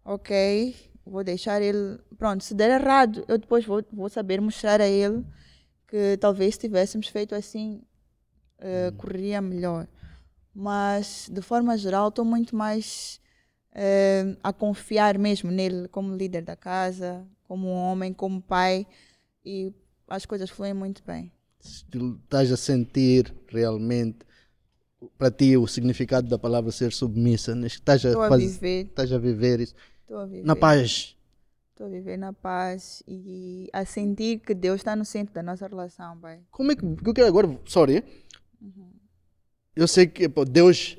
ok, 0.04 0.76
vou 1.06 1.24
deixar 1.24 1.62
ele, 1.62 2.00
pronto, 2.18 2.44
se 2.44 2.56
der 2.56 2.82
errado 2.82 3.24
eu 3.28 3.38
depois 3.38 3.64
vou, 3.66 3.86
vou 3.94 4.10
saber 4.10 4.42
mostrar 4.42 4.82
a 4.82 4.88
ele 4.88 5.24
que 5.88 6.18
talvez 6.18 6.56
se 6.56 6.62
tivéssemos 6.62 7.08
feito 7.08 7.36
assim 7.36 7.84
uh, 8.60 8.92
hum. 8.92 8.98
correria 8.98 9.40
melhor 9.40 9.88
mas 10.54 11.30
de 11.32 11.42
forma 11.42 11.78
geral 11.78 12.10
estou 12.10 12.24
muito 12.24 12.56
mais 12.56 13.20
uh, 13.74 14.38
a 14.44 14.54
confiar 14.54 15.18
mesmo 15.18 15.50
nele 15.50 15.88
como 15.88 16.16
líder 16.16 16.44
da 16.44 16.56
casa, 16.56 17.28
como 17.48 17.68
homem, 17.70 18.14
como 18.14 18.42
pai 18.42 18.86
e 19.44 19.74
as 20.08 20.26
coisas 20.26 20.50
fluem 20.50 20.74
muito 20.74 21.04
bem. 21.04 21.33
Estás 21.64 22.52
a 22.52 22.58
sentir 22.58 23.34
realmente 23.48 24.20
para 25.18 25.32
ti 25.32 25.56
o 25.58 25.68
significado 25.68 26.28
da 26.28 26.38
palavra 26.38 26.72
ser 26.72 26.92
submissa? 26.92 27.54
Estás 27.66 28.06
a, 28.06 28.10
Estou 28.10 28.24
a 28.24 28.30
faz... 28.30 28.42
viver. 28.42 28.86
Estás 28.86 29.12
a 29.14 29.18
viver 29.18 29.60
isso? 29.60 29.76
A 30.12 30.26
viver. 30.26 30.46
Na 30.46 30.56
paz. 30.56 31.16
Estou 31.72 31.88
a 31.88 31.90
viver 31.90 32.18
na 32.18 32.34
paz 32.34 33.02
e 33.08 33.70
a 33.74 33.86
sentir 33.86 34.40
que 34.40 34.54
Deus 34.54 34.82
está 34.82 34.96
no 34.96 35.06
centro 35.06 35.34
da 35.34 35.42
nossa 35.42 35.68
relação, 35.68 36.18
pai. 36.20 36.42
Como 36.52 36.72
é 36.72 36.76
que. 36.76 36.86
Eu 36.86 37.14
quero 37.14 37.28
agora. 37.28 37.60
Sorry. 37.66 38.04
Uhum 38.62 39.04
eu 39.76 39.88
sei 39.88 40.08
que 40.08 40.30
pô, 40.30 40.46
Deus 40.46 40.98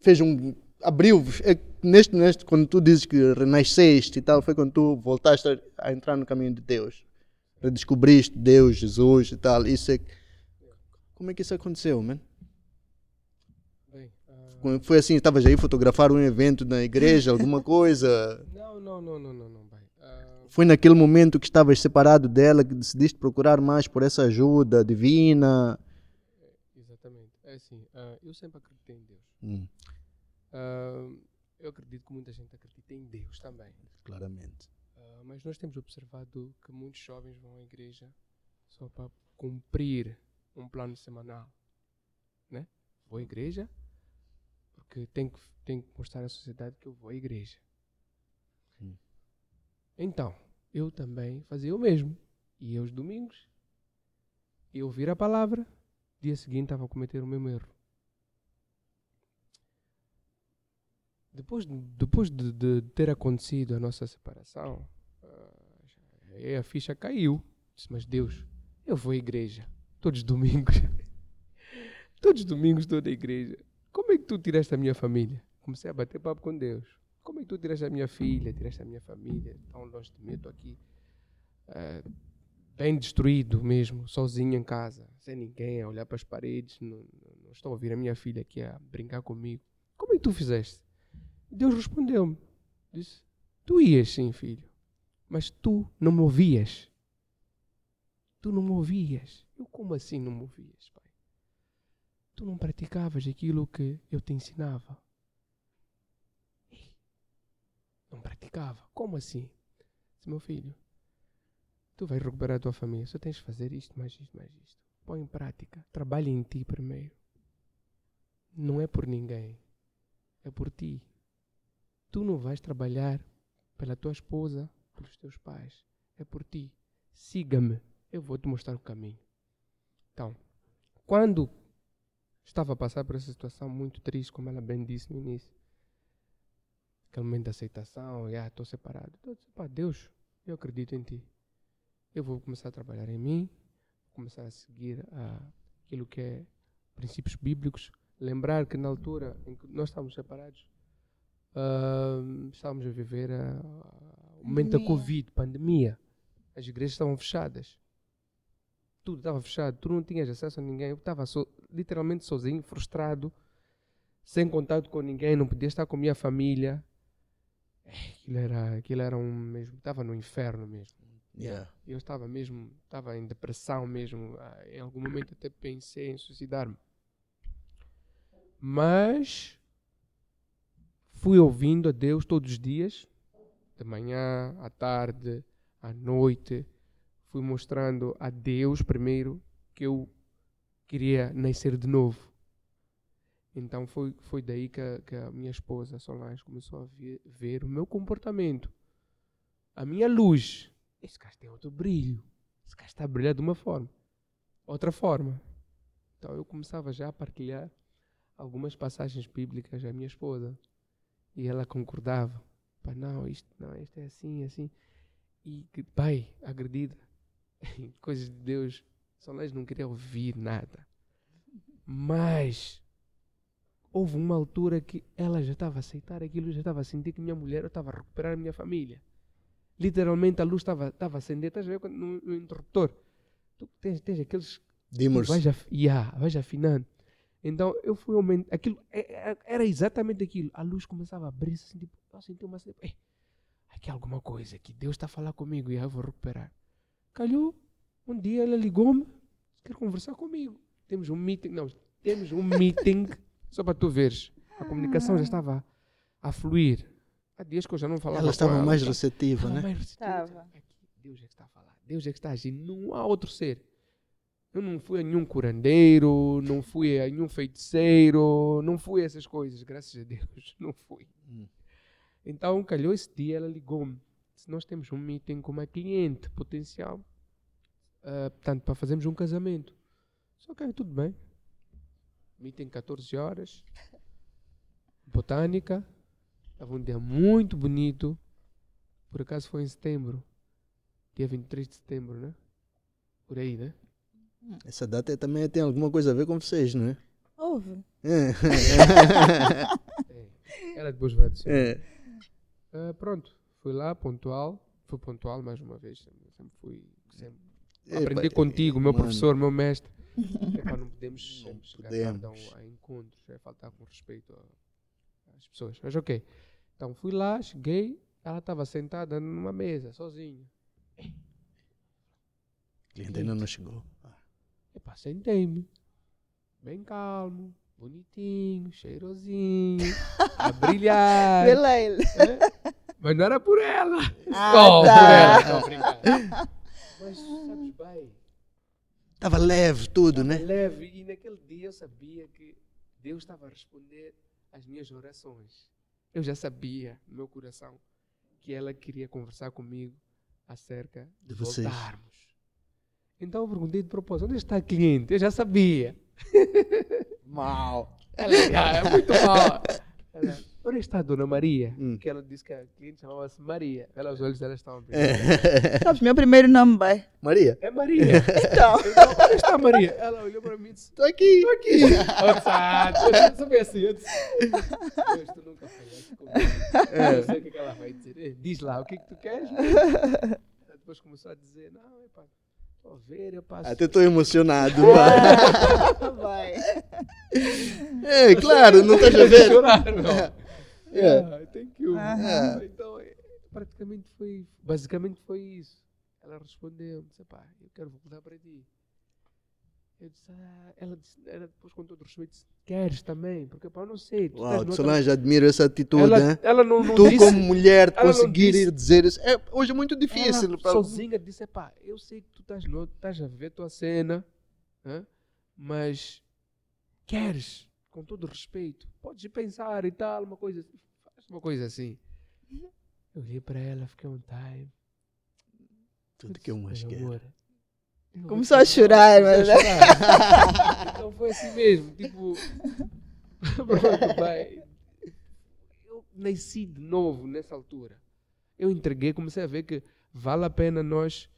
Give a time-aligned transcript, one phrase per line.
[0.00, 0.54] fez um.
[0.82, 1.24] abriu.
[1.42, 5.58] É, neste, neste, quando tu dizes que renasceste e tal, foi quando tu voltaste a,
[5.78, 7.04] a entrar no caminho de Deus.
[7.62, 9.66] Redescobriste Deus, Jesus e tal.
[9.66, 10.00] Isso é.
[11.14, 12.18] Como é que isso aconteceu, man?
[13.94, 14.80] Uh...
[14.82, 18.44] Foi assim, estavas aí fotografar um evento na igreja, alguma coisa?
[18.52, 19.60] Não, não, não, não, não, não.
[19.60, 20.48] Uh...
[20.48, 25.78] Foi naquele momento que estavas separado dela que decidiste procurar mais por essa ajuda divina?
[27.44, 29.20] É assim, uh, eu sempre acreditei em Deus.
[29.42, 29.66] Hum.
[31.60, 33.72] Eu acredito que muita gente acredita em Deus também.
[34.04, 34.71] Claramente.
[35.24, 38.08] Mas nós temos observado que muitos jovens vão à igreja
[38.68, 40.18] só para cumprir
[40.56, 41.50] um plano semanal.
[42.50, 42.66] Né?
[43.06, 43.68] Vou à igreja
[44.74, 47.58] porque tenho que, tenho que mostrar à sociedade que eu vou à igreja.
[49.96, 50.34] Então,
[50.72, 52.16] eu também fazia o mesmo.
[52.60, 53.46] Ia aos domingos,
[54.72, 55.66] ia ouvir a palavra
[56.22, 57.68] dia seguinte estava a cometer o mesmo erro.
[61.32, 64.86] Depois, depois de, de ter acontecido a nossa separação,
[66.32, 67.42] uh, a ficha caiu.
[67.74, 68.44] Disse, mas Deus,
[68.86, 69.66] eu vou à igreja
[70.00, 70.76] todos os domingos.
[72.20, 73.58] todos os domingos estou na igreja.
[73.90, 75.42] Como é que tu tiraste a minha família?
[75.60, 76.84] Comecei a bater papo com Deus.
[77.22, 80.24] Como é que tu tiraste a minha filha, tiraste a minha família, tão longe de
[80.24, 80.76] mim, estou aqui.
[81.68, 82.12] Uh,
[82.76, 87.04] bem destruído mesmo, sozinho em casa, sem ninguém, a olhar para as paredes, não,
[87.44, 89.62] não estou a ouvir a minha filha aqui a brincar comigo.
[89.96, 90.80] Como é que tu fizeste?
[91.50, 92.36] Deus respondeu-me,
[92.92, 93.22] disse,
[93.64, 94.64] tu ias sim, filho,
[95.32, 96.90] mas tu não me ouvias.
[98.42, 99.46] Tu não me ouvias.
[99.56, 101.10] Eu como assim não me ouvias, pai?
[102.36, 104.98] Tu não praticavas aquilo que eu te ensinava.
[108.10, 108.86] Não praticava.
[108.92, 109.48] Como assim?
[110.18, 110.74] Disse, meu filho,
[111.96, 113.06] Tu vais recuperar a tua família.
[113.06, 114.78] Só tens de fazer isto, mais isto, mais isto.
[115.06, 115.82] Põe em prática.
[115.90, 117.16] Trabalha em ti primeiro.
[118.54, 119.58] Não é por ninguém.
[120.44, 121.02] É por ti.
[122.10, 123.24] Tu não vais trabalhar
[123.78, 125.84] pela tua esposa, pelos teus pais.
[126.18, 126.72] É por ti.
[127.10, 127.80] Siga-me.
[128.10, 129.18] Eu vou te mostrar o caminho.
[130.12, 130.36] Então,
[131.06, 131.48] quando
[132.44, 135.50] estava a passar por essa situação muito triste, como ela bem disse no início,
[137.10, 139.18] aquele momento de aceitação, já estou separado.
[139.22, 140.10] Eu disse, Deus,
[140.46, 141.26] eu acredito em ti
[142.14, 143.48] eu vou começar a trabalhar em mim,
[144.12, 145.04] começar a seguir
[145.86, 146.46] aquilo que é
[146.94, 147.90] princípios bíblicos,
[148.20, 150.66] lembrar que na altura em que nós estávamos separados,
[151.54, 154.11] uh, estávamos a viver uh,
[154.42, 155.98] o momento da Covid, pandemia.
[156.54, 157.78] As igrejas estavam fechadas.
[159.04, 160.90] Tudo estava fechado, tu não tinhas acesso a ninguém.
[160.90, 163.32] Eu estava so, literalmente sozinho, frustrado,
[164.22, 166.84] sem contato com ninguém, não podia estar com a minha família.
[167.84, 171.02] Aquilo era, aquilo era um mesmo, estava no inferno mesmo.
[171.36, 171.70] Yeah.
[171.86, 174.36] Eu estava mesmo, estava em depressão mesmo.
[174.38, 176.76] Ah, em algum momento até pensei em suicidar-me.
[178.60, 179.58] Mas
[181.14, 183.08] fui ouvindo a Deus todos os dias,
[183.82, 185.44] de manhã, à tarde,
[185.80, 186.66] à noite.
[187.28, 189.42] Fui mostrando a Deus primeiro
[189.74, 190.08] que eu
[190.86, 192.30] queria nascer de novo.
[193.54, 197.64] Então foi, foi daí que a, que a minha esposa Solange começou a ver, ver
[197.64, 198.72] o meu comportamento,
[199.74, 200.72] a minha luz
[201.02, 202.22] esse gajo tem outro brilho.
[202.64, 203.90] Esse gajo está a brilhar de uma forma.
[204.64, 205.40] Outra forma.
[206.16, 207.68] Então eu começava já a partilhar
[208.36, 210.56] algumas passagens bíblicas à minha esposa.
[211.34, 212.40] E ela concordava.
[212.82, 214.70] Pá, não, isto, não, isto é assim, assim.
[215.44, 216.96] E, pai, agredida.
[218.00, 218.82] Coisas de Deus.
[219.18, 220.86] Solange não queria ouvir nada.
[221.86, 222.82] Mas
[223.92, 227.20] houve uma altura que ela já estava a aceitar aquilo, já estava a sentir que
[227.20, 229.00] minha mulher estava a recuperar a minha família.
[229.78, 232.90] Literalmente a luz estava, estava a acender, estás a ver no, no interruptor.
[233.58, 234.60] Tu tens, tens aqueles
[234.92, 235.28] Dimmers.
[235.28, 236.84] Vais, af yeah, vais afinando.
[237.44, 238.52] Então eu fui aumentando.
[238.52, 240.50] Aquilo, é- é- era exatamente aquilo.
[240.54, 242.56] A luz começava a abrir assim, tipo, eu senti uma.
[242.56, 242.94] Assim, "Ei,
[243.74, 246.52] aqui há alguma coisa que Deus está a falar comigo e eu vou recuperar.
[247.12, 247.54] Calhou,
[248.06, 249.06] um dia ela ligou-me,
[249.64, 250.58] quer conversar comigo.
[250.86, 251.68] Temos um meeting, não,
[252.02, 253.06] temos um meeting,
[253.50, 254.32] só para tu veres.
[254.58, 255.64] A comunicação já estava
[256.20, 256.88] a fluir.
[257.36, 259.62] Há dias que eu já não falava Ela com estava ela, mais receptiva, Estava né?
[259.62, 260.24] mais receptiva.
[260.24, 260.40] Estava.
[260.54, 260.62] Aqui,
[260.98, 261.76] Deus é que está a falar.
[261.84, 262.52] Deus é que está a agir.
[262.52, 263.60] Não há outro ser.
[264.52, 269.26] Eu não fui a nenhum curandeiro, não fui a nenhum feiticeiro, não fui a essas
[269.26, 271.08] coisas, graças a Deus, não fui.
[271.28, 271.46] Hum.
[272.24, 273.98] Então, calhou esse dia, ela ligou-me.
[274.36, 277.00] Se nós temos um meeting com uma cliente potencial,
[278.02, 279.74] ah, portanto, para fazermos um casamento.
[280.38, 281.14] Só que tudo bem.
[282.38, 283.64] Meeting 14 horas,
[285.06, 285.86] botânica,
[286.52, 288.18] estava um dia muito bonito.
[289.10, 290.22] Por acaso foi em setembro,
[291.14, 292.34] dia 23 de setembro, né?
[293.28, 293.72] Por aí, né?
[294.64, 296.96] Essa data também tem alguma coisa a ver com vocês, não é?
[297.36, 297.84] Houve.
[298.02, 298.30] É.
[300.74, 300.78] É.
[300.78, 301.48] Ela depois vai dizer.
[301.50, 301.80] É.
[302.72, 304.64] Ah, pronto, fui lá, pontual.
[304.86, 306.00] Fui pontual mais uma vez.
[306.00, 306.82] Sempre, fui.
[307.10, 307.38] Sempre.
[307.86, 309.90] Epa, Aprendi contigo, meu mano, professor, meu mestre.
[310.58, 312.52] Epá, não podemos Não chegar podemos.
[312.54, 313.22] a, a encontros.
[313.28, 314.34] É faltar com respeito
[315.38, 315.78] às pessoas.
[315.82, 316.22] Mas ok.
[316.76, 318.00] Então fui lá, cheguei.
[318.24, 320.44] Ela estava sentada numa mesa, sozinha.
[320.98, 321.02] O
[322.94, 323.82] cliente ainda não chegou.
[324.74, 325.68] Epá, sentei-me.
[326.62, 329.84] Bem calmo, bonitinho, cheirosinho,
[330.38, 331.44] a brilhar.
[331.46, 332.02] Beleile.
[332.04, 332.72] É?
[332.98, 333.98] Mas não era por ela.
[334.32, 335.00] Ah, Só tá.
[335.00, 335.52] por ela.
[335.52, 336.48] Não, brincar.
[337.00, 338.12] Mas sabes bem,
[339.14, 340.38] Estava leve tudo, né?
[340.38, 340.86] leve.
[340.94, 342.56] E naquele dia eu sabia que
[343.00, 344.14] Deus estava a responder
[344.52, 345.68] às minhas orações.
[346.14, 347.78] Eu já sabia no meu coração
[348.40, 349.94] que ela queria conversar comigo
[350.46, 351.66] acerca de, De vocês.
[351.66, 352.31] voltarmos.
[353.22, 355.12] Então eu perguntei de propósito, onde está a cliente?
[355.14, 355.94] Eu já sabia.
[357.24, 357.98] Mal.
[358.16, 359.62] Ela "Ah, é muito mal.
[360.12, 361.74] Ela, onde está a Dona Maria?
[361.78, 361.96] Hum.
[361.98, 363.88] Que ela disse que a cliente chamava-se Maria.
[363.96, 365.02] Ela, os olhos dela estavam a brilhar.
[365.08, 365.78] É.
[365.82, 367.06] Sabes, meu primeiro nome, vai.
[367.22, 368.04] Maria, É Maria.
[368.52, 368.78] Então.
[368.80, 369.90] Então, onde está a Maria?
[369.92, 371.24] Ela olhou para mim e disse, estou aqui.
[371.24, 371.80] estou aqui.
[373.32, 373.78] Eu sabia assim.
[373.80, 374.06] Eu disse,
[374.40, 376.38] Deus, tu nunca falaste comigo.
[377.16, 378.14] Eu sei o que, é que ela vai dizer.
[378.18, 379.48] Eh, Diz lá, o que, é que tu queres?
[380.68, 382.41] Depois começou a dizer, não, epá, estou
[382.84, 383.70] a ver, eu passo.
[383.70, 384.82] Até estou emocionado.
[384.82, 386.12] vai.
[386.16, 386.54] Vai.
[388.04, 389.48] É, claro, não estás a ver.
[389.48, 390.10] chorar, não.
[390.10, 390.32] É.
[390.94, 391.96] Yeah, thank you.
[391.96, 392.60] Aham.
[392.64, 393.14] Então, é,
[393.50, 395.82] praticamente foi, basicamente foi isso.
[396.22, 398.64] Ela respondeu, disse, pá, eu quero voltar para ti.
[400.02, 403.46] Eu disse, ah, ela, disse, ela depois com todo respeito disse, queres também?
[403.46, 404.28] Porque, pá, eu não sei.
[404.30, 406.38] Tu Uau, Solange, admiro essa atitude, ela, né?
[406.42, 409.20] ela não, não Tu, disse, como mulher, conseguir disse- ir dizer isso.
[409.20, 410.48] É, hoje é muito difícil.
[410.48, 413.68] ela para- sozinha disse, pá, eu sei que tu estás, no, estás a ver tua
[413.68, 414.26] cena,
[414.84, 415.06] hã?
[415.56, 416.20] mas
[417.06, 420.80] queres, com todo respeito, podes pensar e tal, uma coisa assim,
[421.14, 421.96] faz uma coisa assim.
[423.14, 424.68] Eu olhei para ela, fiquei um time.
[426.18, 427.04] Tudo que é uma Meu esquerda.
[427.04, 427.30] amor, eu
[428.28, 430.92] Começou a chorar, mas- a chorar.
[431.02, 432.32] Então foi assim mesmo, tipo,
[433.66, 434.62] pronto, vai.
[435.86, 437.98] Eu nasci de novo nessa altura.
[438.58, 439.82] Eu entreguei, comecei a ver que
[440.12, 441.28] vale a pena nós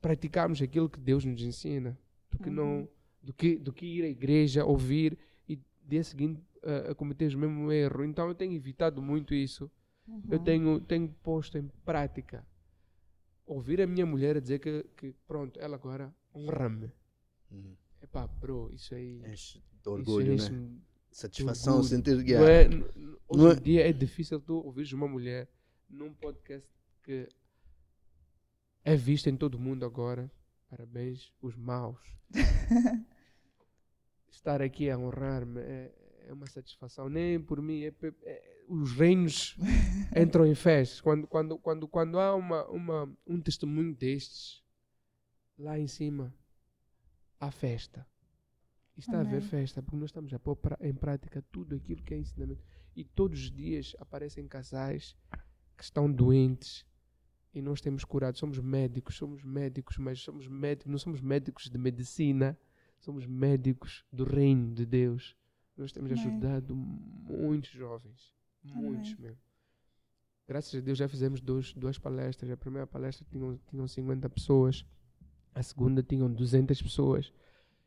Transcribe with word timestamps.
praticarmos 0.00 0.62
aquilo 0.62 0.88
que 0.88 0.98
Deus 0.98 1.24
nos 1.24 1.42
ensina, 1.42 1.98
do 2.30 2.38
que 2.38 2.48
não, 2.48 2.88
do 3.22 3.32
que, 3.34 3.56
do 3.56 3.72
que 3.72 3.84
ir 3.84 4.04
à 4.04 4.08
igreja, 4.08 4.64
ouvir 4.64 5.18
e 5.48 5.58
dia 5.84 6.02
seguinte 6.04 6.40
uh, 6.62 6.92
a 6.92 6.94
cometer 6.94 7.34
o 7.34 7.38
mesmo 7.38 7.70
erro. 7.72 8.04
Então 8.04 8.28
eu 8.28 8.34
tenho 8.34 8.54
evitado 8.54 9.02
muito 9.02 9.34
isso. 9.34 9.70
Eu 10.30 10.38
tenho, 10.38 10.80
tenho 10.80 11.08
posto 11.22 11.58
em 11.58 11.68
prática. 11.84 12.42
Ouvir 13.48 13.80
a 13.80 13.86
minha 13.86 14.04
mulher 14.06 14.38
dizer 14.40 14.58
que, 14.58 14.82
que 14.96 15.12
pronto, 15.26 15.58
ela 15.58 15.74
agora 15.76 16.14
honra-me. 16.34 16.92
Uhum. 17.50 17.74
Epá, 18.02 18.26
bro, 18.26 18.70
isso 18.72 18.94
aí. 18.94 19.22
Enche 19.26 19.58
de 19.58 19.64
isso 19.80 19.90
orgulho, 19.90 20.26
né? 20.28 20.34
enche-me 20.34 20.82
Satisfação, 21.10 21.74
orgulho. 21.76 21.88
sentir 21.88 22.22
que 22.24 22.34
Não 22.34 22.46
é, 22.46 22.64
n- 22.64 22.84
hoje 23.26 23.42
Não 23.42 23.48
em 23.48 23.56
é- 23.56 23.60
dia 23.60 23.88
é 23.88 23.92
difícil 23.92 24.38
tu 24.40 24.54
ouvires 24.56 24.92
uma 24.92 25.08
mulher 25.08 25.48
num 25.88 26.12
podcast 26.12 26.68
que 27.02 27.26
é 28.84 28.94
visto 28.94 29.28
em 29.30 29.36
todo 29.36 29.58
mundo 29.58 29.84
agora. 29.86 30.30
Parabéns, 30.68 31.32
os 31.40 31.56
maus. 31.56 31.98
Estar 34.30 34.60
aqui 34.62 34.90
a 34.90 34.98
honrar-me 34.98 35.60
é, 35.60 35.92
é 36.28 36.32
uma 36.32 36.46
satisfação. 36.46 37.08
Nem 37.08 37.40
por 37.40 37.60
mim, 37.60 37.82
é, 37.82 37.94
é- 38.24 38.64
os 38.68 38.92
reinos 38.92 39.56
entram 40.16 40.46
em 40.46 40.54
festa. 40.54 41.02
Quando, 41.02 41.26
quando, 41.26 41.58
quando, 41.58 41.88
quando 41.88 42.18
há 42.18 42.34
uma, 42.34 42.64
uma, 42.68 43.16
um 43.26 43.40
testemunho 43.40 43.94
destes, 43.94 44.62
lá 45.58 45.78
em 45.78 45.86
cima, 45.86 46.34
há 47.40 47.50
festa. 47.50 48.06
E 48.96 49.00
está 49.00 49.18
a 49.18 49.20
haver 49.20 49.38
Amém. 49.38 49.48
festa, 49.48 49.82
porque 49.82 49.96
nós 49.96 50.10
estamos 50.10 50.32
a 50.34 50.38
pôr 50.38 50.58
em 50.80 50.94
prática 50.94 51.42
tudo 51.50 51.74
aquilo 51.74 52.02
que 52.02 52.14
é 52.14 52.18
ensinamento. 52.18 52.62
E 52.94 53.04
todos 53.04 53.38
os 53.40 53.50
dias 53.50 53.94
aparecem 53.98 54.46
casais 54.46 55.16
que 55.76 55.84
estão 55.84 56.10
doentes 56.10 56.84
e 57.54 57.62
nós 57.62 57.80
temos 57.80 58.04
curado. 58.04 58.36
Somos 58.36 58.58
médicos, 58.58 59.16
somos 59.16 59.42
médicos, 59.42 59.96
mas 59.98 60.20
somos 60.20 60.48
médicos, 60.48 60.90
não 60.90 60.98
somos 60.98 61.20
médicos 61.20 61.70
de 61.70 61.78
medicina, 61.78 62.58
somos 62.98 63.24
médicos 63.24 64.04
do 64.12 64.24
reino 64.24 64.74
de 64.74 64.84
Deus. 64.84 65.36
Nós 65.78 65.92
temos 65.92 66.10
Amém. 66.10 66.24
ajudado 66.24 66.74
muitos 66.74 67.70
jovens. 67.70 68.34
Muitos 68.62 69.14
mesmo. 69.16 69.38
Graças 70.46 70.74
a 70.74 70.80
Deus 70.80 70.98
já 70.98 71.08
fizemos 71.08 71.40
dois, 71.40 71.72
duas 71.74 71.98
palestras. 71.98 72.50
A 72.50 72.56
primeira 72.56 72.86
palestra 72.86 73.26
tinham, 73.30 73.58
tinham 73.68 73.86
50 73.86 74.28
pessoas, 74.30 74.84
a 75.54 75.62
segunda 75.62 76.02
tinham 76.02 76.32
200 76.32 76.80
pessoas. 76.82 77.32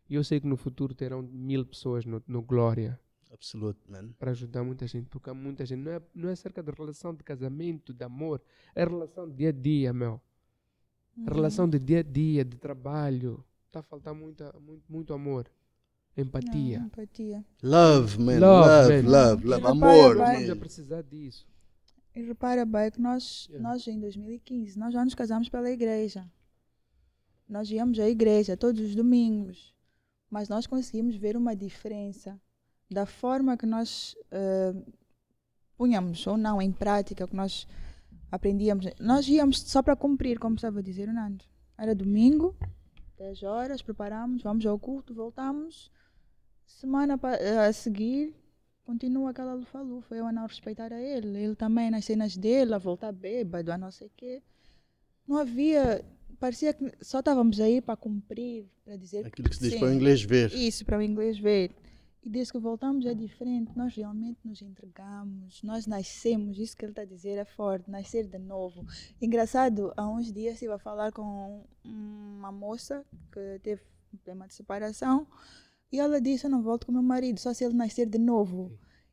E 0.10 0.16
eu 0.16 0.24
sei 0.24 0.40
que 0.40 0.48
no 0.48 0.58
futuro 0.58 0.94
terão 0.94 1.22
mil 1.22 1.66
pessoas 1.66 2.06
no, 2.06 2.24
no 2.28 2.42
Glória 2.42 3.00
Absoluto, 3.32 3.90
man. 3.90 4.10
para 4.20 4.32
ajudar 4.32 4.62
muita 4.64 4.86
gente, 4.86 5.08
porque 5.08 5.30
há 5.30 5.34
muita 5.34 5.66
gente. 5.66 5.80
Não 5.80 5.92
é, 5.92 6.02
não 6.14 6.30
é 6.30 6.34
acerca 6.34 6.62
de 6.62 6.70
relação 6.70 7.16
de 7.16 7.24
casamento, 7.24 7.94
de 7.94 8.04
amor, 8.04 8.42
é 8.76 8.84
relação 8.84 9.28
de 9.28 9.38
dia 9.38 9.50
a 9.50 9.52
dia, 9.54 9.94
meu. 9.94 10.22
A 11.26 11.34
relação 11.34 11.68
de 11.68 11.80
dia 11.80 12.00
a 12.00 12.04
dia, 12.04 12.44
de 12.44 12.58
trabalho. 12.58 13.44
Está 13.68 13.80
a 13.80 13.84
faltar 13.84 14.14
muita, 14.14 14.54
muito, 14.60 14.84
muito 14.90 15.14
amor, 15.14 15.50
empatia. 16.22 16.80
Não, 16.80 16.86
empatia. 16.88 17.46
Love, 17.64 18.20
man. 18.20 18.40
Love, 18.40 18.40
Love, 18.40 19.02
man. 19.04 19.10
love, 19.12 19.46
love. 19.48 19.64
Repara, 19.64 19.72
Amor, 19.72 20.22
a 20.22 20.34
man. 20.50 20.58
precisar 20.58 21.02
disso. 21.04 21.48
E 22.16 22.22
repara 22.22 22.66
bem 22.66 22.92
que 22.92 23.00
nós, 23.02 23.48
Yeah. 23.50 23.70
nós 23.70 23.88
em 23.88 24.00
2015, 24.00 24.78
nós 24.78 24.94
já 24.94 25.04
nos 25.04 25.16
casamos 25.16 25.48
pela 25.50 25.70
igreja. 25.70 26.30
Nós 27.48 27.70
íamos 27.70 28.00
à 28.00 28.08
igreja 28.10 28.56
todos 28.58 28.82
os 28.82 28.96
domingos. 28.96 29.74
Mas 30.30 30.48
nós 30.48 30.66
conseguimos 30.66 31.16
ver 31.16 31.36
uma 31.36 31.56
diferença 31.56 32.40
da 32.90 33.06
forma 33.06 33.58
que 33.58 33.66
nós 33.66 34.16
eh, 34.32 34.74
punhamos 35.78 36.26
ou 36.28 36.38
não 36.38 36.62
em 36.62 36.72
prática, 36.72 37.28
que 37.28 37.36
nós 37.36 37.68
aprendíamos. 38.32 38.86
Nós 39.00 39.28
íamos 39.28 39.60
só 39.62 39.82
para 39.82 39.96
cumprir, 39.96 40.40
como 40.40 40.56
estava 40.56 40.80
a 40.80 40.82
dizer 40.82 41.10
o 41.10 41.14
Nando. 41.14 41.44
Era 41.78 41.94
domingo, 41.96 42.56
10 43.18 43.44
horas, 43.44 43.82
preparamos, 43.82 44.42
vamos 44.44 44.66
ao 44.66 44.78
culto, 44.80 45.14
voltamos. 45.14 45.92
Semana 46.80 47.20
eh, 47.40 47.68
a 47.68 47.74
seguir, 47.74 48.34
continua 48.84 49.30
aquela 49.30 49.54
lufa-lufa, 49.54 50.16
eu 50.16 50.26
a 50.26 50.32
não 50.32 50.48
respeitar 50.48 50.92
a 50.92 51.00
ele, 51.00 51.38
ele 51.38 51.56
também 51.56 51.92
nas 51.92 52.06
cenas 52.06 52.36
dele, 52.36 52.74
a 52.74 52.78
voltar 52.78 53.12
bêbado, 53.12 53.72
a 53.72 53.78
não 53.78 53.92
sei 53.92 54.08
o 54.08 54.12
quê. 54.18 54.42
Não 55.28 55.38
havia, 55.38 56.04
parecia 56.40 56.74
que 56.74 56.92
só 57.02 57.20
estávamos 57.20 57.60
aí 57.60 57.82
para 57.82 57.96
cumprir, 57.96 58.66
para 58.84 58.96
dizer 58.96 59.26
Aquilo 59.26 59.50
que 59.50 59.56
se 59.56 59.62
diz 59.62 59.74
sim. 59.74 59.80
para 59.80 59.90
o 59.90 59.94
inglês 59.94 60.24
ver. 60.24 60.52
Isso, 60.54 60.84
para 60.84 60.98
o 60.98 61.02
inglês 61.02 61.38
ver. 61.38 61.72
E 62.24 62.30
desde 62.30 62.52
que 62.54 62.60
voltamos 62.60 63.06
é 63.06 63.14
diferente, 63.14 63.72
nós 63.76 63.96
realmente 63.96 64.40
nos 64.44 64.62
entregamos, 64.62 65.62
nós 65.64 65.88
nascemos, 65.88 66.60
isso 66.60 66.76
que 66.78 66.86
ele 66.86 66.92
está 66.92 67.02
a 67.02 67.06
dizer 67.06 67.38
é 67.38 67.46
forte, 67.46 67.90
nascer 67.90 68.28
de 68.28 68.38
novo. 68.38 68.86
Engraçado, 69.22 69.92
há 69.98 70.08
uns 70.08 70.32
dias 70.32 70.54
estive 70.54 70.74
a 70.74 70.80
falar 70.80 71.12
com 71.12 71.64
uma 71.84 72.52
moça 72.52 73.04
que 73.32 73.60
teve 73.64 73.82
um 74.14 74.18
problema 74.18 74.48
de 74.48 74.54
separação 74.54 75.28
e 75.92 76.00
ela 76.00 76.20
disse: 76.22 76.46
Eu 76.46 76.50
não 76.52 76.62
volto 76.62 76.86
com 76.86 76.92
meu 76.92 77.04
marido, 77.04 77.40
só 77.40 77.54
se 77.54 77.64
ele 77.64 77.74
nascer 77.74 78.06
de 78.08 78.18
novo. 78.18 78.72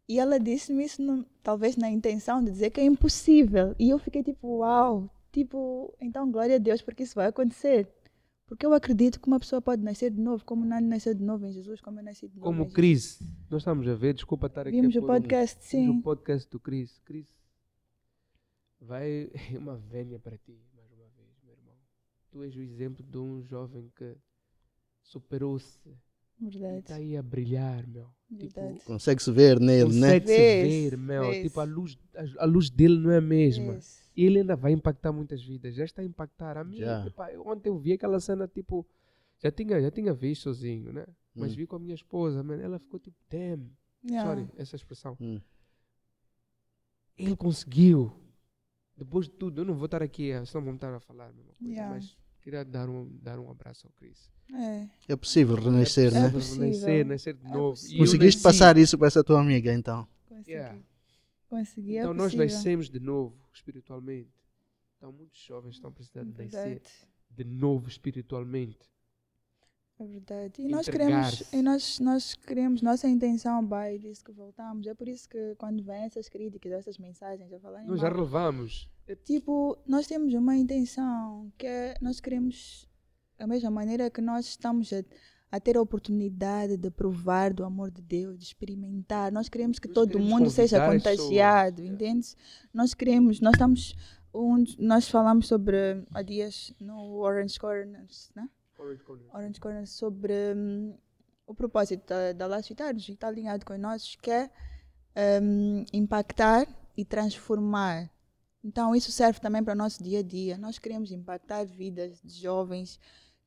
E 0.09 0.19
ela 0.19 0.39
disse-me 0.41 0.85
isso, 0.85 1.03
no- 1.03 1.25
talvez 1.43 1.77
na 1.77 1.91
intenção 1.91 2.43
de 2.43 2.51
dizer 2.51 2.71
que 2.71 2.81
é 2.81 2.85
impossível. 2.85 3.75
E 3.79 3.91
eu 3.91 3.99
fiquei 3.99 4.23
tipo: 4.23 4.59
Uau, 4.59 5.11
tipo, 5.33 5.95
então 6.01 6.31
glória 6.31 6.57
a 6.57 6.59
Deus, 6.59 6.81
porque 6.83 7.03
isso 7.03 7.15
vai 7.15 7.27
acontecer. 7.27 7.89
Porque 8.47 8.65
eu 8.65 8.73
acredito 8.73 9.21
que 9.21 9.29
uma 9.29 9.39
pessoa 9.39 9.61
pode 9.61 9.83
nascer 9.83 10.11
de 10.11 10.19
novo, 10.19 10.43
como 10.43 10.65
Nani 10.65 10.87
nasceu 10.89 11.13
de 11.15 11.23
novo 11.23 11.45
em 11.45 11.53
Jesus, 11.53 11.83
como 11.83 11.99
eu 12.01 12.03
nasci 12.05 12.27
de 12.29 12.37
novo. 12.37 12.47
Como 12.47 12.71
Cris, 12.73 13.21
nós 13.51 13.61
estamos 13.61 13.87
a 13.87 13.95
ver, 13.95 14.15
desculpa 14.15 14.47
estar 14.47 14.67
aqui. 14.67 14.81
Vimos 14.81 14.97
o 14.97 15.01
pôr 15.01 15.05
um- 15.05 15.07
podcast, 15.09 15.59
Vimos 15.77 15.95
sim. 15.95 15.99
o 15.99 16.03
podcast 16.03 16.49
do 16.51 16.59
Cris. 16.59 16.99
Cris, 17.05 17.29
vai 18.81 19.31
uma 19.61 19.77
vénia 19.77 20.19
para 20.19 20.39
ti, 20.39 20.59
mais 20.75 20.91
uma 20.93 21.05
vez, 21.17 21.29
meu 21.45 21.53
irmão. 21.53 21.75
Tu 22.31 22.43
és 22.45 22.57
o 22.57 22.61
exemplo 22.63 23.05
de 23.05 23.19
um 23.19 23.43
jovem 23.43 23.91
que 23.95 24.17
superou-se 25.03 25.79
Verdade. 26.41 26.79
está 26.79 26.95
aí 26.97 27.17
a 27.17 27.23
brilhar, 27.23 27.87
meu. 27.87 28.09
Tipo. 28.39 28.79
Consegue-se 28.85 29.33
ver 29.33 29.59
nele, 29.59 29.99
né? 29.99 30.21
consegue-se 30.21 30.91
ver, 30.91 30.97
meu. 30.99 31.31
Tipo, 31.43 31.61
a 31.61 31.65
luz, 31.65 31.99
a, 32.15 32.45
a 32.45 32.47
luz 32.47 32.71
dele 32.71 32.99
não 32.99 33.11
é 33.11 33.17
a 33.19 33.21
mesma. 33.21 33.79
E 34.17 34.25
ele 34.25 34.41
ainda 34.41 34.55
vai 34.57 34.73
impactar 34.73 35.13
muitas 35.13 35.43
vidas. 35.43 35.75
Já 35.75 35.85
está 35.85 36.03
a 36.03 36.05
impactar. 36.05 36.57
A 36.59 36.63
epá, 37.07 37.33
eu- 37.33 37.47
ontem 37.47 37.69
eu 37.71 37.79
vi 37.79 37.93
aquela 37.93 38.21
cena, 38.21 38.47
tipo, 38.47 38.87
já 39.39 39.51
tinha, 39.51 39.81
já 39.81 39.91
tinha 39.91 40.13
visto 40.13 40.43
sozinho, 40.43 40.93
né? 40.93 41.07
Mas 41.35 41.53
Hum. 41.53 41.57
vi 41.57 41.67
com 41.67 41.77
a 41.77 41.79
minha 41.79 41.95
esposa, 41.95 42.43
man, 42.43 42.57
ela 42.61 42.79
ficou 42.79 42.99
tipo, 43.01 43.17
damn. 43.31 43.71
Yeah. 44.05 44.29
Sorry, 44.29 44.49
essa 44.57 44.77
expressão. 44.77 45.17
Hum. 45.21 45.41
Ele 47.17 47.37
conseguiu. 47.37 48.13
Depois 48.97 49.27
de 49.27 49.33
tudo, 49.33 49.61
eu 49.61 49.65
não 49.65 49.75
vou 49.75 49.85
estar 49.87 50.03
aqui, 50.03 50.31
senão 50.47 50.65
vamos 50.65 50.75
estar 50.79 50.93
a 50.95 51.01
falar 51.01 51.33
coisa, 51.33 51.53
Yeah. 51.61 51.95
mas 51.95 52.17
queria 52.43 52.65
dar 52.65 52.89
um, 52.89 53.09
dar 53.23 53.39
um 53.39 53.51
abraço 53.51 53.87
ao 53.87 53.93
Chris. 53.93 54.31
É. 54.55 54.89
É 55.13 55.17
possível 55.17 55.57
renascer, 55.57 56.09
É 56.15 56.21
né? 56.23 56.31
possível. 56.31 56.69
Nascer, 56.69 57.05
nascer 57.05 57.35
de 57.35 57.47
É 57.47 57.51
novo. 57.51 57.79
Conseguiste 57.99 58.43
passar 58.43 58.77
isso 58.79 58.97
para 58.97 59.07
essa 59.09 59.23
tua 59.23 59.41
amiga, 59.41 59.73
então. 59.73 60.07
Consegui. 60.29 60.53
Yeah. 60.53 60.79
Consegui, 61.49 61.97
é 61.97 62.01
Então 62.01 62.15
nós 62.15 62.35
nascemos 62.35 62.89
de 62.89 63.01
novo, 63.01 63.37
espiritualmente. 63.53 64.31
Então 64.97 65.13
muitos 65.13 65.39
jovens 65.41 65.75
estão 65.77 65.93
precisando 65.93 66.33
de 66.33 66.45
nascer 66.45 66.83
de 67.31 67.45
novo 67.45 67.89
espiritualmente. 67.89 68.91
É 70.01 70.07
verdade. 70.07 70.63
E 70.63 70.69
nós 70.69 70.89
queremos, 70.89 71.53
e 71.53 71.61
nós, 71.61 71.99
nós 71.99 72.35
queremos, 72.37 72.83
nossa 72.83 73.09
intenção, 73.09 73.67
vai, 73.67 73.99
disso 73.99 74.25
que 74.25 74.31
voltamos. 74.31 74.87
É 74.87 74.95
por 74.95 75.09
isso 75.09 75.29
que 75.29 75.57
quando 75.57 75.83
vêm 75.83 76.05
essas 76.05 76.29
críticas, 76.29 76.71
essas 76.71 76.99
mensagens 76.99 77.53
a 77.53 77.59
falarem 77.59 77.89
Nós 77.89 78.01
já 78.01 78.09
relevamos. 78.09 78.89
É 79.09 79.17
Tipo, 79.17 79.77
nós 79.85 80.07
temos 80.07 80.33
uma 80.35 80.55
intenção 80.57 81.51
que 81.59 81.67
é, 81.67 81.97
nós 82.01 82.21
queremos, 82.21 82.89
da 83.37 83.47
mesma 83.47 83.71
maneira 83.71 84.09
que 84.09 84.21
nós 84.21 84.47
estamos 84.47 84.93
a, 84.93 85.03
a 85.51 85.59
ter 85.59 85.77
a 85.77 85.83
oportunidade 85.83 86.77
de 86.77 86.91
provar 86.93 87.53
do 87.53 87.65
amor 87.65 87.91
de 87.91 88.01
Deus, 88.01 88.39
de 88.39 88.45
experimentar. 88.45 89.33
Nós 89.33 89.49
queremos 89.49 89.81
que 89.81 89.89
Nós 89.89 89.95
todo 89.95 90.13
queremos 90.13 90.31
mundo 90.31 90.51
seja 90.51 90.81
as 90.81 90.95
pessoas, 90.95 91.17
contagiado, 91.17 91.83
é. 91.83 91.87
entende? 91.87 92.37
Nós 92.73 92.95
queremos, 92.95 93.41
nós 93.41 93.55
estamos, 93.55 93.97
um, 94.33 94.63
nós 94.79 95.09
falamos 95.09 95.49
sobre, 95.49 96.05
há 96.15 96.23
dias, 96.23 96.73
no 96.79 97.17
Orange 97.17 97.59
Corners, 97.59 98.31
né? 98.37 98.49
Orange 98.79 99.03
Corner. 99.03 99.27
Orange 99.35 99.61
Corner 99.61 99.87
sobre 99.87 100.33
hum, 100.57 100.97
o 101.47 101.55
propósito 101.55 102.07
da, 102.07 102.33
da 102.33 102.47
Laço 102.47 102.69
Vitários, 102.69 103.09
e 103.09 103.13
está 103.13 103.29
alinhado 103.29 103.65
com 103.65 103.77
nós, 103.77 104.17
que 104.17 104.31
é 104.31 104.51
hum, 105.43 105.85
impactar 105.93 106.67
e 106.97 107.05
transformar. 107.05 108.11
Então, 108.63 108.95
isso 108.95 109.13
serve 109.13 109.41
também 109.41 109.63
para 109.63 109.73
o 109.73 109.77
nosso 109.77 110.03
dia 110.03 110.19
a 110.19 110.23
dia. 110.23 110.59
Nós 110.59 110.79
queremos 110.79 111.13
impactar 111.13 111.65
vidas 111.65 112.21
de 112.23 112.41
jovens, 112.41 112.99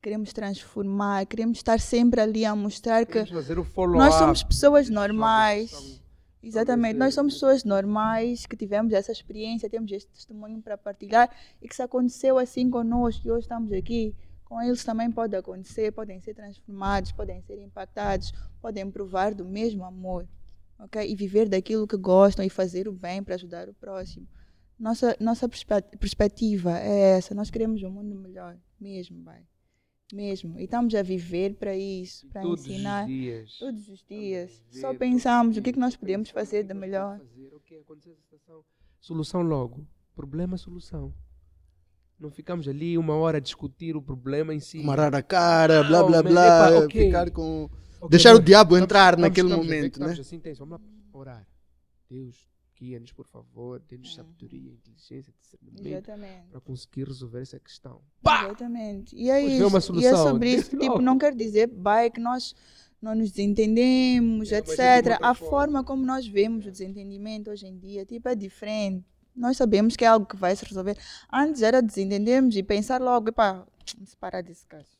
queremos 0.02 0.32
transformar, 0.32 1.26
queremos 1.26 1.58
estar 1.58 1.78
sempre 1.78 2.20
ali 2.20 2.44
a 2.44 2.56
mostrar 2.56 3.06
que 3.06 3.24
Queremos 3.24 3.68
follow-up. 3.68 3.98
nós 3.98 4.14
somos 4.14 4.42
pessoas 4.42 4.88
que 4.88 4.94
normais. 4.94 6.00
Exatamente, 6.42 6.98
nós 6.98 7.14
somos 7.14 7.34
pessoas 7.34 7.62
normais 7.62 8.46
que 8.46 8.56
tivemos 8.56 8.92
essa 8.92 9.12
experiência, 9.12 9.70
temos 9.70 9.92
este 9.92 10.10
testemunho 10.10 10.60
para 10.60 10.76
partilhar 10.76 11.30
e 11.60 11.68
que 11.68 11.76
se 11.76 11.82
aconteceu 11.82 12.36
assim 12.36 12.68
conosco 12.68 13.24
e 13.24 13.30
hoje 13.30 13.42
estamos 13.44 13.70
aqui, 13.72 14.12
com 14.52 14.60
eles 14.60 14.84
também 14.84 15.10
pode 15.10 15.34
acontecer, 15.34 15.90
podem 15.92 16.20
ser 16.20 16.34
transformados, 16.34 17.10
podem 17.10 17.40
ser 17.40 17.58
impactados, 17.58 18.32
podem 18.60 18.90
provar 18.90 19.34
do 19.34 19.46
mesmo 19.46 19.82
amor, 19.82 20.28
ok? 20.78 21.10
E 21.10 21.16
viver 21.16 21.48
daquilo 21.48 21.86
que 21.86 21.96
gostam 21.96 22.44
e 22.44 22.50
fazer 22.50 22.86
o 22.86 22.92
bem 22.92 23.22
para 23.24 23.34
ajudar 23.36 23.66
o 23.70 23.72
próximo. 23.72 24.28
Nossa, 24.78 25.16
nossa 25.18 25.48
perspe- 25.48 25.96
perspectiva 25.98 26.78
é 26.78 27.16
essa, 27.16 27.34
nós 27.34 27.50
queremos 27.50 27.82
um 27.82 27.88
mundo 27.90 28.14
melhor, 28.14 28.58
mesmo, 28.78 29.22
vai. 29.24 29.42
Mesmo. 30.12 30.60
E 30.60 30.64
estamos 30.64 30.94
a 30.94 31.02
viver 31.02 31.54
para 31.54 31.74
isso, 31.74 32.26
para 32.28 32.42
todos 32.42 32.66
ensinar 32.66 33.04
os 33.04 33.08
dias. 33.08 33.58
todos 33.58 33.88
os 33.88 34.04
dias. 34.04 34.62
A 34.68 34.80
Só 34.80 34.86
viver 34.88 34.98
pensamos 34.98 35.56
o 35.56 35.62
que, 35.62 35.70
é 35.70 35.72
que 35.72 35.78
nós 35.78 35.96
podemos 35.96 36.28
fazer 36.28 36.62
de 36.64 36.74
melhor. 36.74 37.18
fazer. 37.20 37.54
Ok, 37.54 37.78
aconteceu 37.80 38.12
essa 38.12 38.20
situação. 38.20 38.62
Solução 39.00 39.40
logo. 39.40 39.86
Problema, 40.14 40.58
solução. 40.58 41.14
Não 42.22 42.30
ficamos 42.30 42.68
ali 42.68 42.96
uma 42.96 43.14
hora 43.16 43.38
a 43.38 43.40
discutir 43.40 43.96
o 43.96 44.00
problema 44.00 44.54
em 44.54 44.60
si. 44.60 44.80
Amarrar 44.80 45.12
a 45.14 45.22
cara, 45.22 45.82
blá 45.82 45.98
Não, 46.00 46.06
blá 46.06 46.22
blá. 46.22 46.68
epá, 46.68 46.84
ok. 46.84 47.06
Ficar 47.06 47.30
com. 47.32 47.64
Ok, 48.00 48.08
Deixar 48.10 48.34
o 48.36 48.40
diabo 48.40 48.76
entrar 48.78 49.16
vamos- 49.16 49.28
naquele 49.28 49.48
estamos 49.48 49.66
momento, 49.66 49.92
estamos 49.94 50.14
né? 50.16 50.20
assim 50.20 50.38
tensos. 50.38 50.58
Vamos 50.60 50.78
lá 50.80 51.18
orar. 51.18 51.46
Deus, 52.08 52.36
guia-nos, 52.78 53.12
por 53.12 53.26
favor. 53.26 53.82
Dê-nos 53.88 54.14
sabedoria, 54.14 54.70
inteligência, 54.72 55.32
discernimento 55.40 55.86
Exatamente. 55.86 56.46
para 56.50 56.60
conseguir 56.60 57.08
resolver 57.08 57.40
essa 57.42 57.58
questão. 57.58 58.00
Exatamente. 58.24 59.16
E 59.16 59.28
é 59.28 59.40
isso. 59.44 59.66
uma 59.66 59.76
e 59.76 59.78
é 59.78 59.80
solução, 59.80 60.30
sobre 60.30 60.48
isso. 60.54 60.70
Tipo, 60.76 61.00
não 61.00 61.18
quer 61.18 61.34
dizer, 61.34 61.68
vai, 61.74 62.08
que 62.10 62.20
nós 62.20 62.54
não 63.00 63.14
nos 63.16 63.30
desentendemos, 63.32 64.52
É, 64.52 64.56
é 64.56 64.58
etc. 64.58 65.18
A 65.20 65.34
forma. 65.34 65.50
forma 65.50 65.84
como 65.84 66.04
nós 66.06 66.26
vemos 66.26 66.66
o 66.66 66.70
desentendimento 66.70 67.50
hoje 67.50 67.66
em 67.66 67.76
dia, 67.78 68.04
tipo, 68.06 68.28
é 68.28 68.34
diferente. 68.36 69.04
Nós 69.34 69.56
sabemos 69.56 69.96
que 69.96 70.04
é 70.04 70.08
algo 70.08 70.26
que 70.26 70.36
vai 70.36 70.54
se 70.54 70.64
resolver. 70.64 70.96
Antes 71.32 71.62
era 71.62 71.80
desentendermos 71.82 72.54
e 72.56 72.62
pensar 72.62 73.00
logo, 73.00 73.28
epá, 73.30 73.64
vamos 73.94 74.14
parar 74.14 74.42
desse 74.42 74.66
caso. 74.66 74.90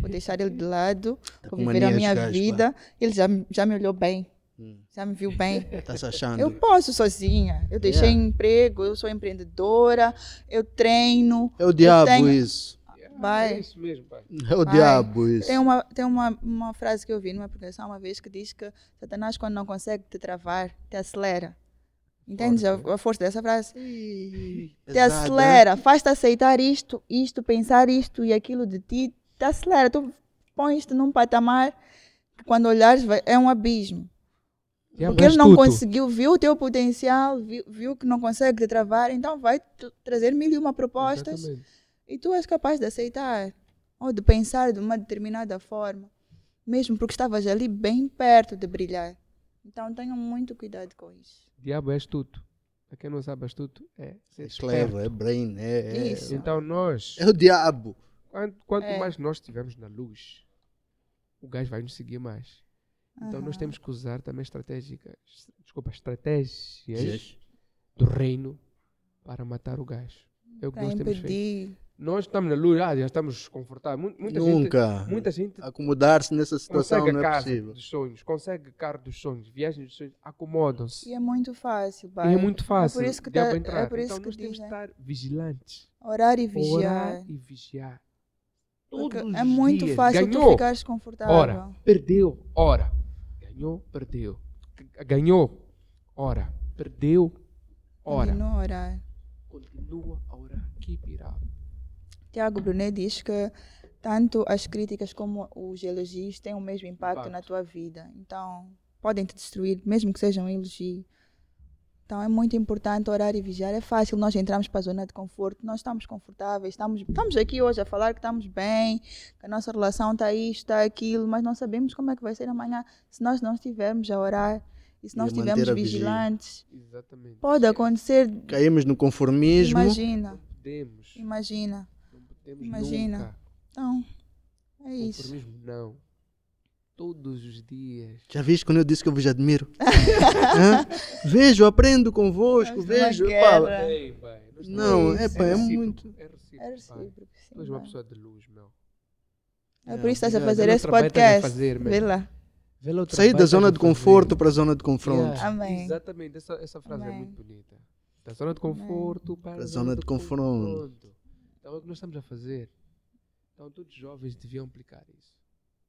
Vou 0.00 0.08
deixar 0.08 0.40
ele 0.40 0.50
de 0.50 0.64
lado, 0.64 1.18
Tá 1.42 1.48
vou 1.50 1.58
viver 1.58 1.84
a 1.84 1.90
minha 1.90 2.14
gajo, 2.14 2.32
vida. 2.32 2.74
Ele 3.00 3.12
já, 3.12 3.26
me- 3.28 3.46
já 3.50 3.66
me 3.66 3.74
olhou 3.74 3.92
bem, 3.92 4.26
Hum. 4.58 4.78
já 4.94 5.04
me 5.04 5.14
viu 5.14 5.30
bem. 5.32 5.66
Tá 5.84 5.96
se 5.96 6.06
achando. 6.06 6.38
Eu 6.40 6.50
posso 6.52 6.92
sozinha. 6.92 7.66
Eu 7.70 7.78
deixei 7.80 8.08
Yeah. 8.08 8.26
emprego, 8.28 8.84
eu 8.84 8.94
sou 8.96 9.08
empreendedora, 9.10 10.14
eu 10.48 10.62
treino. 10.64 11.52
É 11.58 11.64
o 11.66 11.72
diabo 11.72 12.06
tenho- 12.06 12.30
isso. 12.30 12.78
Vai. 13.20 13.54
É 13.54 13.58
isso 13.60 13.76
mesmo, 13.80 14.04
pai. 14.04 14.22
É 14.48 14.54
o 14.54 14.64
Vai. 14.64 14.74
diabo 14.74 15.28
isso. 15.28 15.48
Tem, 15.48 15.58
uma, 15.58 15.82
tem 15.82 16.04
uma, 16.04 16.38
uma 16.40 16.72
frase 16.72 17.04
que 17.04 17.12
eu 17.12 17.20
vi 17.20 17.32
numa 17.32 17.48
pregação 17.48 17.86
uma 17.88 17.98
vez 17.98 18.20
que 18.20 18.30
diz 18.30 18.52
que 18.52 18.72
Satanás, 19.00 19.36
quando 19.36 19.54
não 19.54 19.66
consegue 19.66 20.04
te 20.08 20.20
travar, 20.20 20.70
te 20.88 20.96
acelera. 20.96 21.56
Entendes 22.28 22.62
a, 22.64 22.74
a 22.74 22.98
força 22.98 23.20
dessa 23.20 23.40
frase? 23.40 23.72
Ih, 23.76 24.68
Te 24.86 24.92
pesada, 24.92 25.14
acelera, 25.22 25.76
faz-te 25.76 26.08
aceitar 26.10 26.60
isto, 26.60 27.02
isto, 27.08 27.42
pensar 27.42 27.88
isto 27.88 28.24
e 28.24 28.32
aquilo 28.32 28.66
de 28.66 28.78
ti, 28.80 29.14
te 29.38 29.44
acelera. 29.44 29.88
Tu 29.88 30.12
pões-te 30.54 30.92
num 30.92 31.10
patamar 31.10 31.72
que 32.36 32.44
quando 32.44 32.66
olhares 32.66 33.04
é 33.24 33.38
um 33.38 33.48
abismo. 33.48 34.08
Yeah, 34.92 35.14
Porque 35.14 35.24
ele 35.24 35.36
não 35.36 35.52
astuto. 35.52 35.64
conseguiu, 35.64 36.08
viu 36.08 36.32
o 36.32 36.38
teu 36.38 36.56
potencial, 36.56 37.40
viu, 37.40 37.64
viu 37.68 37.96
que 37.96 38.04
não 38.04 38.20
consegue 38.20 38.58
te 38.64 38.68
travar, 38.68 39.10
então 39.12 39.38
vai 39.38 39.60
trazer 40.02 40.32
mil 40.34 40.50
e 40.52 40.58
uma 40.58 40.72
propostas 40.72 41.40
Exatamente. 41.40 41.68
e 42.08 42.18
tu 42.18 42.34
és 42.34 42.44
capaz 42.44 42.80
de 42.80 42.86
aceitar 42.86 43.54
ou 44.00 44.12
de 44.12 44.20
pensar 44.20 44.72
de 44.72 44.80
uma 44.80 44.98
determinada 44.98 45.58
forma, 45.60 46.10
mesmo 46.66 46.98
porque 46.98 47.12
estavas 47.12 47.46
ali 47.46 47.68
bem 47.68 48.08
perto 48.08 48.56
de 48.56 48.66
brilhar. 48.66 49.16
Então 49.64 49.94
tenham 49.94 50.16
muito 50.16 50.54
cuidado 50.54 50.94
com 50.96 51.12
isso. 51.12 51.48
Diabo 51.58 51.90
é 51.90 51.96
astuto. 51.96 52.42
Para 52.88 52.96
quem 52.96 53.10
não 53.10 53.22
sabe 53.22 53.44
astuto, 53.44 53.86
é 53.98 54.16
ser 54.30 54.46
É 54.46 54.48
clever, 54.58 55.04
é 55.04 55.08
brain, 55.10 55.56
é, 55.58 55.80
é, 55.98 56.12
Isso. 56.12 56.34
Então 56.34 56.58
nós, 56.60 57.16
é 57.18 57.26
o 57.28 57.32
diabo. 57.34 57.94
quanto, 58.30 58.56
quanto 58.64 58.84
É. 58.86 58.98
mais 58.98 59.18
nós 59.18 59.36
estivermos 59.36 59.76
na 59.76 59.88
luz, 59.88 60.46
o 61.42 61.46
gajo 61.48 61.70
vai 61.70 61.82
nos 61.82 61.94
seguir 61.94 62.18
mais. 62.18 62.62
Então 63.16 63.40
nós 63.42 63.56
Aham. 63.56 63.58
temos 63.58 63.76
que 63.78 63.90
usar 63.90 64.22
também 64.22 64.42
estratégicas, 64.42 65.16
desculpa, 65.62 65.90
estratégias 65.90 66.86
Yes. 66.88 67.36
do 67.96 68.06
reino 68.06 68.58
para 69.22 69.44
matar 69.44 69.78
o 69.80 69.84
gajo. 69.84 70.20
É 70.62 70.66
o 70.66 70.72
que 70.72 70.78
Para 70.78 70.84
nós 70.86 70.94
temos 70.94 71.18
feito. 71.18 71.76
Nós 71.98 72.26
estamos 72.26 72.48
na 72.48 72.54
luz, 72.54 72.80
ah, 72.80 72.94
já 72.96 73.06
estamos 73.06 73.48
confortáveis. 73.48 74.00
Mu- 74.08 74.16
Muita 74.20 74.38
Nunca. 74.38 74.98
gente, 75.00 75.10
muita 75.10 75.30
gente 75.32 75.60
Acomodar-se 75.60 76.32
nessa 76.32 76.56
situação 76.56 77.00
consegue 77.00 77.12
não 77.12 77.20
é 77.20 77.22
casa 77.24 77.44
possível. 77.46 77.72
dos 77.74 77.88
sonhos, 77.88 78.22
consegue 78.22 78.70
carro 78.70 78.98
dos 79.02 79.20
sonhos, 79.20 79.48
viagens 79.48 79.88
dos 79.88 79.96
sonhos, 79.96 80.14
acomodam-se. 80.22 81.08
E 81.08 81.14
é 81.14 81.18
muito 81.18 81.52
fácil, 81.54 82.08
E 82.08 82.12
pai. 82.12 82.34
é 82.34 82.36
muito 82.36 82.64
fácil. 82.64 83.00
É 83.00 83.04
por 83.04 83.10
isso 83.10 83.20
que, 83.22 83.30
tá- 83.32 83.56
entrar. 83.56 83.80
é 83.80 83.86
por 83.86 83.98
isso 83.98 84.06
então 84.12 84.20
que 84.20 84.26
nós 84.26 84.36
temos 84.36 84.56
de 84.56 84.62
dizem. 84.62 84.66
estar 84.66 84.90
vigilantes. 84.96 85.88
Orar 86.00 86.38
e 86.38 86.46
vigiar. 86.46 86.76
Orar 87.08 87.24
e 87.28 87.36
vigiar. 87.36 88.00
Porque 88.88 89.18
Todos 89.18 89.34
é 89.34 89.42
os 89.42 89.48
muito 89.48 89.84
dias. 89.84 89.96
fácil 89.96 90.30
tu 90.30 90.38
Ganhou. 90.38 90.52
ficares 90.52 90.82
confortável. 90.84 91.34
Ora, 91.34 91.70
perdeu, 91.84 92.38
ora. 92.54 92.92
Ganhou, 93.40 93.80
perdeu. 93.92 94.38
Ganhou, 95.04 95.66
ora. 96.14 96.54
Perdeu, 96.76 97.32
ora. 98.04 98.30
Continua 98.30 98.50
a 98.52 98.56
orar. 98.56 99.00
Continua 99.48 100.20
a 100.28 100.36
orar. 100.36 100.70
Keep 100.80 101.10
it 101.10 101.22
up. 101.24 101.34
Tiago 102.32 102.60
Brunet 102.60 102.92
diz 102.92 103.22
que 103.22 103.50
tanto 104.00 104.44
as 104.46 104.66
críticas 104.66 105.12
como 105.12 105.48
os 105.54 105.82
elogios 105.82 106.38
têm 106.40 106.54
o 106.54 106.60
mesmo 106.60 106.86
impacto, 106.86 107.20
Impacto. 107.20 107.32
na 107.32 107.42
tua 107.42 107.62
vida. 107.62 108.10
Então, 108.16 108.70
podem 109.00 109.24
te 109.24 109.34
destruir, 109.34 109.82
mesmo 109.84 110.12
que 110.12 110.20
sejam 110.20 110.44
um 110.44 110.48
elogio. 110.48 111.04
Então, 112.06 112.22
é 112.22 112.28
muito 112.28 112.56
importante 112.56 113.10
orar 113.10 113.36
e 113.36 113.42
vigiar. 113.42 113.74
É 113.74 113.82
fácil 113.82 114.16
nós 114.16 114.34
entrarmos 114.34 114.66
para 114.66 114.78
a 114.78 114.82
zona 114.82 115.06
de 115.06 115.12
conforto. 115.12 115.58
Nós 115.62 115.80
estamos 115.80 116.06
confortáveis, 116.06 116.72
estamos, 116.72 117.02
estamos 117.02 117.36
aqui 117.36 117.60
hoje 117.60 117.82
a 117.82 117.84
falar 117.84 118.14
que 118.14 118.18
estamos 118.18 118.46
bem, 118.46 118.98
que 118.98 119.44
a 119.44 119.48
nossa 119.48 119.70
relação 119.70 120.12
está 120.12 120.32
isto, 120.32 120.60
está 120.60 120.82
aquilo, 120.82 121.28
mas 121.28 121.42
não 121.42 121.54
sabemos 121.54 121.92
como 121.92 122.10
é 122.10 122.16
que 122.16 122.22
vai 122.22 122.34
ser 122.34 122.48
amanhã 122.48 122.82
se 123.10 123.22
nós 123.22 123.42
não 123.42 123.52
estivermos 123.54 124.10
a 124.10 124.18
orar 124.18 124.62
e 125.02 125.08
se 125.10 125.20
a 125.20 125.26
estivermos 125.26 125.68
vigilantes. 125.68 126.64
Exatamente. 126.72 127.36
Pode 127.40 127.66
acontecer, 127.66 128.26
Caímos 128.46 128.86
no 128.86 128.96
conformismo. 128.96 129.78
imagina, 129.78 130.40
podemos. 130.56 131.14
imagina. 131.14 131.88
Não 132.48 132.56
podemos 132.56 132.88
Imagina. 132.88 133.18
nunca. 133.18 133.36
Então, 133.70 134.04
é 134.86 134.94
isso. 134.94 135.22
Conformismo, 135.22 135.58
não. 135.64 135.96
Todos 136.96 137.44
os 137.44 137.62
dias. 137.62 138.22
Já 138.28 138.42
viste 138.42 138.64
quando 138.66 138.78
eu 138.78 138.84
disse 138.84 139.02
que 139.02 139.08
eu 139.08 139.14
vos 139.14 139.26
admiro? 139.26 139.70
Hã? 139.78 140.84
Vejo, 141.30 141.64
aprendo 141.64 142.10
convosco, 142.10 142.74
numa 142.76 142.86
vejo. 142.86 143.26
Ei, 143.26 144.12
pai, 144.14 144.42
Não, 144.64 145.12
é 145.12 145.28
pá, 145.28 145.44
é 145.44 145.54
recíproco, 145.54 145.76
muito- 145.76 146.14
É 146.18 146.26
recíproco. 146.26 146.64
É 146.64 146.70
recíproco, 146.70 147.30
sim, 147.36 147.54
Tu 147.54 147.60
és 147.60 147.68
uma 147.68 147.80
pessoa 147.80 148.02
de 148.02 148.14
luz, 148.14 148.44
meu. 148.48 148.72
É 149.86 149.96
por 149.96 150.10
isso 150.10 150.20
que 150.20 150.26
estás 150.26 150.34
a 150.34 150.40
fazer 150.40 150.68
esse 150.68 150.88
podcast. 150.88 151.42
fazer. 151.42 151.78
Vê 151.78 152.00
lá. 152.00 152.28
Vê 152.80 152.92
lá 152.92 153.06
Sair 153.08 153.32
da 153.32 153.46
zona 153.46 153.70
de 153.70 153.78
conforto 153.78 154.36
para 154.36 154.48
a 154.48 154.52
zona 154.52 154.74
de 154.74 154.82
confronto. 154.82 155.34
Yeah, 155.34 155.48
Amém. 155.48 155.84
Exatamente, 155.84 156.36
essa, 156.36 156.54
essa 156.54 156.80
frase 156.80 157.02
é 157.04 157.06
Amém. 157.06 157.18
muito 157.20 157.36
bonita. 157.42 157.76
Da 158.24 158.32
zona 158.32 158.52
de 158.52 158.60
conforto 158.60 159.36
para, 159.36 159.62
a 159.62 159.66
zona 159.66 159.96
de 159.96 160.04
confronto. 160.04 160.88
confronto. 160.98 161.17
Então 161.68 161.76
é 161.76 161.78
o 161.80 161.82
que 161.82 161.88
nós 161.88 161.98
estamos 161.98 162.16
a 162.16 162.22
fazer. 162.22 162.70
Então 163.52 163.70
todos 163.70 163.92
os 163.92 163.98
jovens 163.98 164.34
deviam 164.34 164.64
aplicar 164.64 165.04
isso. 165.10 165.34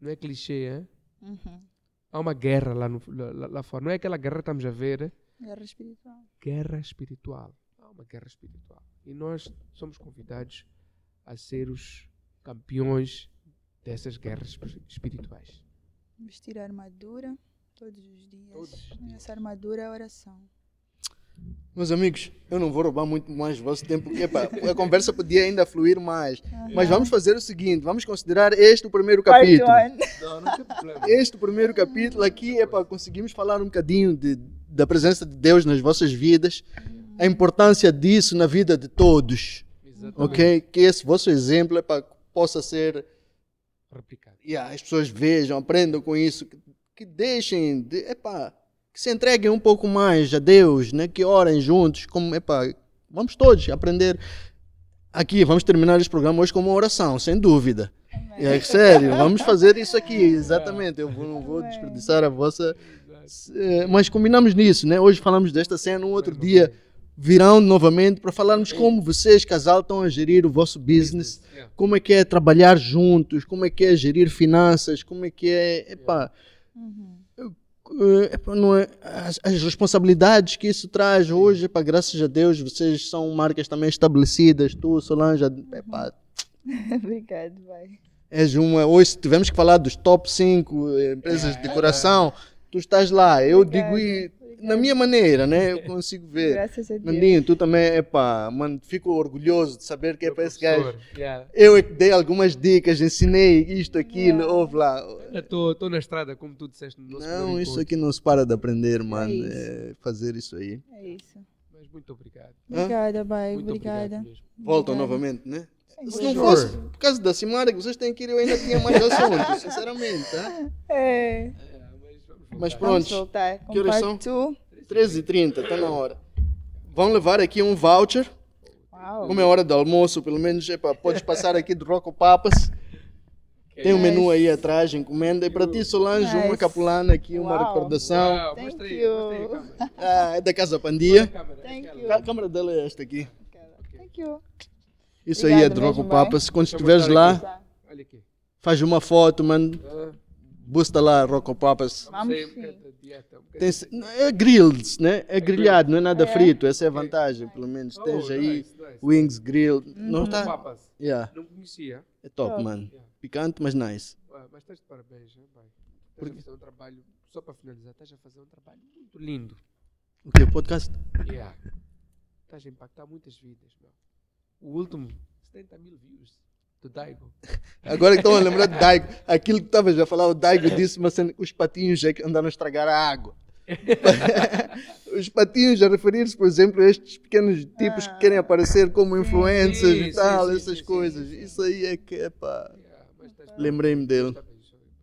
Não 0.01 0.09
é 0.09 0.15
clichê, 0.15 0.69
hein? 0.75 0.87
Uhum. 1.21 1.65
Há 2.11 2.19
uma 2.19 2.33
guerra 2.33 2.73
lá, 2.73 2.89
no, 2.89 3.01
lá, 3.07 3.47
lá 3.47 3.63
fora. 3.63 3.85
Não 3.85 3.91
é 3.91 3.95
aquela 3.95 4.17
guerra 4.17 4.35
que 4.35 4.41
estamos 4.41 4.65
a 4.65 4.71
ver, 4.71 5.13
Guerra 5.39 5.63
espiritual. 5.63 6.25
guerra 6.41 6.79
espiritual. 6.79 7.55
Há 7.77 7.89
uma 7.91 8.03
guerra 8.03 8.27
espiritual. 8.27 8.83
E 9.05 9.13
nós 9.13 9.47
somos 9.73 9.97
convidados 9.97 10.65
a 11.25 11.37
ser 11.37 11.69
os 11.69 12.09
campeões 12.43 13.29
dessas 13.81 14.17
guerras 14.17 14.49
espi- 14.49 14.83
espirituais. 14.85 15.63
Vestir 16.17 16.59
a 16.59 16.63
armadura 16.63 17.37
todos 17.75 18.05
os 18.05 18.27
dias. 18.27 18.51
Todos 18.51 18.73
os 18.73 18.97
dias. 18.97 19.13
Essa 19.13 19.31
armadura 19.31 19.83
é 19.83 19.85
a 19.85 19.91
oração. 19.91 20.41
Meus 21.75 21.91
amigos, 21.91 22.31
eu 22.51 22.59
não 22.59 22.71
vou 22.71 22.83
roubar 22.83 23.05
muito 23.05 23.31
mais 23.31 23.59
o 23.59 23.63
vosso 23.63 23.85
tempo, 23.85 24.09
porque 24.09 24.23
epá, 24.23 24.49
a 24.69 24.75
conversa 24.75 25.13
podia 25.13 25.43
ainda 25.43 25.65
fluir 25.65 25.99
mais. 25.99 26.41
Mas 26.73 26.89
vamos 26.89 27.07
fazer 27.07 27.35
o 27.35 27.41
seguinte: 27.41 27.83
vamos 27.83 28.03
considerar 28.03 28.51
este 28.53 28.87
o 28.87 28.89
primeiro 28.89 29.23
capítulo. 29.23 29.69
Não, 30.21 30.41
não 30.41 30.55
tem 30.55 30.65
problema. 30.65 31.01
Este 31.07 31.37
primeiro 31.37 31.73
capítulo 31.73 32.23
aqui 32.23 32.59
é 32.59 32.65
para 32.65 32.83
conseguirmos 32.83 33.31
falar 33.31 33.61
um 33.61 33.65
bocadinho 33.65 34.17
de, 34.17 34.35
da 34.67 34.85
presença 34.85 35.25
de 35.25 35.35
Deus 35.35 35.63
nas 35.63 35.79
vossas 35.79 36.11
vidas, 36.11 36.63
a 37.17 37.25
importância 37.25 37.93
disso 37.93 38.35
na 38.35 38.47
vida 38.47 38.77
de 38.77 38.87
todos, 38.87 39.63
Exatamente. 39.85 40.19
ok? 40.19 40.61
Que 40.61 40.81
esse 40.81 41.05
vosso 41.05 41.29
exemplo 41.29 41.77
é 41.77 41.81
para 41.81 42.01
que 42.01 42.09
possa 42.33 42.61
ser, 42.61 43.05
Replicado. 43.93 44.35
yeah, 44.45 44.73
as 44.73 44.81
pessoas 44.81 45.07
vejam, 45.07 45.57
aprendam 45.57 46.01
com 46.01 46.17
isso, 46.17 46.45
que, 46.45 46.57
que 46.95 47.05
deixem, 47.05 47.81
de, 47.81 47.99
epá, 48.09 48.53
que 48.99 49.03
se 49.03 49.09
entreguem 49.09 49.49
um 49.49 49.57
pouco 49.59 49.87
mais 49.87 50.33
a 50.33 50.39
Deus, 50.39 50.91
né? 50.91 51.07
Que 51.07 51.23
orem 51.23 51.61
juntos, 51.61 52.05
como, 52.05 52.35
epá, 52.35 52.69
vamos 53.09 53.33
todos 53.33 53.69
aprender. 53.69 54.19
Aqui, 55.13 55.45
vamos 55.45 55.63
terminar 55.63 56.01
este 56.01 56.09
programa 56.09 56.41
hoje 56.41 56.51
com 56.51 56.59
uma 56.59 56.73
oração, 56.73 57.17
sem 57.17 57.39
dúvida. 57.39 57.89
É 58.37 58.59
sério, 58.59 59.11
vamos 59.15 59.41
fazer 59.41 59.77
isso 59.77 59.95
aqui, 59.95 60.15
exatamente. 60.35 60.99
Eu 60.99 61.09
não 61.11 61.41
vou 61.41 61.61
desperdiçar 61.61 62.25
a 62.25 62.29
vossa. 62.29 62.75
eh, 63.55 63.87
Mas 63.87 64.09
combinamos 64.09 64.53
nisso, 64.53 64.85
né? 64.85 64.99
Hoje 64.99 65.21
falamos 65.21 65.53
desta 65.53 65.77
cena, 65.77 66.05
um 66.05 66.11
outro 66.11 66.35
dia 66.35 66.69
virão 67.17 67.61
novamente 67.61 68.19
para 68.19 68.33
falarmos 68.33 68.73
como 68.73 69.01
vocês, 69.01 69.45
casal, 69.45 69.79
estão 69.79 70.01
a 70.01 70.09
gerir 70.09 70.45
o 70.45 70.49
vosso 70.49 70.77
business, 70.77 71.41
como 71.75 71.95
é 71.95 71.99
que 72.01 72.11
é 72.13 72.25
trabalhar 72.25 72.75
juntos, 72.77 73.45
como 73.45 73.63
é 73.65 73.69
que 73.69 73.85
é 73.85 73.95
gerir 73.95 74.29
finanças, 74.29 75.03
como 75.03 75.23
é 75.25 75.31
que 75.31 75.47
é. 75.49 75.93
Epá, 75.93 76.29
Uhum. 76.75 77.15
eh, 77.37 77.41
epá, 77.41 77.45
não 77.45 77.45
é, 77.45 77.49
as, 79.01 79.39
as 79.43 79.63
responsabilidades 79.63 80.55
que 80.55 80.67
isso 80.67 80.87
traz 80.87 81.29
hoje, 81.29 81.65
epá, 81.65 81.81
graças 81.81 82.21
a 82.21 82.27
Deus, 82.27 82.59
vocês 82.59 83.09
são 83.09 83.29
marcas 83.33 83.67
também 83.67 83.89
estabelecidas, 83.89 84.75
tu, 84.75 85.01
Solange, 85.01 85.43
epá, 85.45 86.11
Obrigado, 86.95 87.53
vai. 87.67 87.89
És 88.29 88.53
uma. 88.55 88.85
Hoje, 88.85 89.11
se 89.11 89.17
tivermos 89.17 89.49
que 89.49 89.55
falar 89.55 89.77
dos 89.77 89.95
top 89.95 90.31
5 90.31 90.99
empresas 91.13 91.55
de 91.55 91.63
decoração, 91.63 92.31
tu 92.69 92.77
estás 92.77 93.09
lá. 93.09 93.43
Eu 93.43 93.61
Obrigada, 93.61 93.95
digo 93.95 93.97
e- 93.97 94.31
na 94.61 94.75
minha 94.77 94.93
maneira, 94.95 95.45
né? 95.47 95.71
Eu 95.73 95.81
consigo 95.87 96.27
ver. 96.27 96.53
Graças 96.53 96.89
a 96.91 96.93
Deus. 96.97 97.03
Nandinho, 97.05 97.43
tu 97.43 97.55
também, 97.55 97.95
epá, 97.95 98.49
mano, 98.51 98.79
fico 98.83 99.11
orgulhoso 99.11 99.77
de 99.77 99.83
saber 99.83 100.17
que 100.17 100.25
é 100.25 100.31
para 100.31 100.43
esse 100.45 100.59
gajo. 100.59 100.93
Yeah. 101.17 101.45
Eu 101.53 101.75
é 101.77 101.81
que 101.81 101.93
dei 101.93 102.11
algumas 102.11 102.55
dicas, 102.55 103.01
ensinei 103.01 103.61
isto, 103.63 103.97
aquilo, 103.97 104.39
Yeah. 104.39 104.53
ouve 104.53 104.75
lá. 104.75 105.03
Estou 105.33 105.89
na 105.89 105.97
estrada, 105.99 106.35
como 106.35 106.53
tu 106.55 106.67
disseste 106.67 106.99
no 107.01 107.09
nosso 107.09 107.27
Não, 107.27 107.59
isso 107.59 107.71
encontro. 107.71 107.81
aqui 107.81 107.95
não 107.95 108.11
se 108.11 108.21
para 108.21 108.45
de 108.45 108.53
aprender, 108.53 109.03
mano. 109.03 109.31
isso. 109.33 109.49
É 109.51 109.95
fazer 110.01 110.35
isso 110.35 110.55
aí. 110.55 110.79
É 110.93 111.07
isso. 111.09 111.39
Mas 111.73 111.87
muito 111.91 112.11
obrigado. 112.13 112.53
Obrigada, 112.69 113.23
bai. 113.23 113.53
Muito 113.53 113.69
Obrigada. 113.69 114.17
obrigado. 114.17 114.37
Voltam 114.57 114.95
novamente, 114.95 115.41
né? 115.47 115.67
Se 116.07 116.21
não 116.23 116.33
fosse 116.33 116.67
por 116.77 116.97
causa 116.97 117.21
da 117.21 117.33
Simara, 117.33 117.73
que 117.73 117.81
vocês 117.81 117.97
têm 117.97 118.13
que 118.13 118.23
ir, 118.23 118.29
eu 118.29 118.37
ainda 118.37 118.57
tinha 118.57 118.79
mais 118.79 118.95
assuntos, 119.03 119.61
sinceramente. 119.61 120.31
Tá? 120.31 120.69
É. 120.89 121.51
É, 122.51 122.55
mas 122.57 122.73
Vamos 122.73 122.75
pronto, 122.75 123.09
voltar. 123.09 123.59
Com 123.59 123.73
Que 123.73 123.79
horas 123.79 124.01
two. 124.23 124.55
13h30, 124.87 125.59
está 125.63 125.77
na 125.77 125.89
hora. 125.89 126.17
Vão 126.93 127.11
levar 127.13 127.39
aqui 127.39 127.61
um 127.61 127.75
voucher. 127.75 128.29
Uau. 128.91 129.27
Como 129.27 129.39
é 129.39 129.43
hora 129.45 129.63
do 129.63 129.73
almoço, 129.73 130.21
pelo 130.21 130.39
menos, 130.39 130.67
epa, 130.67 130.93
podes 130.95 131.21
passar 131.21 131.55
aqui 131.55 131.73
do 131.75 131.85
Rocco 131.85 132.11
Papas. 132.11 132.71
Tem 133.81 133.93
um 133.93 133.99
menu 133.99 134.29
aí 134.29 134.49
atrás, 134.49 134.93
encomenda. 134.93 135.45
E 135.45 135.49
para 135.49 135.65
ti, 135.65 135.85
Solange, 135.85 136.35
uma 136.35 136.57
capulana 136.57 137.13
aqui, 137.13 137.39
uma 137.39 137.55
Uau. 137.55 137.67
recordação. 137.73 138.35
Uau, 138.35 138.55
Thank 138.55 138.83
you. 138.93 139.63
Ah, 139.97 140.33
é 140.35 140.41
da 140.41 140.53
Casa 140.53 140.77
Pandia. 140.79 141.23
A 141.23 141.27
câmera, 141.27 141.55
Thank 141.61 141.87
aquela. 141.87 142.01
you. 142.01 142.13
A 142.13 142.21
câmera 142.21 142.49
dela 142.49 142.71
é 142.73 142.85
esta 142.85 143.03
aqui. 143.03 143.25
Thank 143.95 144.19
you. 144.19 144.41
Isso 145.25 145.45
aí 145.45 145.53
é 145.53 145.67
Obrigada 145.67 145.81
Rocco. 145.81 146.03
Papas. 146.03 146.49
Quando 146.49 146.65
estiveres 146.67 147.07
lá, 147.07 147.61
aqui. 147.89 148.21
faz 148.61 148.81
uma 148.81 148.99
foto, 148.99 149.43
mano. 149.45 149.79
Busta 150.71 151.01
lá, 151.01 151.25
Rocopapas. 151.25 152.07
Tem, 152.27 152.43
é 154.19 154.31
grilled, 154.31 155.01
né? 155.01 155.25
É 155.27 155.39
grelhado, 155.39 155.89
não 155.89 155.97
é 155.97 156.01
nada 156.01 156.25
É. 156.25 156.27
frito. 156.27 156.67
Essa 156.67 156.85
é 156.85 156.87
a 156.87 156.91
vantagem, 156.91 157.49
pelo 157.49 157.67
menos. 157.67 157.97
Oh, 157.97 158.03
Tens 158.03 158.29
aí 158.29 158.57
nice, 158.57 158.77
nice. 158.77 158.99
wings 159.01 159.39
grilled. 159.39 159.89
Uhum. 159.89 160.11
Não 160.11 160.23
está? 160.25 160.45
Papas. 160.45 160.87
Yeah, 161.01 161.31
Não 161.35 161.43
conhecia. 161.43 162.05
é 162.21 162.29
top, 162.29 162.51
Top. 162.51 162.63
mano. 162.63 162.83
Yeah. 162.83 163.09
Picante, 163.19 163.63
mas 163.63 163.73
nice. 163.73 164.15
Ué, 164.29 164.45
Mas 164.51 164.61
estás 164.61 164.79
de 164.79 164.85
parabéns, 164.85 165.35
hein, 165.35 165.47
pai? 165.55 165.63
Estás 165.65 166.15
Por 166.15 166.27
a 166.29 166.33
fazer 166.35 166.51
um 166.51 166.57
trabalho, 166.57 167.03
só 167.31 167.41
para 167.41 167.53
finalizar, 167.55 167.91
estás 167.91 168.13
a 168.13 168.17
fazer 168.17 168.39
um 168.41 168.45
trabalho 168.45 168.79
muito 168.95 169.17
lindo. 169.17 169.57
O 170.23 170.31
que? 170.31 170.45
Podcast? 170.45 170.93
Yeah. 171.27 171.55
Estás 172.43 172.63
a 172.63 172.69
impactar 172.69 173.07
muitas 173.07 173.37
vidas, 173.39 173.75
meu. 173.81 173.91
O 174.61 174.77
último, 174.77 175.07
70 175.41 175.79
mil 175.79 175.97
views 175.97 176.39
do 176.81 176.89
Daigo. 176.89 177.31
Agora 177.83 178.15
que 178.15 178.19
estão 178.19 178.35
a 178.35 178.39
lembrar 178.39 178.67
de 178.67 178.79
Daigo, 178.79 179.07
aquilo 179.27 179.59
que 179.59 179.65
estavas 179.65 179.99
a 179.99 180.05
falar, 180.05 180.27
o 180.27 180.33
Daigo 180.33 180.69
disse, 180.71 180.99
mas 180.99 181.15
os 181.37 181.51
patinhos 181.51 182.03
é 182.03 182.13
que 182.13 182.23
andaram 182.23 182.45
a 182.45 182.49
estragar 182.49 182.87
a 182.87 182.95
água. 182.95 183.35
os 185.13 185.29
patinhos 185.29 185.81
a 185.83 185.87
referir-se, 185.87 186.35
por 186.35 186.47
exemplo, 186.47 186.81
a 186.81 186.89
estes 186.89 187.17
pequenos 187.17 187.65
tipos 187.77 188.07
que 188.07 188.17
querem 188.17 188.37
aparecer 188.37 188.91
como 188.91 189.17
influencers 189.17 189.97
Sim, 189.97 190.03
e 190.05 190.13
tal, 190.13 190.45
sim, 190.45 190.51
sim, 190.51 190.57
essas 190.57 190.77
sim, 190.79 190.85
coisas. 190.85 191.27
sim, 191.29 191.35
sim, 191.35 191.43
Isso 191.43 191.61
aí 191.61 191.85
é 191.85 191.97
que 191.97 192.15
é 192.15 192.29
pá. 192.29 192.73
Yeah, 192.75 193.53
Lembrei-me 193.57 194.07
dele. 194.07 194.35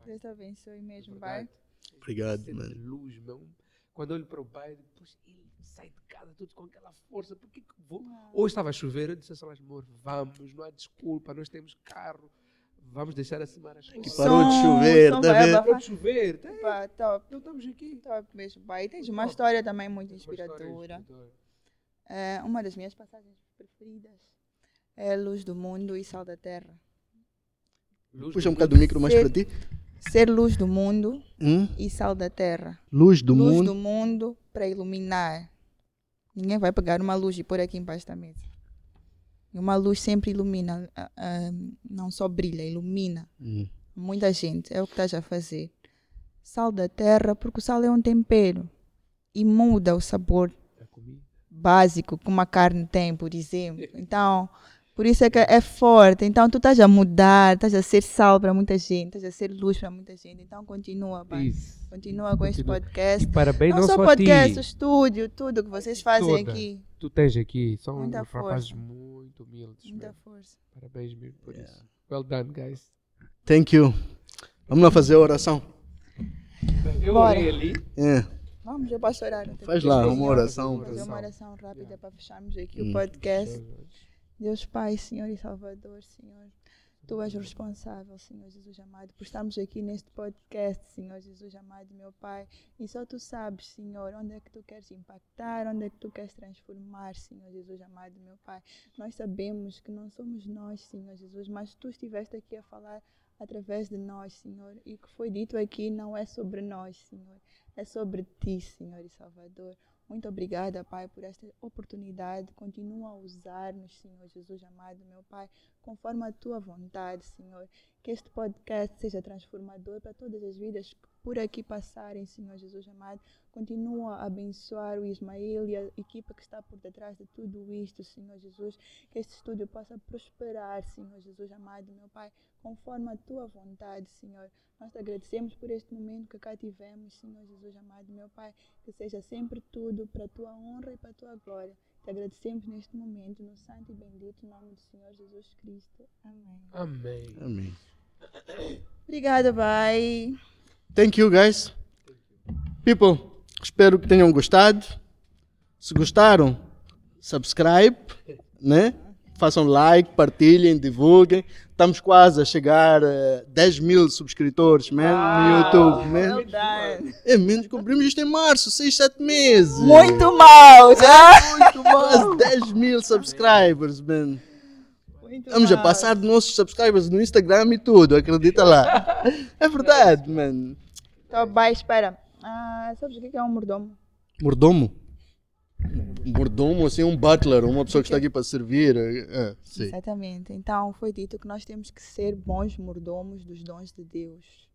Deus 0.04 0.20
te 0.20 0.26
abençoe, 0.26 0.80
mesmo, 0.82 1.16
pai. 1.16 1.48
Obrigado, 1.96 2.44
mano. 2.54 2.74
luz, 2.76 3.18
meu. 3.18 3.46
Quando 3.92 4.10
eu 4.10 4.16
olho 4.16 4.26
para 4.26 4.40
o 4.40 4.44
pai, 4.44 4.72
ele 4.72 4.78
sai 5.76 5.88
de 5.90 6.00
casa 6.08 6.32
tudo 6.36 6.54
com 6.54 6.64
aquela 6.64 6.92
força. 7.08 7.36
Por 7.36 7.48
que 7.50 7.60
que 7.60 7.74
vou? 7.88 8.02
Ou 8.32 8.46
estava 8.46 8.70
a 8.70 8.72
chover, 8.72 9.10
eu 9.10 9.16
disse 9.16 9.32
a 9.32 9.36
Solange, 9.36 9.62
amor, 9.62 9.84
vamos, 10.02 10.38
não 10.54 10.64
há 10.64 10.70
desculpa, 10.70 11.34
nós 11.34 11.48
temos 11.48 11.74
carro, 11.84 12.30
vamos 12.92 13.14
deixar 13.14 13.40
a 13.42 13.46
semana 13.46 13.80
as 13.80 13.88
Que 13.90 14.10
parou 14.16 14.44
de 14.44 14.54
chover, 14.62 15.12
som 15.12 15.20
tá 15.20 15.32
vai 15.32 15.42
vendo? 15.44 15.48
abafar. 15.56 15.64
Parou 15.64 15.78
de 15.78 15.84
chover, 15.84 16.38
tá? 16.38 16.48
Pá, 16.62 16.88
top, 16.88 17.24
Então 17.26 17.38
estamos 17.38 17.66
aqui. 17.66 17.96
top 18.02 18.28
mesmo, 18.34 18.62
pai. 18.62 18.84
E 18.84 18.88
tens 18.88 19.08
uma 19.08 19.22
Top. 19.24 19.30
história 19.32 19.62
também 19.62 19.88
muito 19.88 20.10
Uma 20.12 20.16
inspiradora. 20.16 20.64
inspiradora. 20.68 21.32
É, 22.08 22.40
uma 22.44 22.62
das 22.62 22.76
minhas 22.76 22.94
passagens 22.94 23.36
preferidas 23.56 24.18
é 24.96 25.16
Luz 25.16 25.44
do 25.44 25.54
Mundo 25.54 25.96
e 25.96 26.04
Sal 26.04 26.24
da 26.24 26.36
Terra. 26.36 26.78
Luz 28.14 28.32
Puxa 28.32 28.48
um 28.48 28.52
do 28.52 28.56
bocado 28.56 28.74
do 28.74 28.80
micro 28.80 28.98
mais 29.00 29.12
Ser- 29.12 29.20
para 29.20 29.30
ti. 29.44 29.48
Ser 30.10 30.30
luz 30.30 30.56
do 30.56 30.66
mundo 30.68 31.22
Hum? 31.40 31.66
e 31.76 31.90
sal 31.90 32.14
da 32.14 32.30
terra. 32.30 32.78
Luz 32.92 33.20
do 33.22 33.34
luz 33.34 33.52
mundo. 33.54 33.66
do 33.66 33.74
mundo 33.74 34.36
para 34.52 34.68
iluminar. 34.68 35.50
Ninguém 36.36 36.58
vai 36.58 36.70
pegar 36.70 37.00
uma 37.00 37.14
luz 37.14 37.38
e 37.38 37.42
pôr 37.42 37.58
aqui 37.60 37.78
embaixo 37.78 38.06
da 38.06 38.14
mesa. 38.14 38.44
E 39.54 39.58
uma 39.58 39.74
luz 39.74 40.00
sempre 40.00 40.32
ilumina, 40.32 40.90
ah, 40.94 41.10
ah, 41.16 41.50
não 41.88 42.10
só 42.10 42.28
brilha, 42.28 42.62
ilumina. 42.62 43.26
Hum. 43.40 43.66
Muita 43.94 44.30
gente, 44.30 44.74
é 44.74 44.82
o 44.82 44.86
que 44.86 44.92
estás 44.92 45.14
a 45.14 45.22
fazer. 45.22 45.72
Sal 46.42 46.70
da 46.70 46.88
terra, 46.90 47.34
porque 47.34 47.58
o 47.58 47.62
sal 47.62 47.82
é 47.82 47.90
um 47.90 48.02
tempero 48.02 48.68
e 49.34 49.44
muda 49.44 49.96
o 49.96 50.00
sabor 50.00 50.52
básico 51.50 52.18
que 52.18 52.28
uma 52.28 52.44
carne 52.44 52.86
tem, 52.86 53.16
por 53.16 53.34
exemplo. 53.34 53.84
Então, 53.96 54.48
por 54.96 55.06
isso 55.06 55.22
é 55.22 55.30
que 55.30 55.38
é 55.38 55.60
forte. 55.60 56.24
Então, 56.24 56.50
tu 56.50 56.56
estás 56.56 56.80
a 56.80 56.88
mudar, 56.88 57.54
estás 57.54 57.72
a 57.74 57.82
ser 57.82 58.02
sal 58.02 58.40
para 58.40 58.52
muita 58.52 58.76
gente, 58.78 59.08
estás 59.16 59.24
a 59.24 59.30
ser 59.30 59.50
luz 59.52 59.78
para 59.78 59.90
muita 59.92 60.16
gente. 60.16 60.42
Então, 60.42 60.64
continua, 60.64 61.24
pai. 61.24 61.48
Isso. 61.48 61.88
Continua 61.88 62.36
com 62.36 62.44
este 62.46 62.64
Continua. 62.64 62.80
podcast. 62.80 63.24
E 63.28 63.30
parabéns 63.30 63.74
Não, 63.74 63.80
não, 63.82 63.86
só 63.86 63.94
só 63.94 64.02
a 64.02 64.06
podcast, 64.06 64.58
o 64.58 64.60
estúdio, 64.60 65.28
tudo 65.28 65.62
que 65.62 65.70
vocês 65.70 66.00
fazem 66.00 66.38
Toda. 66.44 66.50
aqui. 66.50 66.80
Tu 66.98 67.10
tens 67.10 67.36
aqui, 67.36 67.76
são 67.78 67.98
Muita 68.00 68.22
rapazes 68.22 68.70
força. 68.70 68.74
muito 68.76 69.44
humildes. 69.44 69.84
Muita 69.90 70.06
mesmo. 70.08 70.20
força. 70.24 70.56
Parabéns 70.74 71.14
mesmo 71.14 71.38
por 71.44 71.54
isso. 71.54 71.84
Well 72.10 72.24
done, 72.24 72.50
guys. 72.52 72.90
Thank 73.44 73.76
you. 73.76 73.94
Vamos 74.66 74.82
lá 74.82 74.90
fazer 74.90 75.14
a 75.14 75.18
oração. 75.20 75.62
Eu 77.02 77.12
Bora. 77.14 77.38
orei 77.38 77.48
ali. 77.50 77.72
É. 77.96 78.24
Vamos, 78.64 78.90
eu 78.90 78.98
posso 78.98 79.24
orar. 79.24 79.46
Faz 79.64 79.84
lá 79.84 80.06
uma 80.08 80.26
oração. 80.26 80.82
Fazer 80.84 81.02
uma 81.02 81.16
oração 81.16 81.50
rápida 81.54 81.82
Yeah. 81.84 81.98
para 81.98 82.10
fecharmos 82.10 82.56
aqui 82.58 82.82
Hum. 82.82 82.90
o 82.90 82.92
podcast. 82.92 83.62
Deus 84.38 84.66
Pai, 84.66 84.98
Senhor 84.98 85.28
e 85.30 85.36
Salvador, 85.36 86.02
Senhor. 86.02 86.50
Tu 87.06 87.22
és 87.22 87.32
responsável, 87.32 88.18
Senhor 88.18 88.50
Jesus 88.50 88.78
amado, 88.80 89.14
por 89.14 89.22
estarmos 89.22 89.56
aqui 89.56 89.80
neste 89.80 90.10
podcast, 90.10 90.90
Senhor 90.90 91.20
Jesus 91.20 91.54
amado, 91.54 91.94
meu 91.94 92.12
Pai. 92.14 92.46
E 92.78 92.86
só 92.86 93.06
tu 93.06 93.18
sabes, 93.18 93.68
Senhor, 93.68 94.12
onde 94.14 94.34
é 94.34 94.40
que 94.40 94.50
tu 94.50 94.62
queres 94.62 94.90
impactar, 94.90 95.66
onde 95.68 95.86
é 95.86 95.90
que 95.90 95.96
tu 95.96 96.10
queres 96.10 96.34
transformar, 96.34 97.14
Senhor 97.14 97.50
Jesus 97.50 97.80
amado, 97.80 98.20
meu 98.20 98.36
Pai. 98.38 98.60
Nós 98.98 99.14
sabemos 99.14 99.80
que 99.80 99.90
não 99.90 100.10
somos 100.10 100.46
nós, 100.46 100.80
Senhor 100.82 101.16
Jesus, 101.16 101.48
mas 101.48 101.74
tu 101.74 101.88
estiveste 101.88 102.36
aqui 102.36 102.56
a 102.56 102.62
falar 102.64 103.02
através 103.38 103.88
de 103.88 103.96
nós, 103.96 104.34
Senhor. 104.34 104.76
E 104.84 104.94
o 104.94 104.98
que 104.98 105.10
foi 105.12 105.30
dito 105.30 105.56
aqui 105.56 105.88
não 105.88 106.16
é 106.16 106.26
sobre 106.26 106.60
nós, 106.60 106.96
Senhor, 106.96 107.40
é 107.76 107.84
sobre 107.84 108.26
ti, 108.40 108.60
Senhor 108.60 109.02
e 109.02 109.08
Salvador. 109.08 109.76
Muito 110.08 110.28
obrigada, 110.28 110.84
Pai, 110.84 111.08
por 111.08 111.24
esta 111.24 111.46
oportunidade. 111.60 112.52
Continua 112.54 113.10
a 113.10 113.16
usar-nos, 113.16 113.98
Senhor 113.98 114.28
Jesus 114.28 114.62
amado, 114.62 115.04
meu 115.04 115.24
Pai, 115.24 115.48
conforme 115.82 116.24
a 116.24 116.32
tua 116.32 116.60
vontade, 116.60 117.24
Senhor. 117.24 117.68
Que 118.06 118.12
este 118.12 118.30
podcast 118.30 118.96
seja 119.00 119.20
transformador 119.20 120.00
para 120.00 120.14
todas 120.14 120.40
as 120.44 120.56
vidas 120.56 120.92
que 120.92 121.08
por 121.24 121.40
aqui 121.40 121.60
passarem, 121.60 122.24
Senhor 122.24 122.56
Jesus 122.56 122.86
amado. 122.86 123.20
Continua 123.50 124.18
a 124.18 124.26
abençoar 124.26 124.96
o 125.00 125.04
Ismael 125.04 125.68
e 125.68 125.76
a 125.76 125.90
equipa 125.96 126.32
que 126.32 126.42
está 126.42 126.62
por 126.62 126.78
detrás 126.78 127.18
de 127.18 127.26
tudo 127.26 127.68
isto, 127.68 128.04
Senhor 128.04 128.38
Jesus. 128.38 128.78
Que 129.10 129.18
este 129.18 129.32
estúdio 129.34 129.66
possa 129.66 129.98
prosperar, 129.98 130.84
Senhor 130.84 131.20
Jesus 131.20 131.50
amado, 131.50 131.90
meu 131.90 132.08
Pai, 132.10 132.30
conforme 132.62 133.10
a 133.10 133.16
tua 133.16 133.48
vontade, 133.48 134.08
Senhor. 134.08 134.52
Nós 134.78 134.92
te 134.92 134.98
agradecemos 135.00 135.56
por 135.56 135.68
este 135.72 135.92
momento 135.92 136.28
que 136.28 136.38
cá 136.38 136.56
tivemos, 136.56 137.12
Senhor 137.14 137.44
Jesus 137.44 137.74
amado, 137.74 138.12
meu 138.12 138.28
Pai. 138.28 138.54
Que 138.84 138.92
seja 138.92 139.20
sempre 139.20 139.60
tudo 139.72 140.06
para 140.06 140.26
a 140.26 140.28
tua 140.28 140.54
honra 140.54 140.92
e 140.92 140.96
para 140.96 141.10
a 141.10 141.14
tua 141.14 141.34
glória. 141.44 141.76
Te 142.04 142.10
agradecemos 142.10 142.64
neste 142.68 142.96
momento, 142.96 143.42
no 143.42 143.56
santo 143.56 143.90
e 143.90 143.94
bendito 143.96 144.46
nome 144.46 144.70
do 144.70 144.76
Senhor 144.76 145.12
Jesus 145.12 145.52
Cristo. 145.54 146.08
Amém. 146.22 146.60
Amém. 146.72 147.36
Amém. 147.40 147.95
Obrigada, 149.06 149.52
Pai. 149.52 150.34
Thank 150.94 151.20
you, 151.20 151.30
guys. 151.30 151.72
People, 152.84 153.18
espero 153.62 153.98
que 153.98 154.08
tenham 154.08 154.32
gostado. 154.32 154.84
Se 155.78 155.94
gostaram, 155.94 156.58
subscribe, 157.20 157.96
né? 158.60 158.94
Façam 159.38 159.64
like, 159.64 160.10
partilhem, 160.14 160.78
divulguem. 160.78 161.44
Estamos 161.70 162.00
quase 162.00 162.40
a 162.40 162.44
chegar 162.44 163.04
a 163.04 163.44
10 163.48 163.80
mil 163.80 164.08
subscritores, 164.08 164.90
man, 164.90 165.12
no 165.12 165.58
YouTube, 165.58 166.06
man. 166.08 166.36
Well 166.36 166.46
done. 166.46 167.14
É, 167.24 167.36
menos 167.36 167.66
cumprimos 167.66 168.04
isto 168.06 168.20
em 168.20 168.24
março, 168.24 168.70
6, 168.70 168.96
7 168.96 169.22
meses. 169.22 169.78
Muito 169.80 170.36
mal, 170.36 170.96
já? 170.96 171.56
Muito 171.58 171.82
quase 171.82 172.36
10 172.36 172.72
mil 172.72 173.02
subscribers, 173.02 174.00
man. 174.00 174.38
Muito 175.28 175.48
Estamos 175.48 175.72
a 175.72 175.76
mal. 175.76 175.84
passar 175.84 176.16
nossos 176.16 176.54
subscribers 176.54 177.10
no 177.10 177.20
Instagram 177.20 177.74
e 177.74 177.78
tudo, 177.78 178.16
acredita 178.16 178.64
lá. 178.64 179.22
É 179.58 179.68
verdade, 179.68 180.30
man. 180.30 180.76
Então, 181.26 181.46
vai, 181.46 181.72
espera. 181.72 182.16
Ah, 182.42 182.94
sabes 183.00 183.16
o 183.16 183.20
que 183.20 183.36
é 183.36 183.42
um 183.42 183.48
mordomo? 183.48 183.96
Mordomo? 184.40 184.94
Mordomo, 186.24 186.86
assim, 186.86 187.02
um 187.02 187.16
butler, 187.16 187.64
uma 187.64 187.84
pessoa 187.84 188.02
que 188.02 188.08
está 188.08 188.18
aqui 188.18 188.30
para 188.30 188.42
servir. 188.42 188.96
É, 188.96 189.18
é, 189.18 189.56
sim. 189.62 189.84
Exatamente. 189.84 190.52
Então, 190.52 190.92
foi 190.92 191.12
dito 191.12 191.38
que 191.38 191.48
nós 191.48 191.64
temos 191.64 191.90
que 191.90 192.02
ser 192.02 192.34
bons 192.36 192.76
mordomos 192.78 193.44
dos 193.44 193.62
dons 193.62 193.92
de 193.92 194.04
Deus. 194.04 194.68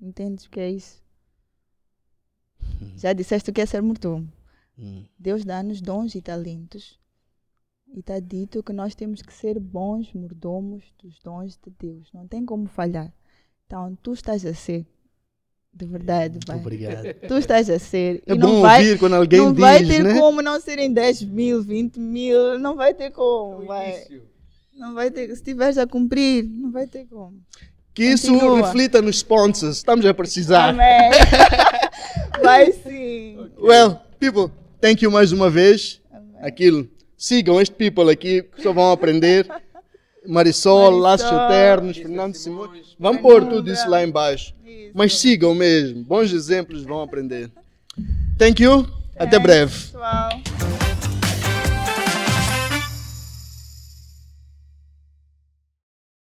Entendes 0.00 0.44
o 0.44 0.50
que 0.50 0.60
é 0.60 0.70
isso? 0.70 1.02
Já 2.96 3.12
disseste 3.12 3.50
o 3.50 3.52
que 3.52 3.60
é 3.60 3.66
ser 3.66 3.82
mordomo. 3.82 4.30
Hum. 4.78 5.04
Deus 5.18 5.44
dá-nos 5.44 5.80
dons 5.80 6.14
e 6.14 6.20
talentos. 6.20 6.98
E 7.94 8.00
está 8.00 8.18
dito 8.18 8.62
que 8.62 8.72
nós 8.72 8.94
temos 8.94 9.22
que 9.22 9.32
ser 9.32 9.58
bons 9.58 10.12
mordomos 10.12 10.84
dos 11.02 11.18
dons 11.20 11.58
de 11.64 11.72
Deus. 11.78 12.08
Não 12.12 12.26
tem 12.26 12.44
como 12.44 12.66
falhar. 12.66 13.12
Então, 13.66 13.96
tu 14.02 14.12
estás 14.12 14.44
a 14.44 14.54
ser. 14.54 14.86
De 15.72 15.84
verdade, 15.84 16.38
vai. 16.46 16.56
obrigado. 16.56 17.14
Tu 17.28 17.34
estás 17.36 17.68
a 17.68 17.78
ser. 17.78 18.22
É 18.26 18.32
e 18.32 18.38
não 18.38 18.48
bom 18.48 18.60
vai, 18.62 18.80
ouvir 18.80 18.98
quando 18.98 19.14
alguém 19.14 19.40
não 19.40 19.52
diz, 19.52 19.60
vai 19.60 19.84
ter 19.84 20.02
né? 20.02 20.18
como 20.18 20.40
não 20.40 20.58
serem 20.58 20.90
10 20.90 21.22
mil, 21.24 21.62
20 21.62 22.00
mil. 22.00 22.58
Não 22.58 22.74
vai 22.74 22.94
ter 22.94 23.10
como. 23.10 23.60
No 23.60 23.66
Vai. 23.66 24.06
Não 24.74 24.94
vai 24.94 25.10
ter. 25.10 25.26
Se 25.28 25.34
estiveres 25.34 25.76
a 25.76 25.86
cumprir, 25.86 26.44
não 26.44 26.70
vai 26.70 26.86
ter 26.86 27.06
como. 27.06 27.42
Que 27.92 28.04
isso 28.04 28.32
Continua. 28.32 28.66
reflita 28.66 29.02
nos 29.02 29.16
sponsors. 29.16 29.78
Estamos 29.78 30.04
a 30.06 30.14
precisar. 30.14 30.70
Amém. 30.70 31.10
vai 32.42 32.72
sim. 32.72 33.38
Well, 33.58 34.00
people, 34.18 34.50
thank 34.80 35.04
you 35.04 35.10
mais 35.10 35.32
uma 35.32 35.50
vez. 35.50 36.00
Amém. 36.10 36.36
Aquilo. 36.40 36.88
Sigam 37.16 37.60
este 37.60 37.74
people 37.74 38.10
aqui 38.10 38.42
que 38.42 38.62
só 38.62 38.72
vão 38.72 38.92
aprender. 38.92 39.46
Marisol, 40.26 40.90
Marisol, 40.90 40.98
Laços 40.98 41.26
Eternos. 41.26 41.96
Fernando 41.96 42.34
Simões, 42.34 42.70
Simões. 42.70 42.96
Vamos 42.98 43.22
pôr 43.22 43.34
Fernanda. 43.40 43.56
tudo 43.56 43.72
isso 43.72 43.88
lá 43.88 44.02
embaixo. 44.02 44.54
Isso. 44.64 44.90
Mas 44.94 45.18
sigam 45.18 45.54
mesmo. 45.54 46.02
Bons 46.04 46.32
exemplos 46.32 46.82
vão 46.82 47.00
aprender. 47.02 47.50
Thank 48.38 48.62
you. 48.62 48.86
Até 49.16 49.38
Thanks, 49.38 49.42
breve. 49.42 49.72
Pessoal. 49.72 50.85